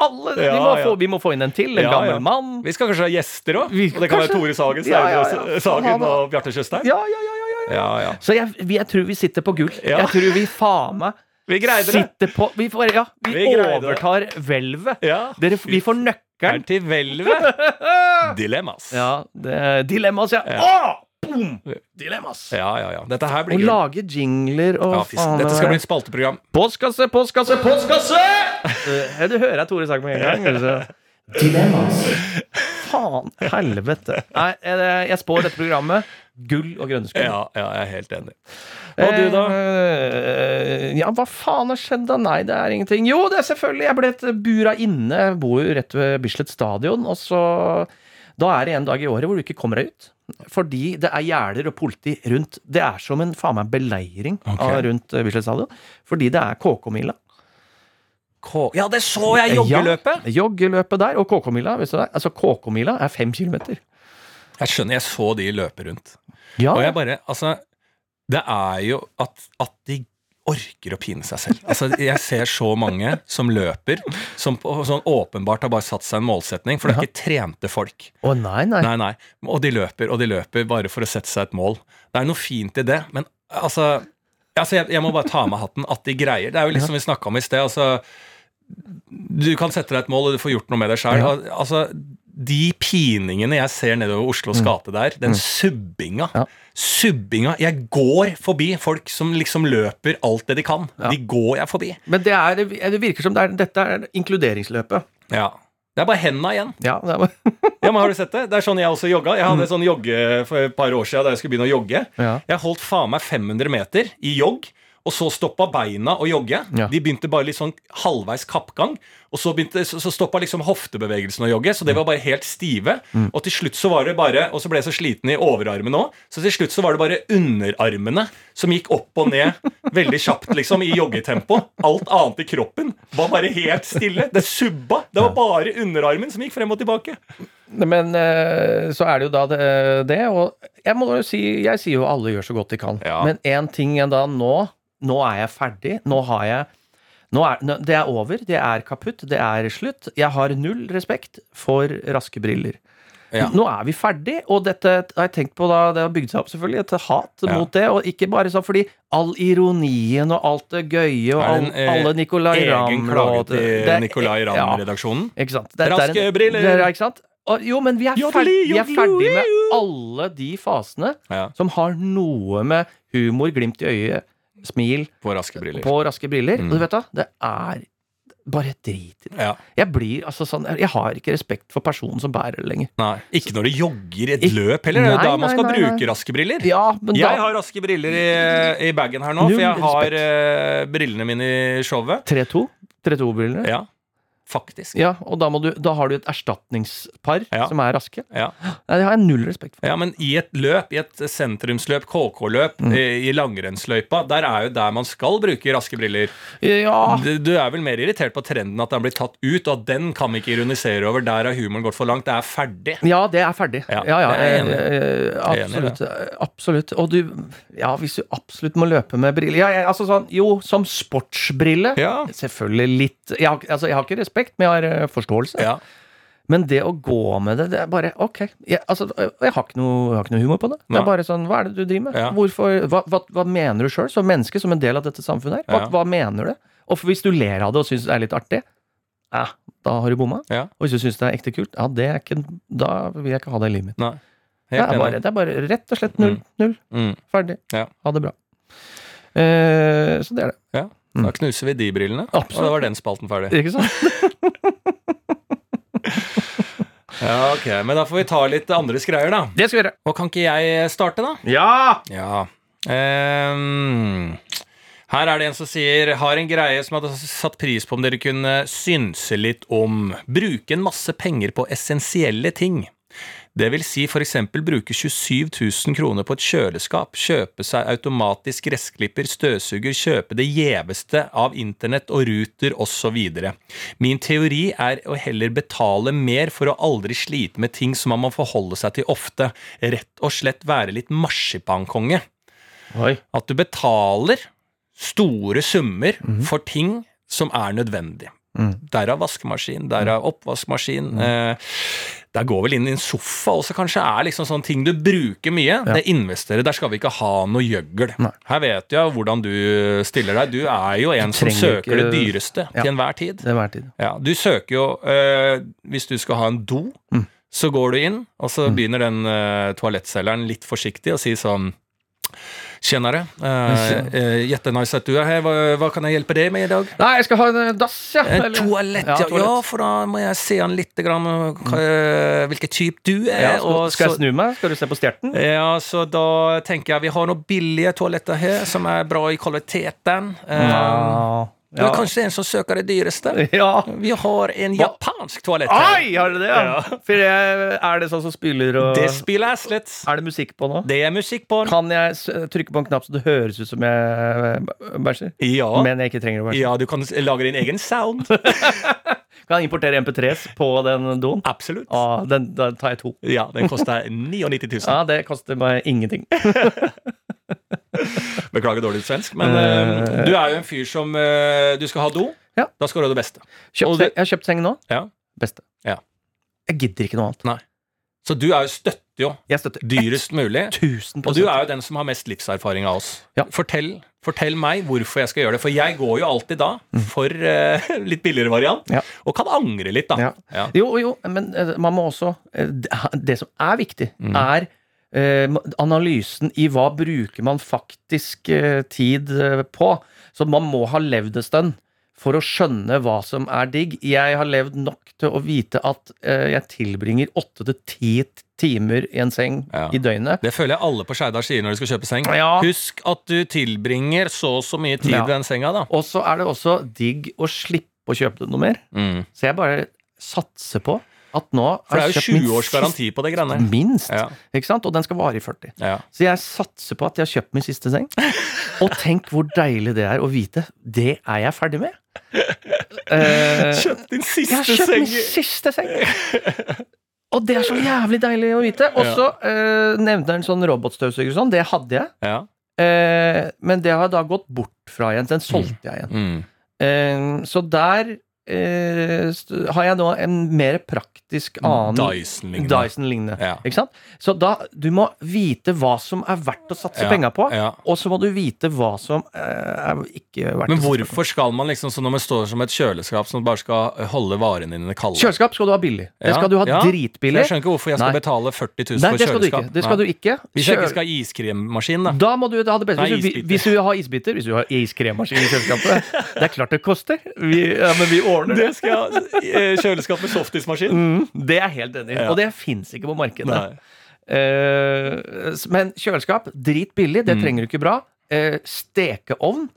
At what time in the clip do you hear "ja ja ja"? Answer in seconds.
4.90-5.60, 6.88-7.36, 7.00-7.46, 7.28-7.62, 7.40-7.86, 7.54-8.10, 22.56-23.04, 213.90-214.32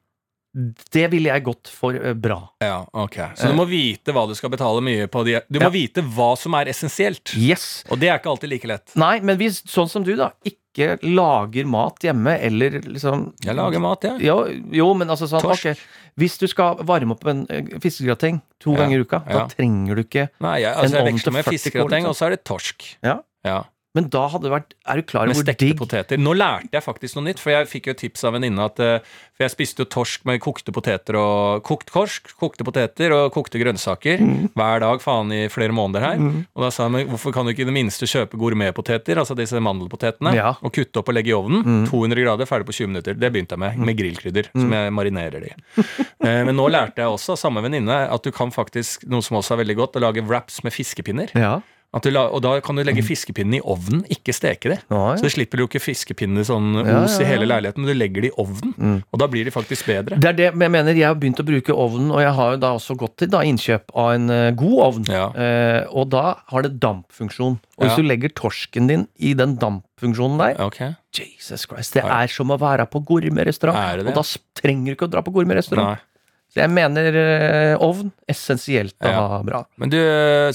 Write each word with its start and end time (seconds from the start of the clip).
det 0.92 1.04
ville 1.12 1.28
jeg 1.30 1.44
gått 1.44 1.68
for 1.70 1.94
eh, 1.94 2.14
bra. 2.16 2.38
Ja, 2.64 2.80
ok. 2.92 3.18
Så 3.36 3.50
du 3.50 3.56
må 3.58 3.66
vite 3.68 4.14
hva 4.16 4.24
du 4.28 4.34
skal 4.38 4.50
betale 4.50 4.80
mye 4.84 5.06
på 5.12 5.24
de 5.26 5.40
Du 5.50 5.58
må 5.60 5.68
Ja. 5.68 5.74
vite 5.74 6.02
hva 6.02 6.30
som 6.40 6.54
er 6.58 6.70
essensielt. 6.72 7.34
Yes. 7.36 7.84
Og 7.90 8.00
det 8.00 8.08
er 8.08 8.18
ikke 8.18 8.30
alltid 8.32 8.50
like 8.50 8.66
lett. 8.70 8.96
Nei, 8.96 9.20
men 9.20 9.36
hvis 9.38 9.60
sånn 9.68 9.88
som 9.92 10.02
du, 10.06 10.14
da, 10.16 10.30
ikke 10.48 10.98
lager 11.02 11.66
mat 11.66 11.98
hjemme, 12.06 12.36
eller 12.40 12.80
liksom 12.80 13.32
Jeg 13.44 13.54
lager 13.58 13.80
mat, 13.82 14.02
jeg. 14.08 14.20
Jo, 14.24 14.38
jo 14.72 14.88
men 14.94 15.08
altså 15.10 15.28
sånn 15.28 15.42
Torsk. 15.42 15.66
Okay. 15.66 15.76
Hvis 16.18 16.38
du 16.40 16.46
skal 16.50 16.80
varme 16.86 17.12
opp 17.14 17.26
en 17.30 17.44
eh, 17.50 17.64
fiskegrateng 17.82 18.40
to 18.58 18.72
Ja, 18.72 18.84
ganger 18.84 18.98
i 18.98 19.06
uka, 19.06 19.22
ja. 19.26 19.40
da 19.44 19.46
trenger 19.52 19.94
du 19.94 20.02
ikke 20.02 20.28
Nei, 20.40 20.60
jeg, 20.64 20.74
altså, 20.74 20.96
En 20.96 21.02
ovn 21.02 21.18
til 21.18 21.18
veksler 21.18 21.32
med 21.36 21.44
40 21.44 21.58
fiskegrateng, 21.58 22.06
og 22.08 22.16
så 22.18 22.26
er 22.26 22.30
det 22.36 22.44
torsk. 22.48 22.88
Ja. 23.04 23.20
Ja. 23.46 23.62
Men 23.96 24.04
da 24.12 24.26
hadde 24.28 24.44
det 24.44 24.52
vært 24.52 24.74
Er 24.86 24.98
du 25.00 25.02
klar 25.08 25.24
Med 25.26 25.32
over 25.34 25.46
hvor 25.48 25.56
digg 25.58 25.78
poteter. 25.80 26.18
Nå 26.20 26.34
lærte 26.36 26.68
jeg 26.76 26.84
faktisk 26.84 27.16
noe 27.16 27.24
nytt, 27.24 27.38
for 27.40 27.50
jeg 27.54 27.66
fikk 27.70 27.86
jo 27.88 27.94
et 27.94 28.00
tips 28.02 28.24
av 28.28 28.34
en 28.34 28.36
venninne 28.36 28.60
at 28.68 28.78
eh, 28.84 28.98
For 29.34 29.46
jeg 29.46 29.54
spiste 29.54 29.80
jo 29.80 29.86
torsk 29.88 30.26
med 30.28 30.42
kokte 30.44 30.74
poteter 30.76 31.16
og 31.16 31.62
kokt 31.64 31.88
korsk, 31.94 32.28
kokte 32.38 32.66
poteter 32.68 33.14
og 33.16 33.32
kokte 33.32 33.58
grønnsaker 33.62 34.20
Mm. 34.20 34.50
hver 34.54 34.80
dag 34.82 35.00
faen 35.00 35.30
i 35.32 35.48
flere 35.48 35.72
måneder 35.72 36.02
her. 36.04 36.18
Og 36.54 36.62
da 36.64 36.70
sa 36.74 36.88
jeg 36.90 37.06
hvorfor 37.08 37.32
kan 37.32 37.46
du 37.46 37.52
ikke 37.52 37.62
i 37.64 37.68
det 37.70 37.74
minste 37.74 38.04
kjøpe 38.08 38.36
gourmetpoteter, 38.40 39.16
altså 39.22 39.36
disse 39.38 39.60
mandelpotetene, 39.62 40.34
Ja. 40.34 40.50
og 40.60 40.72
kutte 40.74 40.98
opp 41.00 41.08
og 41.08 41.14
legge 41.14 41.30
i 41.32 41.36
ovnen? 41.38 41.62
Mm. 41.64 41.86
200 41.88 42.22
grader, 42.24 42.46
ferdig 42.50 42.66
på 42.68 42.74
20 42.76 42.88
minutter. 42.92 43.14
Det 43.18 43.30
begynte 43.32 43.54
jeg 43.56 43.62
med, 43.62 43.78
med 43.78 43.96
grillkrydder, 43.96 44.50
som 44.52 44.72
jeg 44.74 44.92
marinerer 44.92 45.40
det 45.40 45.52
i. 45.54 45.56
Eh, 46.26 46.44
Men 46.44 46.56
nå 46.58 46.68
lærte 46.70 46.98
jeg 47.00 47.06
også 47.08 47.38
samme 47.38 47.62
venninne 47.64 48.10
at 48.10 48.22
du 48.22 48.30
kan 48.34 48.50
faktisk, 48.50 49.06
noe 49.08 49.22
som 49.22 49.38
også 49.38 49.54
er 49.56 49.62
veldig 49.64 49.76
godt, 49.76 49.96
å 49.96 50.04
lage 50.04 50.24
wraps 50.26 50.62
med 50.64 50.72
fiskepinner. 50.74 51.30
Ja. 51.38 51.60
La, 51.88 52.26
og 52.28 52.42
da 52.44 52.50
kan 52.60 52.76
du 52.76 52.82
legge 52.84 53.00
fiskepinnene 53.00 53.58
i 53.58 53.64
ovnen, 53.64 54.02
ikke 54.12 54.34
steke 54.36 54.68
det. 54.74 54.76
Ja, 54.92 55.14
Så 55.16 55.24
du 55.24 55.32
slipper 55.32 55.56
du 55.56 55.64
ikke 55.64 55.80
fiskepinnene 55.80 56.44
sånn 56.44 56.74
Ja, 56.84 56.98
os 57.06 57.14
ja, 57.16 57.24
i 57.24 57.28
hele 57.30 57.46
leiligheten, 57.48 57.80
men 57.80 57.88
du 57.88 57.96
legger 57.96 58.26
dem 58.26 58.28
i 58.28 58.34
ovnen. 58.36 58.74
Mm. 58.76 58.98
Og 59.08 59.22
da 59.22 59.28
blir 59.32 59.48
de 59.48 59.54
faktisk 59.54 59.88
bedre. 59.88 60.18
Det 60.20 60.28
er 60.28 60.36
det 60.36 60.46
jeg 60.50 60.70
mener. 60.70 60.92
Jeg 60.92 61.08
har 61.08 61.16
begynt 61.16 61.40
å 61.40 61.46
bruke 61.48 61.72
ovnen, 61.72 62.10
og 62.12 62.20
jeg 62.20 62.34
har 62.36 62.52
jo 62.52 62.60
da 62.60 62.74
også 62.76 62.96
gått 63.00 63.16
til 63.22 63.32
da 63.32 63.40
innkjøp 63.40 63.88
av 63.96 64.10
en 64.18 64.28
uh, 64.28 64.50
god 64.60 64.78
ovn. 64.84 65.08
Ja. 65.08 65.24
Eh, 65.32 65.80
og 65.88 66.10
da 66.12 66.36
har 66.52 66.68
det 66.68 66.76
dampfunksjon. 66.78 67.56
Og 67.78 67.86
hvis 67.86 67.96
Ja. 67.96 68.02
du 68.02 68.08
legger 68.10 68.34
torsken 68.36 68.86
din 68.92 69.08
i 69.16 69.32
den 69.32 69.56
dampfunksjonen 69.56 70.36
der 70.38 70.60
okay. 70.60 70.92
Jesus 71.16 71.64
Christ, 71.64 71.94
det 71.94 72.04
Ja. 72.04 72.20
er 72.22 72.28
som 72.28 72.52
å 72.52 72.58
være 72.60 72.84
på 72.90 73.00
gourmetrestaurant. 73.00 74.04
Og 74.04 74.14
da 74.14 74.22
trenger 74.60 74.92
du 74.92 74.94
ikke 74.94 75.08
å 75.08 75.10
dra 75.10 75.22
på 75.22 75.32
gourmetrestaurant. 75.32 75.98
Så 76.48 76.62
jeg 76.62 76.70
mener 76.72 77.14
eh, 77.20 77.74
ovn 77.84 78.10
essensielt 78.28 78.94
å 79.04 79.10
Ja. 79.10 79.20
ha 79.34 79.42
bra. 79.44 79.58
Men 79.76 79.90
du, 79.92 79.98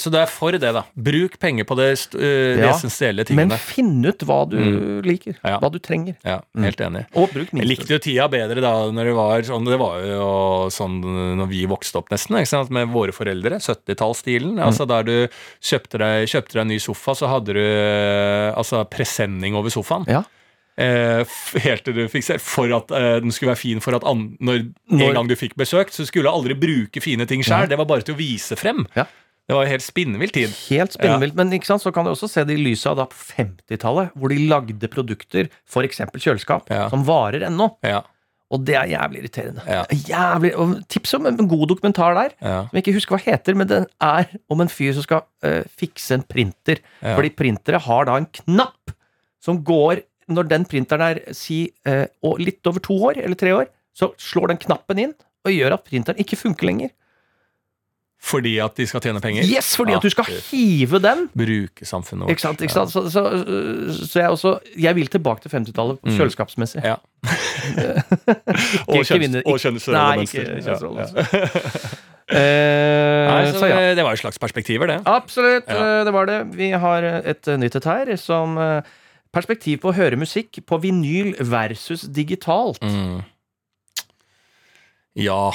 så 0.02 0.10
du 0.10 0.18
er 0.18 0.26
for 0.26 0.52
det, 0.52 0.62
da. 0.74 0.82
Bruk 0.98 1.38
penger 1.40 1.68
på 1.70 1.78
det, 1.78 1.92
øh, 2.16 2.56
de 2.58 2.64
Ja, 2.66 2.72
essensielle 2.74 3.26
Men 3.38 3.52
finn 3.52 4.04
ut 4.06 4.26
hva 4.26 4.40
du 4.50 4.58
Mm. 4.58 5.02
liker. 5.06 5.36
Ja. 5.44 5.60
Hva 5.60 5.72
du 5.72 5.78
trenger. 5.80 6.16
Ja, 6.26 6.40
helt 6.58 6.78
enig. 6.82 7.06
Og 7.16 7.30
bruk 7.30 7.50
Jeg 7.54 7.68
likte 7.70 7.94
jo 7.94 8.00
tida 8.00 8.28
bedre 8.28 8.60
da 8.62 8.74
når 8.92 9.06
det 9.06 9.16
var 9.16 9.42
sånn 9.42 9.66
Det 9.70 9.78
var 9.80 10.02
jo 10.02 10.70
sånn 10.74 10.98
når 11.38 11.48
vi 11.50 11.66
vokste 11.68 11.98
opp, 12.02 12.10
nesten, 12.10 12.70
med 12.72 12.88
våre 12.90 13.12
foreldre. 13.14 13.60
70-tallsstilen. 13.62 14.56
Mm. 14.58 14.64
Altså 14.66 14.88
Der 14.88 15.04
du 15.04 15.28
kjøpte 15.62 16.00
deg, 16.00 16.28
kjøpte 16.28 16.54
deg 16.58 16.62
en 16.62 16.68
ny 16.74 16.80
sofa, 16.80 17.12
så 17.16 17.28
hadde 17.30 17.54
du 17.54 17.64
altså 18.58 18.84
presenning 18.90 19.56
over 19.56 19.70
sofaen. 19.70 20.06
Ja. 20.08 20.24
Eh, 20.78 21.24
helt 21.62 21.84
til 21.86 21.94
du 21.94 22.08
fikk 22.10 22.24
se 22.26 22.38
For 22.42 22.72
at 22.74 22.90
eh, 22.98 23.20
den 23.22 23.30
skulle 23.36 23.52
være 23.52 23.62
fin 23.62 23.82
for 23.84 23.94
at 23.94 24.06
an, 24.10 24.38
når, 24.42 24.64
Når- 24.90 25.04
en 25.12 25.18
gang 25.20 25.28
du 25.30 25.36
fikk 25.38 25.54
besøk, 25.60 25.92
så 25.94 26.06
skulle 26.10 26.26
du 26.26 26.34
aldri 26.34 26.56
bruke 26.58 27.02
fine 27.04 27.28
ting 27.30 27.44
sjøl. 27.46 27.68
Det 27.70 27.78
var 27.78 27.86
bare 27.90 28.02
til 28.08 28.16
å 28.16 28.18
vise 28.18 28.58
frem. 28.58 28.88
Ja. 28.98 29.06
Det 29.44 29.58
var 29.58 29.68
helt 29.68 29.84
spinnvill 29.84 30.32
tid. 30.32 30.54
Helt 30.72 30.94
spinnvilt. 30.96 31.36
Men 31.36 31.52
ikke 31.52 31.68
sant, 31.68 31.84
så 31.84 31.92
kan 31.94 32.06
du 32.08 32.14
også 32.14 32.30
se 32.32 32.46
det 32.48 32.56
i 32.56 32.64
lyset 32.64 32.88
av 32.94 33.02
da 33.02 33.06
på 33.12 33.18
50-tallet, 33.36 34.14
hvor 34.16 34.32
de 34.32 34.38
lagde 34.48 34.88
produkter, 34.90 35.50
f.eks. 35.68 36.00
kjøleskap, 36.16 36.70
Ja. 36.72 36.86
som 36.90 37.04
varer 37.06 37.44
ennå. 37.50 37.68
Ja, 37.84 38.02
Og 38.54 38.64
det 38.66 38.76
er 38.78 38.86
jævlig 38.88 39.24
irriterende. 39.24 39.64
Ja. 39.68 39.84
Jævlig, 39.90 40.52
og 40.56 40.74
Tips 40.88 41.14
om 41.18 41.26
en 41.26 41.38
god 41.50 41.68
dokumentar 41.74 42.14
der, 42.16 42.34
ja, 42.40 42.56
som 42.70 42.78
jeg 42.78 42.84
ikke 42.86 42.96
husker 43.00 43.18
hva 43.18 43.24
heter, 43.26 43.56
men 43.58 43.68
den 43.68 43.86
er 44.00 44.28
om 44.50 44.62
en 44.62 44.70
fyr 44.70 44.94
som 44.94 45.04
skal 45.04 45.24
uh, 45.44 45.64
fikse 45.76 46.14
en 46.14 46.24
printer. 46.24 46.80
Ja. 47.02 47.16
Fordi 47.18 47.32
printere 47.36 47.82
har 47.82 48.06
da 48.06 48.16
en 48.22 48.30
knapp 48.32 48.94
som 49.44 49.60
går 49.66 50.04
Når 50.34 50.50
den 50.52 50.66
printeren 50.70 51.02
er 51.06 51.22
si 51.38 51.62
eh, 51.86 52.06
litt 52.42 52.66
over 52.70 52.80
to 52.84 52.98
år, 53.12 53.22
eller 53.24 53.36
tre 53.40 53.54
år, 53.56 53.70
så 53.94 54.12
slår 54.18 54.54
den 54.54 54.58
knappen 54.66 55.00
inn 55.08 55.14
og 55.46 55.52
gjør 55.54 55.76
at 55.78 55.84
printeren 55.86 56.20
ikke 56.24 56.40
funker 56.40 56.66
lenger. 56.70 56.92
Fordi 58.24 58.54
at 58.64 58.78
de 58.80 58.86
skal 58.88 59.02
tjene 59.04 59.20
penger? 59.20 59.44
Yes, 59.44 59.74
fordi 59.76 59.92
at 59.98 60.06
du 60.06 60.08
skal 60.14 60.24
Ah, 60.32 60.38
hive 60.48 61.00
den! 61.04 61.26
Bruke 61.36 61.84
samfunnet 61.86 62.24
vårt. 62.24 62.32
Ikke 62.32 62.46
sant? 62.46 62.62
ikke 62.64 62.72
sant? 62.78 62.94
Så, 62.94 63.02
så, 63.12 63.24
så 64.08 64.22
jeg 64.22 64.30
også 64.32 64.54
Jeg 64.80 64.96
vil 64.96 65.10
tilbake 65.12 65.44
til 65.44 65.52
50-tallet 65.52 66.00
Mm. 66.08 66.16
kjøleskapsmessig. 66.16 66.86
Ja. 66.88 66.96
Ikke 68.88 68.96
og 68.96 69.04
kjønns, 69.10 69.44
kjønnsrollemønster. 69.44 70.48
Ikke 70.48 70.64
kjønnsrolle, 70.70 71.08
Ja, 71.12 71.28
ja. 71.36 71.84
Eh, 72.34 73.28
Nei, 73.28 73.50
så 73.52 73.68
ja. 73.68 73.80
det, 73.98 74.04
var 74.08 74.16
jo 74.16 74.22
slags 74.22 74.40
perspektiver, 74.40 74.88
det. 74.88 74.96
Absolutt, 75.12 75.68
Ja. 75.68 76.00
eh, 76.00 76.06
det 76.08 76.14
var 76.16 76.26
det. 76.30 76.38
Vi 76.56 76.70
har 76.72 77.04
et 77.04 77.50
nytt 77.60 77.76
et 77.76 77.84
her 77.84 78.14
som 78.16 78.56
eh, 78.58 78.80
perspektiv 79.34 79.82
på 79.84 79.92
å 79.92 79.98
høre 79.98 80.20
musikk 80.20 80.62
på 80.70 80.80
vinyl 80.84 81.34
versus 81.50 82.06
digitalt. 82.14 82.82
Mm. 82.84 83.24
Ja 85.20 85.54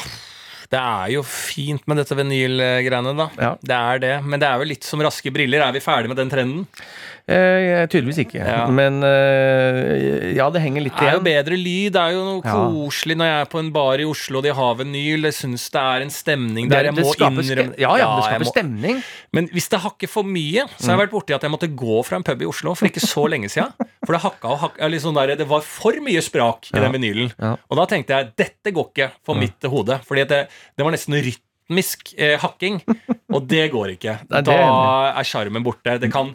Det 0.71 0.79
er 0.79 1.13
jo 1.17 1.25
fint 1.27 1.83
med 1.89 1.99
dette 1.99 2.15
vinylgreiene, 2.19 3.15
da. 3.17 3.29
Ja. 3.41 3.53
Det 3.59 3.79
er 3.79 4.03
det. 4.03 4.15
Men 4.23 4.43
det 4.43 4.49
er 4.51 4.61
jo 4.61 4.69
litt 4.69 4.85
som 4.87 5.01
raske 5.03 5.33
briller. 5.35 5.65
Er 5.65 5.73
vi 5.75 5.83
ferdig 5.83 6.11
med 6.13 6.21
den 6.21 6.31
trenden? 6.33 6.67
Eh, 7.29 7.83
tydeligvis 7.93 8.23
ikke. 8.23 8.41
Ja. 8.41 8.63
Men 8.73 9.03
eh, 9.05 10.31
ja, 10.33 10.47
det 10.49 10.63
henger 10.65 10.81
litt 10.87 10.95
igjen. 10.97 11.03
Det 11.05 11.11
er 11.13 11.19
jo 11.19 11.25
bedre 11.27 11.59
lyd. 11.61 11.93
Det 11.93 12.01
er 12.01 12.15
jo 12.17 12.23
noe 12.25 12.41
koselig 12.45 13.17
når 13.21 13.29
jeg 13.29 13.41
er 13.43 13.51
på 13.53 13.59
en 13.61 13.69
bar 13.75 14.01
i 14.01 14.07
Oslo 14.09 14.41
og 14.41 14.47
de 14.47 14.55
har 14.57 14.79
vinyl. 14.79 15.27
Jeg 15.29 15.37
syns 15.37 15.67
det 15.75 15.83
er 15.83 16.05
en 16.07 16.13
stemning 16.15 16.71
der 16.71 16.79
er- 16.79 16.89
jeg 16.89 16.95
må 16.97 17.13
innrømme 17.13 17.77
ja, 17.79 17.91
ja, 18.01 18.07
det 18.17 18.25
skaper 18.31 18.45
må- 18.49 18.53
stemning. 18.55 19.03
Men 19.37 19.49
hvis 19.53 19.69
det 19.69 19.81
hakker 19.85 20.09
for 20.09 20.23
mye, 20.25 20.65
så 20.79 20.89
har 20.89 20.97
jeg 20.97 21.03
vært 21.09 21.17
borti 21.19 21.35
at 21.37 21.43
jeg 21.45 21.51
måtte 21.53 21.69
gå 21.85 21.99
fra 22.09 22.17
en 22.17 22.25
pub 22.25 22.43
i 22.43 22.49
Oslo 22.49 22.75
for 22.75 22.89
ikke 22.89 23.05
så 23.05 23.27
lenge 23.29 23.51
siden. 23.53 23.73
For 24.07 24.17
det 24.17 24.23
hakka 24.25 24.49
og 24.55 24.59
hakka 24.65 24.89
liksom 24.89 25.15
der, 25.15 25.35
Det 25.37 25.47
var 25.49 25.61
for 25.61 25.93
mye 26.01 26.23
sprak 26.25 26.71
i 26.73 26.79
den 26.81 26.93
vinylen. 26.97 27.33
Og 27.69 27.77
da 27.77 27.85
tenkte 27.87 28.17
jeg 28.17 28.33
dette 28.37 28.73
går 28.73 28.89
ikke 28.95 29.11
for 29.25 29.35
mitt 29.37 29.61
hode. 29.69 30.01
Fordi 30.09 30.25
det, 30.25 30.49
det 30.77 30.85
var 30.87 30.93
nesten 30.97 31.13
rytmisk 31.21 32.15
eh, 32.17 32.39
hakking, 32.41 32.81
og 33.31 33.47
det 33.47 33.71
går 33.71 33.93
ikke. 33.99 34.17
Da 34.31 34.41
er 35.13 35.25
sjarmen 35.29 35.63
borte. 35.63 35.99
Det 36.01 36.11
kan 36.11 36.33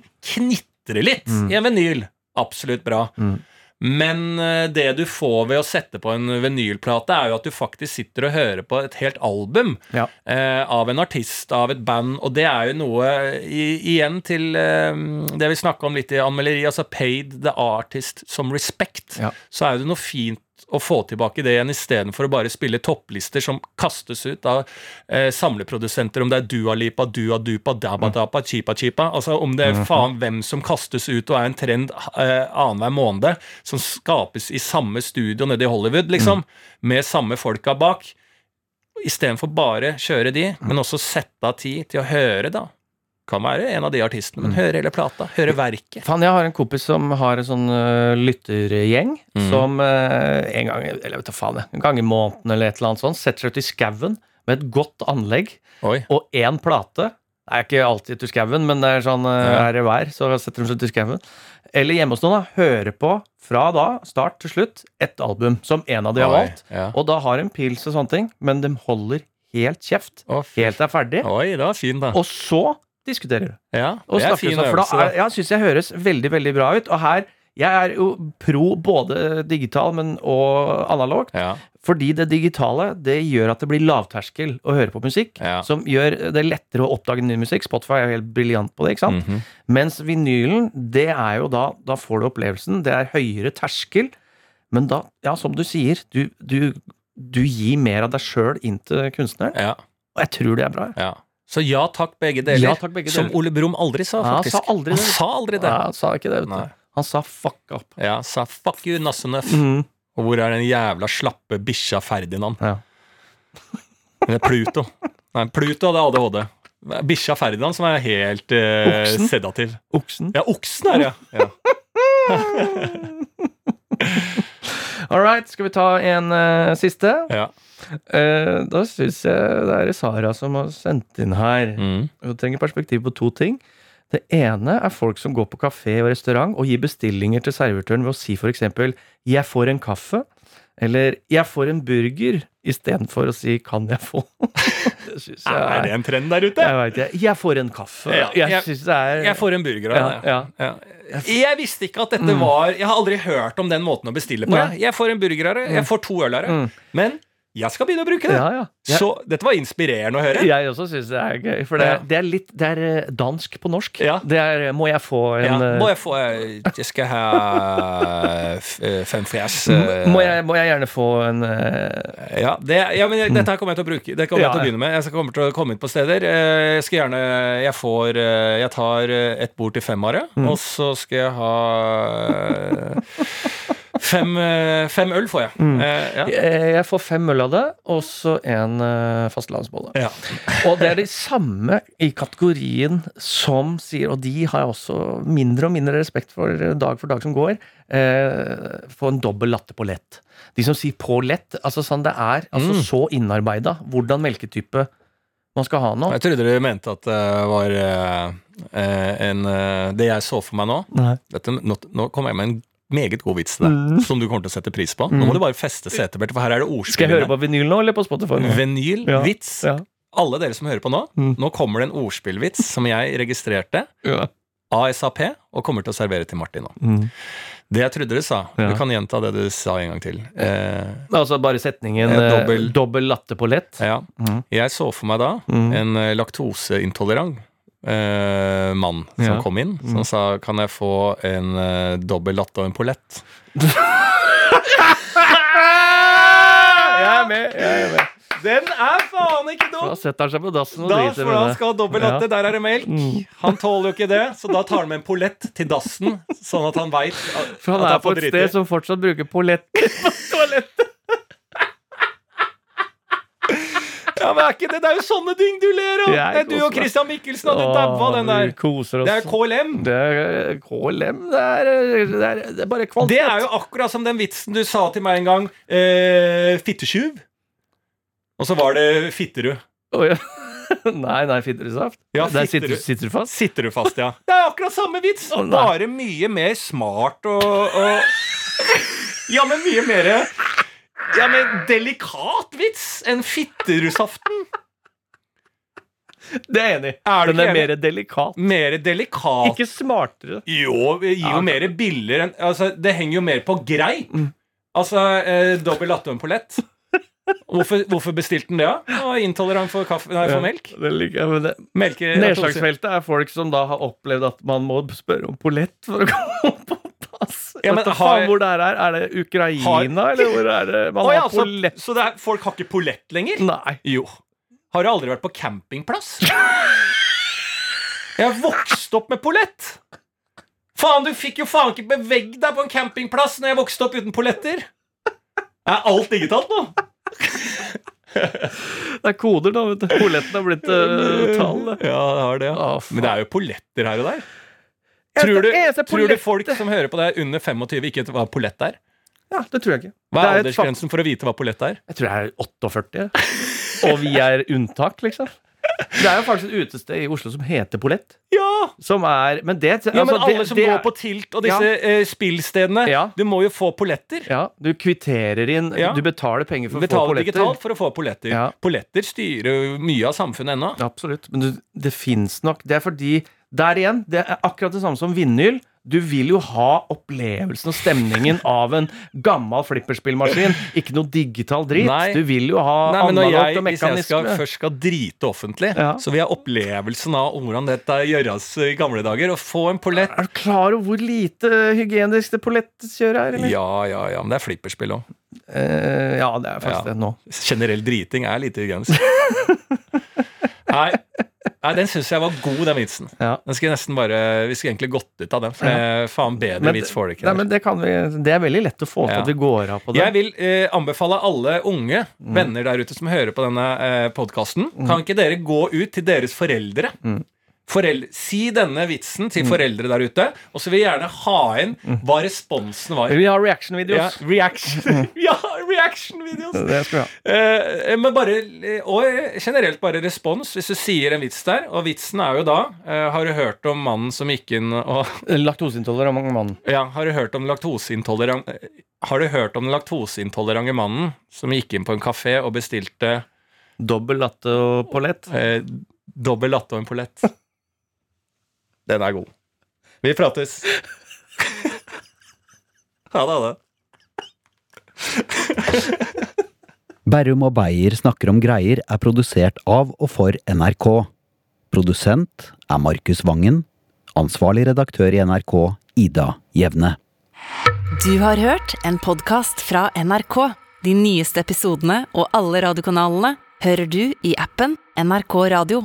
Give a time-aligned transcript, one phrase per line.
[0.84, 2.05] knitre litt i en vinyl.
[2.36, 3.07] Absolutt bra.
[3.17, 3.39] Mm.
[3.84, 7.51] Men eh, det du får ved å sette på en vinylplate, er jo at du
[7.51, 10.05] faktisk sitter og hører på et helt album Ja.
[10.25, 13.09] eh, av en artist, av et band, og det er jo noe
[13.43, 13.65] i,
[13.95, 14.95] Igjen til eh,
[15.36, 19.19] det vi snakka om litt i anmelderi, altså paid the artist som respect.
[19.19, 19.34] Ja.
[19.51, 23.43] Så er det noe fint å få tilbake det igjen, istedenfor å bare spille topplister
[23.43, 24.62] som kastes ut av
[25.08, 29.10] eh, samleprodusenter, om det er Dua Lipa, Dua Dupa, Dabba Dapa, Chipa Chipa.
[29.18, 32.93] Altså om det er faen hvem som kastes ut og er en trend eh, annenhver
[32.93, 36.45] måned, som skapes i samme studio nede i Hollywood, liksom,
[36.82, 38.06] med samme folka bak.
[39.04, 42.68] Istedenfor bare kjøre de, men også sette av tid til å høre, da.
[43.30, 45.30] Kan være en av de artistene, men høre hele plata.
[45.38, 46.03] Høre verket.
[46.03, 49.45] Fan, jeg har en kompis som har en sånn uh, lyttergjeng mm.
[49.47, 52.91] som uh, en gang eller vet du faen, en gang i måneden eller et eller
[52.91, 55.53] annet sånt setter seg ut i skauen med et godt anlegg
[55.88, 56.01] Oi.
[56.11, 57.13] og én plate.
[57.43, 59.57] Det er ikke alltid til i skauen, men det er sånn uh, Ja.
[59.69, 61.24] er det vær, så setter de seg ut i skauen.
[61.74, 62.59] Eller hjemme hos noen, da.
[62.59, 66.63] Høre på fra da, start til slutt, ett album som en av de har valgt.
[66.71, 66.91] Ja.
[66.95, 70.24] Og da har en pils og sånne ting, men de holder helt kjeft.
[70.32, 71.24] Å, Helt er ferdig.
[71.28, 72.13] Oi, det var fin, da.
[72.17, 72.63] Og så
[73.06, 73.56] diskuterer du.
[73.78, 74.70] Ja, Og det er fin øvelse.
[74.70, 76.88] for da er, ja, syns jeg høres veldig, veldig bra ut.
[76.89, 77.26] Og her
[77.56, 81.36] Jeg er jo pro både digital men, og analogt.
[81.38, 81.51] Ja.
[81.86, 85.38] Fordi det digitale det gjør at det blir lavterskel å høre på musikk.
[85.39, 85.60] Ja.
[85.62, 87.62] Som gjør det lettere å oppdage ny musikk.
[87.68, 88.95] Spotify er jo helt briljant på det.
[88.95, 89.28] ikke sant?
[89.28, 89.43] Mhm.
[89.68, 92.82] Mens vinylen, det er jo da Da får du opplevelsen.
[92.84, 94.10] Det er høyere terskel.
[94.72, 96.74] Men da, ja, som du sier, du, du,
[97.16, 99.54] du gir mer av deg sjøl inn til kunstneren.
[99.56, 99.76] ja.
[100.16, 100.93] Og jeg tror det er bra.
[100.97, 101.14] Ja.
[101.54, 102.64] Så ja takk, begge deler.
[102.72, 103.28] Ja, takk, begge Som.
[103.38, 104.56] Ole Brumm aldri sa, Ja, han faktisk.
[104.58, 104.99] sa aldri det.
[105.04, 105.70] Han sa aldri det.
[105.70, 106.64] Ja, han sa ikke det, vet Nei.
[106.97, 107.86] Han sa fuck up.
[107.97, 109.51] Ja, sa fuck you, Nassenøff.
[109.54, 109.84] Mm.
[110.18, 112.56] Og hvor er den jævla slappe bikkja Ferdinand?
[112.62, 112.76] Ja.
[114.24, 114.84] Det er Pluto.
[115.36, 116.38] Nei, Pluto hadde ADHD.
[117.10, 119.28] Bikkja Ferdinand som er helt eh, Oksen?
[119.32, 119.70] sedativ.
[119.95, 120.26] Oksen.
[120.36, 121.14] Ja, oksen er det, ja.
[121.39, 121.45] ja.
[125.10, 127.12] All right, skal vi ta en uh, siste?
[127.30, 127.49] ja.
[128.13, 131.73] Eh, da syns jeg det er Sara som har sendt inn her.
[131.77, 132.09] Mm.
[132.23, 133.59] Hun trenger perspektiv på to ting.
[134.13, 138.05] Det ene er folk som går på kafé og restaurant og gir bestillinger til servitøren
[138.05, 138.61] ved å si f.eks.:
[139.25, 140.23] 'Jeg får en kaffe',
[140.77, 144.21] eller 'Jeg får en burger', istedenfor å si 'Kan jeg få'?
[145.17, 146.61] jeg Er det en trend der ute?
[146.61, 147.19] Jeg veit ikke.
[147.23, 148.13] 'Jeg får en kaffe'.
[148.13, 150.73] Ja, jeg jeg- er Jeg får en burger av ja, ja.
[151.25, 154.45] Jeg visste ikke at dette var Jeg har aldri hørt om den måten å bestille
[154.45, 154.57] på.
[154.77, 156.49] Jeg, får en burger av det, jeg får to øl av det.
[156.49, 156.71] Mm.
[156.93, 157.19] Men
[157.56, 158.36] jeg skal begynne å bruke det.
[158.38, 158.64] Ja, ja.
[158.89, 160.41] Jeg, Så dette var inspirerende å høre.
[160.43, 161.66] jeg også syns det er gøy.
[161.70, 161.97] For det, Ja.
[162.10, 163.99] det er litt Det er eh, dansk på norsk.
[164.01, 164.20] Ja.
[164.26, 167.24] Det er 'Må jeg få en Ja, eh, må jeg få eh, Jeg skal ha
[168.82, 169.70] eh, fem fjes.
[169.70, 173.58] eh, må, må jeg gjerne få en eh, Ja, det, ja men jeg, dette her
[173.58, 174.16] kommer jeg til å bruke.
[174.18, 175.04] Det kommer jeg til å begynne med.
[175.04, 176.24] Jeg kommer til å komme inn på steder.
[176.24, 177.22] Eh, Jeg skal gjerne
[177.64, 180.47] Jeg får eh, Jeg tar eh, et bord til femmere, Mm.
[180.49, 181.54] og så skal jeg ha
[182.24, 183.01] eh,
[184.04, 185.51] Fem, eh, fem øl får jeg.
[185.64, 185.76] Mm.
[185.82, 186.24] Eh, ja.
[186.28, 187.62] Eh, Jeg får fem øl av det,
[187.93, 188.74] og så en
[189.32, 189.93] fastelavnsbolle.
[189.95, 190.10] Ja.
[190.70, 195.70] Og det er de samme i kategorien som sier, og de har jeg også mindre
[195.70, 197.56] og mindre respekt for dag for dag som går,
[197.93, 200.20] eh, få en dobbel latte på lett.
[200.58, 202.84] De som sier på lett, altså sånn det er altså Mm.
[202.84, 204.88] så innarbeida hvordan melketype
[205.56, 206.12] man skal ha nå.
[206.12, 208.32] Jeg trodde du mente at det var eh,
[209.30, 209.43] en
[209.97, 210.78] Det jeg så for meg nå
[211.32, 214.01] dette, nå, nå kom jeg med en meget god vits til deg, Mm.
[214.05, 215.09] som du kommer til å sette pris på.
[215.11, 216.93] Nå må du bare feste setebeltet, for her er det ordspill.
[216.93, 218.39] Skal jeg høre på vinyl nå, eller på Spotify?
[218.39, 218.53] nå?
[218.55, 219.21] Vinyl, Ja.
[219.21, 219.63] vits.
[219.63, 219.77] Ja.
[220.15, 221.35] Alle dere som hører på nå, Mm.
[221.37, 223.87] nå kommer det en ordspillvits som jeg registrerte.
[224.05, 224.27] Ja.
[224.71, 226.71] ASAP, og kommer til å servere til Martin nå.
[226.81, 227.11] Mm.
[227.73, 228.69] Det jeg trodde du sa, Ja.
[228.69, 230.21] du kan gjenta det du sa en gang til.
[230.37, 233.79] Eh, Altså bare setningen Eh, eh, dobbel- dobbel latte på lett.
[233.79, 234.01] ja.
[234.19, 234.43] Mm.
[234.51, 235.73] Jeg så for meg da Mm.
[235.73, 237.37] en eh, laktoseintolerant
[237.86, 239.41] eh, mann som Ja.
[239.41, 240.05] kom inn, som Mm.
[240.05, 240.91] sa kan jeg få
[241.23, 243.23] en uh, dobbel latte og en polett?
[247.03, 247.53] Jeg er med!
[247.57, 248.09] Jeg er med.
[248.43, 251.47] Den er faen ikke Da setter han seg på dassen og Da driter med han
[251.47, 251.53] det.
[251.55, 252.88] skal ha dobbel latte, der er det melk.
[252.91, 253.21] Mm.
[253.39, 256.67] Han tåler jo ikke det, så da tar han med en polett til dassen, sånn
[256.67, 257.15] at han veit
[257.63, 260.72] For han er på et sted som fortsatt bruker polett på toalettet.
[264.24, 264.80] Ja, men er ikke det?
[264.84, 266.13] Det er jo sånne ting du ler av!
[266.15, 266.69] Jeg du og.
[266.78, 268.53] Christian Mikkelsen hadde daua den der.
[268.55, 269.09] koser oss.
[269.09, 269.74] Det er KLM.
[269.84, 271.19] Det er KLM.
[271.34, 271.71] Det er,
[272.13, 273.17] det er, det er bare kvalitet.
[273.17, 275.49] Det er jo akkurat som den vitsen du sa til meg en gang.
[275.67, 277.19] Eh, fittetjuv.
[278.39, 279.59] Og så var det Fitterud.
[279.93, 280.15] Oh, ja.
[281.05, 281.99] Nei, nei, fittesaft.
[282.17, 283.36] Ja, Der sitter, sitter du fast.
[283.36, 284.13] Sitter du fast, ja.
[284.28, 287.99] Det er akkurat samme vits, oh, bare mye mer smart og, og
[289.36, 290.09] Ja, men mye mer
[291.18, 294.45] Ja, men delikat vits enn Fitterudsaften.
[296.47, 296.97] Det er jeg enig i.
[297.30, 298.38] Den er mer delikat.
[298.39, 299.49] Mer delikat.
[299.51, 300.41] Ikke smartere.
[300.49, 304.14] Jo, gir jo mer biller enn Altså, det henger jo mer på greip.
[304.74, 306.62] Altså, eh, dobbel latte og lett.
[307.24, 308.82] Hvorfor, hvorfor bestilte den det, da?
[308.89, 309.14] Ja?
[309.24, 310.74] Intolerant for, kaffe, nei, for melk?
[310.74, 314.66] Det liker jeg, men det, Melke, Nedslagsfeltet er folk som da har opplevd at man
[314.68, 316.80] må spørre om polett for å komme på.
[317.64, 318.61] Ja, men har- hvor det er?
[318.86, 321.80] Er det Ukraina, eller hvor er det man oh, ja, har så, polett?
[321.80, 323.43] så det er, folk har ikke polett lenger?
[323.47, 323.78] Nei.
[323.88, 324.03] Jo.
[324.74, 326.16] Har du aldri vært på campingplass?
[328.14, 329.76] Jeg har vokst opp med polett.
[330.78, 333.95] Faen, du fikk jo faen ikke bevegd deg på en campingplass når jeg vokste opp
[333.95, 334.66] uten polletter.
[335.64, 336.66] Er alt digitalt nå?
[338.14, 339.64] Det er koder, da.
[339.72, 339.88] vet du.
[339.97, 341.64] Polletten er blitt uh, tall.
[341.89, 342.49] Ja, det har det.
[342.51, 342.70] Ja.
[342.76, 342.89] Ah.
[342.91, 344.26] Men det er jo polletter her og der.
[345.20, 345.51] Tror du,
[345.86, 348.80] tror du folk som hører på deg under 25, ikke vet hva polett er?
[349.34, 349.93] Ja, det tror jeg ikke.
[350.14, 351.80] Hva er, er aldersgrensen for å vite hva polett er?
[351.89, 353.07] Jeg tror jeg er 48,
[353.89, 355.30] og vi er unntak, liksom.
[355.64, 358.18] Det er jo faktisk et utested i Oslo som heter Polett.
[358.36, 358.49] Ja!
[358.84, 361.36] Som er Men det ja men altså, alle det- som det går er- på Tilt
[361.39, 363.03] og disse eh, spillstedene, Ja.
[363.16, 364.28] du må jo få polletter.
[364.30, 365.93] Ja, du kvitterer inn Ja.
[365.95, 367.32] Du betaler penger for å få Betaler polletter.
[367.32, 368.30] digitalt for å få polletter.
[368.36, 368.51] Ja.
[368.61, 370.74] Polletter styrer mye av samfunnet ennå.
[370.84, 371.32] Absolutt.
[371.32, 373.24] Men du, det fins nok Det er fordi
[373.54, 375.60] Der igjen, det er akkurat det samme som vinyl.
[375.84, 378.86] Du vil jo ha opplevelsen og stemningen av en
[379.20, 381.84] gammel flipperspillmaskin, ikke noe digital drit.
[381.89, 382.14] Nei.
[382.16, 385.89] Du vil jo ha analogt og Hvis jeg skal, først skal drite offentlig, Ja.
[385.99, 389.36] så vil jeg opplevelsen av hvordan dette gjøres i gamle dager.
[389.36, 393.51] Å få en pollett Er du klar over hvor lite hygienisk det pollettkjøret er, eller?
[393.51, 395.12] Ja, ja, ja, men det er flipperspill òg.
[395.51, 396.93] Eh, ja, det er faktisk Ja.
[396.93, 397.12] det nå.
[397.43, 398.95] Generell driting er lite hygienisk.
[400.74, 400.89] Nei,
[401.64, 403.09] nei, den syns jeg var god, den vitsen.
[403.20, 403.38] Ja.
[403.45, 406.61] Den skulle nesten bare Vi skulle egentlig gått ut av den, for det, faen bedre
[406.68, 407.26] Men- vits får det ikke.
[407.30, 407.91] Nei, men det, kan vi,
[408.24, 409.22] det er veldig lett å få til Ja.
[409.22, 410.01] at vi går av på det.
[410.03, 412.34] Jeg vil eh, anbefale alle unge Mm.
[412.36, 416.03] venner der ute som hører på denne eh, podkasten, kan ikke dere gå ut til
[416.03, 416.91] deres foreldre?
[417.03, 417.24] Mm.
[417.74, 421.76] Forel si denne vitsen til foreldre der ute, og så vil jeg gjerne ha inn
[422.03, 423.07] hva responsen var.
[423.16, 424.18] Vi har reaction Ja, videos.
[424.34, 425.38] reaction Ja,
[425.74, 426.53] reaction videos!
[426.55, 427.36] Det skal vi ha.
[427.36, 428.38] Eh, men bare,
[428.69, 431.65] eh, og eh, generelt bare respons hvis du sier en vits der.
[431.74, 435.09] Og vitsen er jo da eh, Har du hørt om mannen som gikk inn og
[435.28, 436.55] Laktoseintolerant mann.
[436.69, 438.67] Ja, har du hørt om laktoseintolerant eh,
[439.09, 443.21] Har du hørt om den laktoseintolerante mannen som gikk inn på en kafé og bestilte
[443.80, 445.28] Dobbel latte og polett.
[445.34, 445.63] eh,
[446.05, 447.24] dobbel latte og en polett?
[448.88, 449.30] Den er god.
[450.03, 450.59] Vi prates.
[453.13, 453.57] Ha det, ha det.
[457.13, 460.87] Berrum og Beyer snakker om greier er produsert av og for NRK.
[461.73, 463.63] Produsent er Markus Vangen.
[464.17, 465.53] Ansvarlig redaktør i NRK,
[465.99, 466.95] Ida Jevne.
[468.05, 470.53] Du har hørt en podkast fra NRK.
[470.83, 475.83] De nyeste episodene og alle radiokanalene hører du i appen NRK Radio.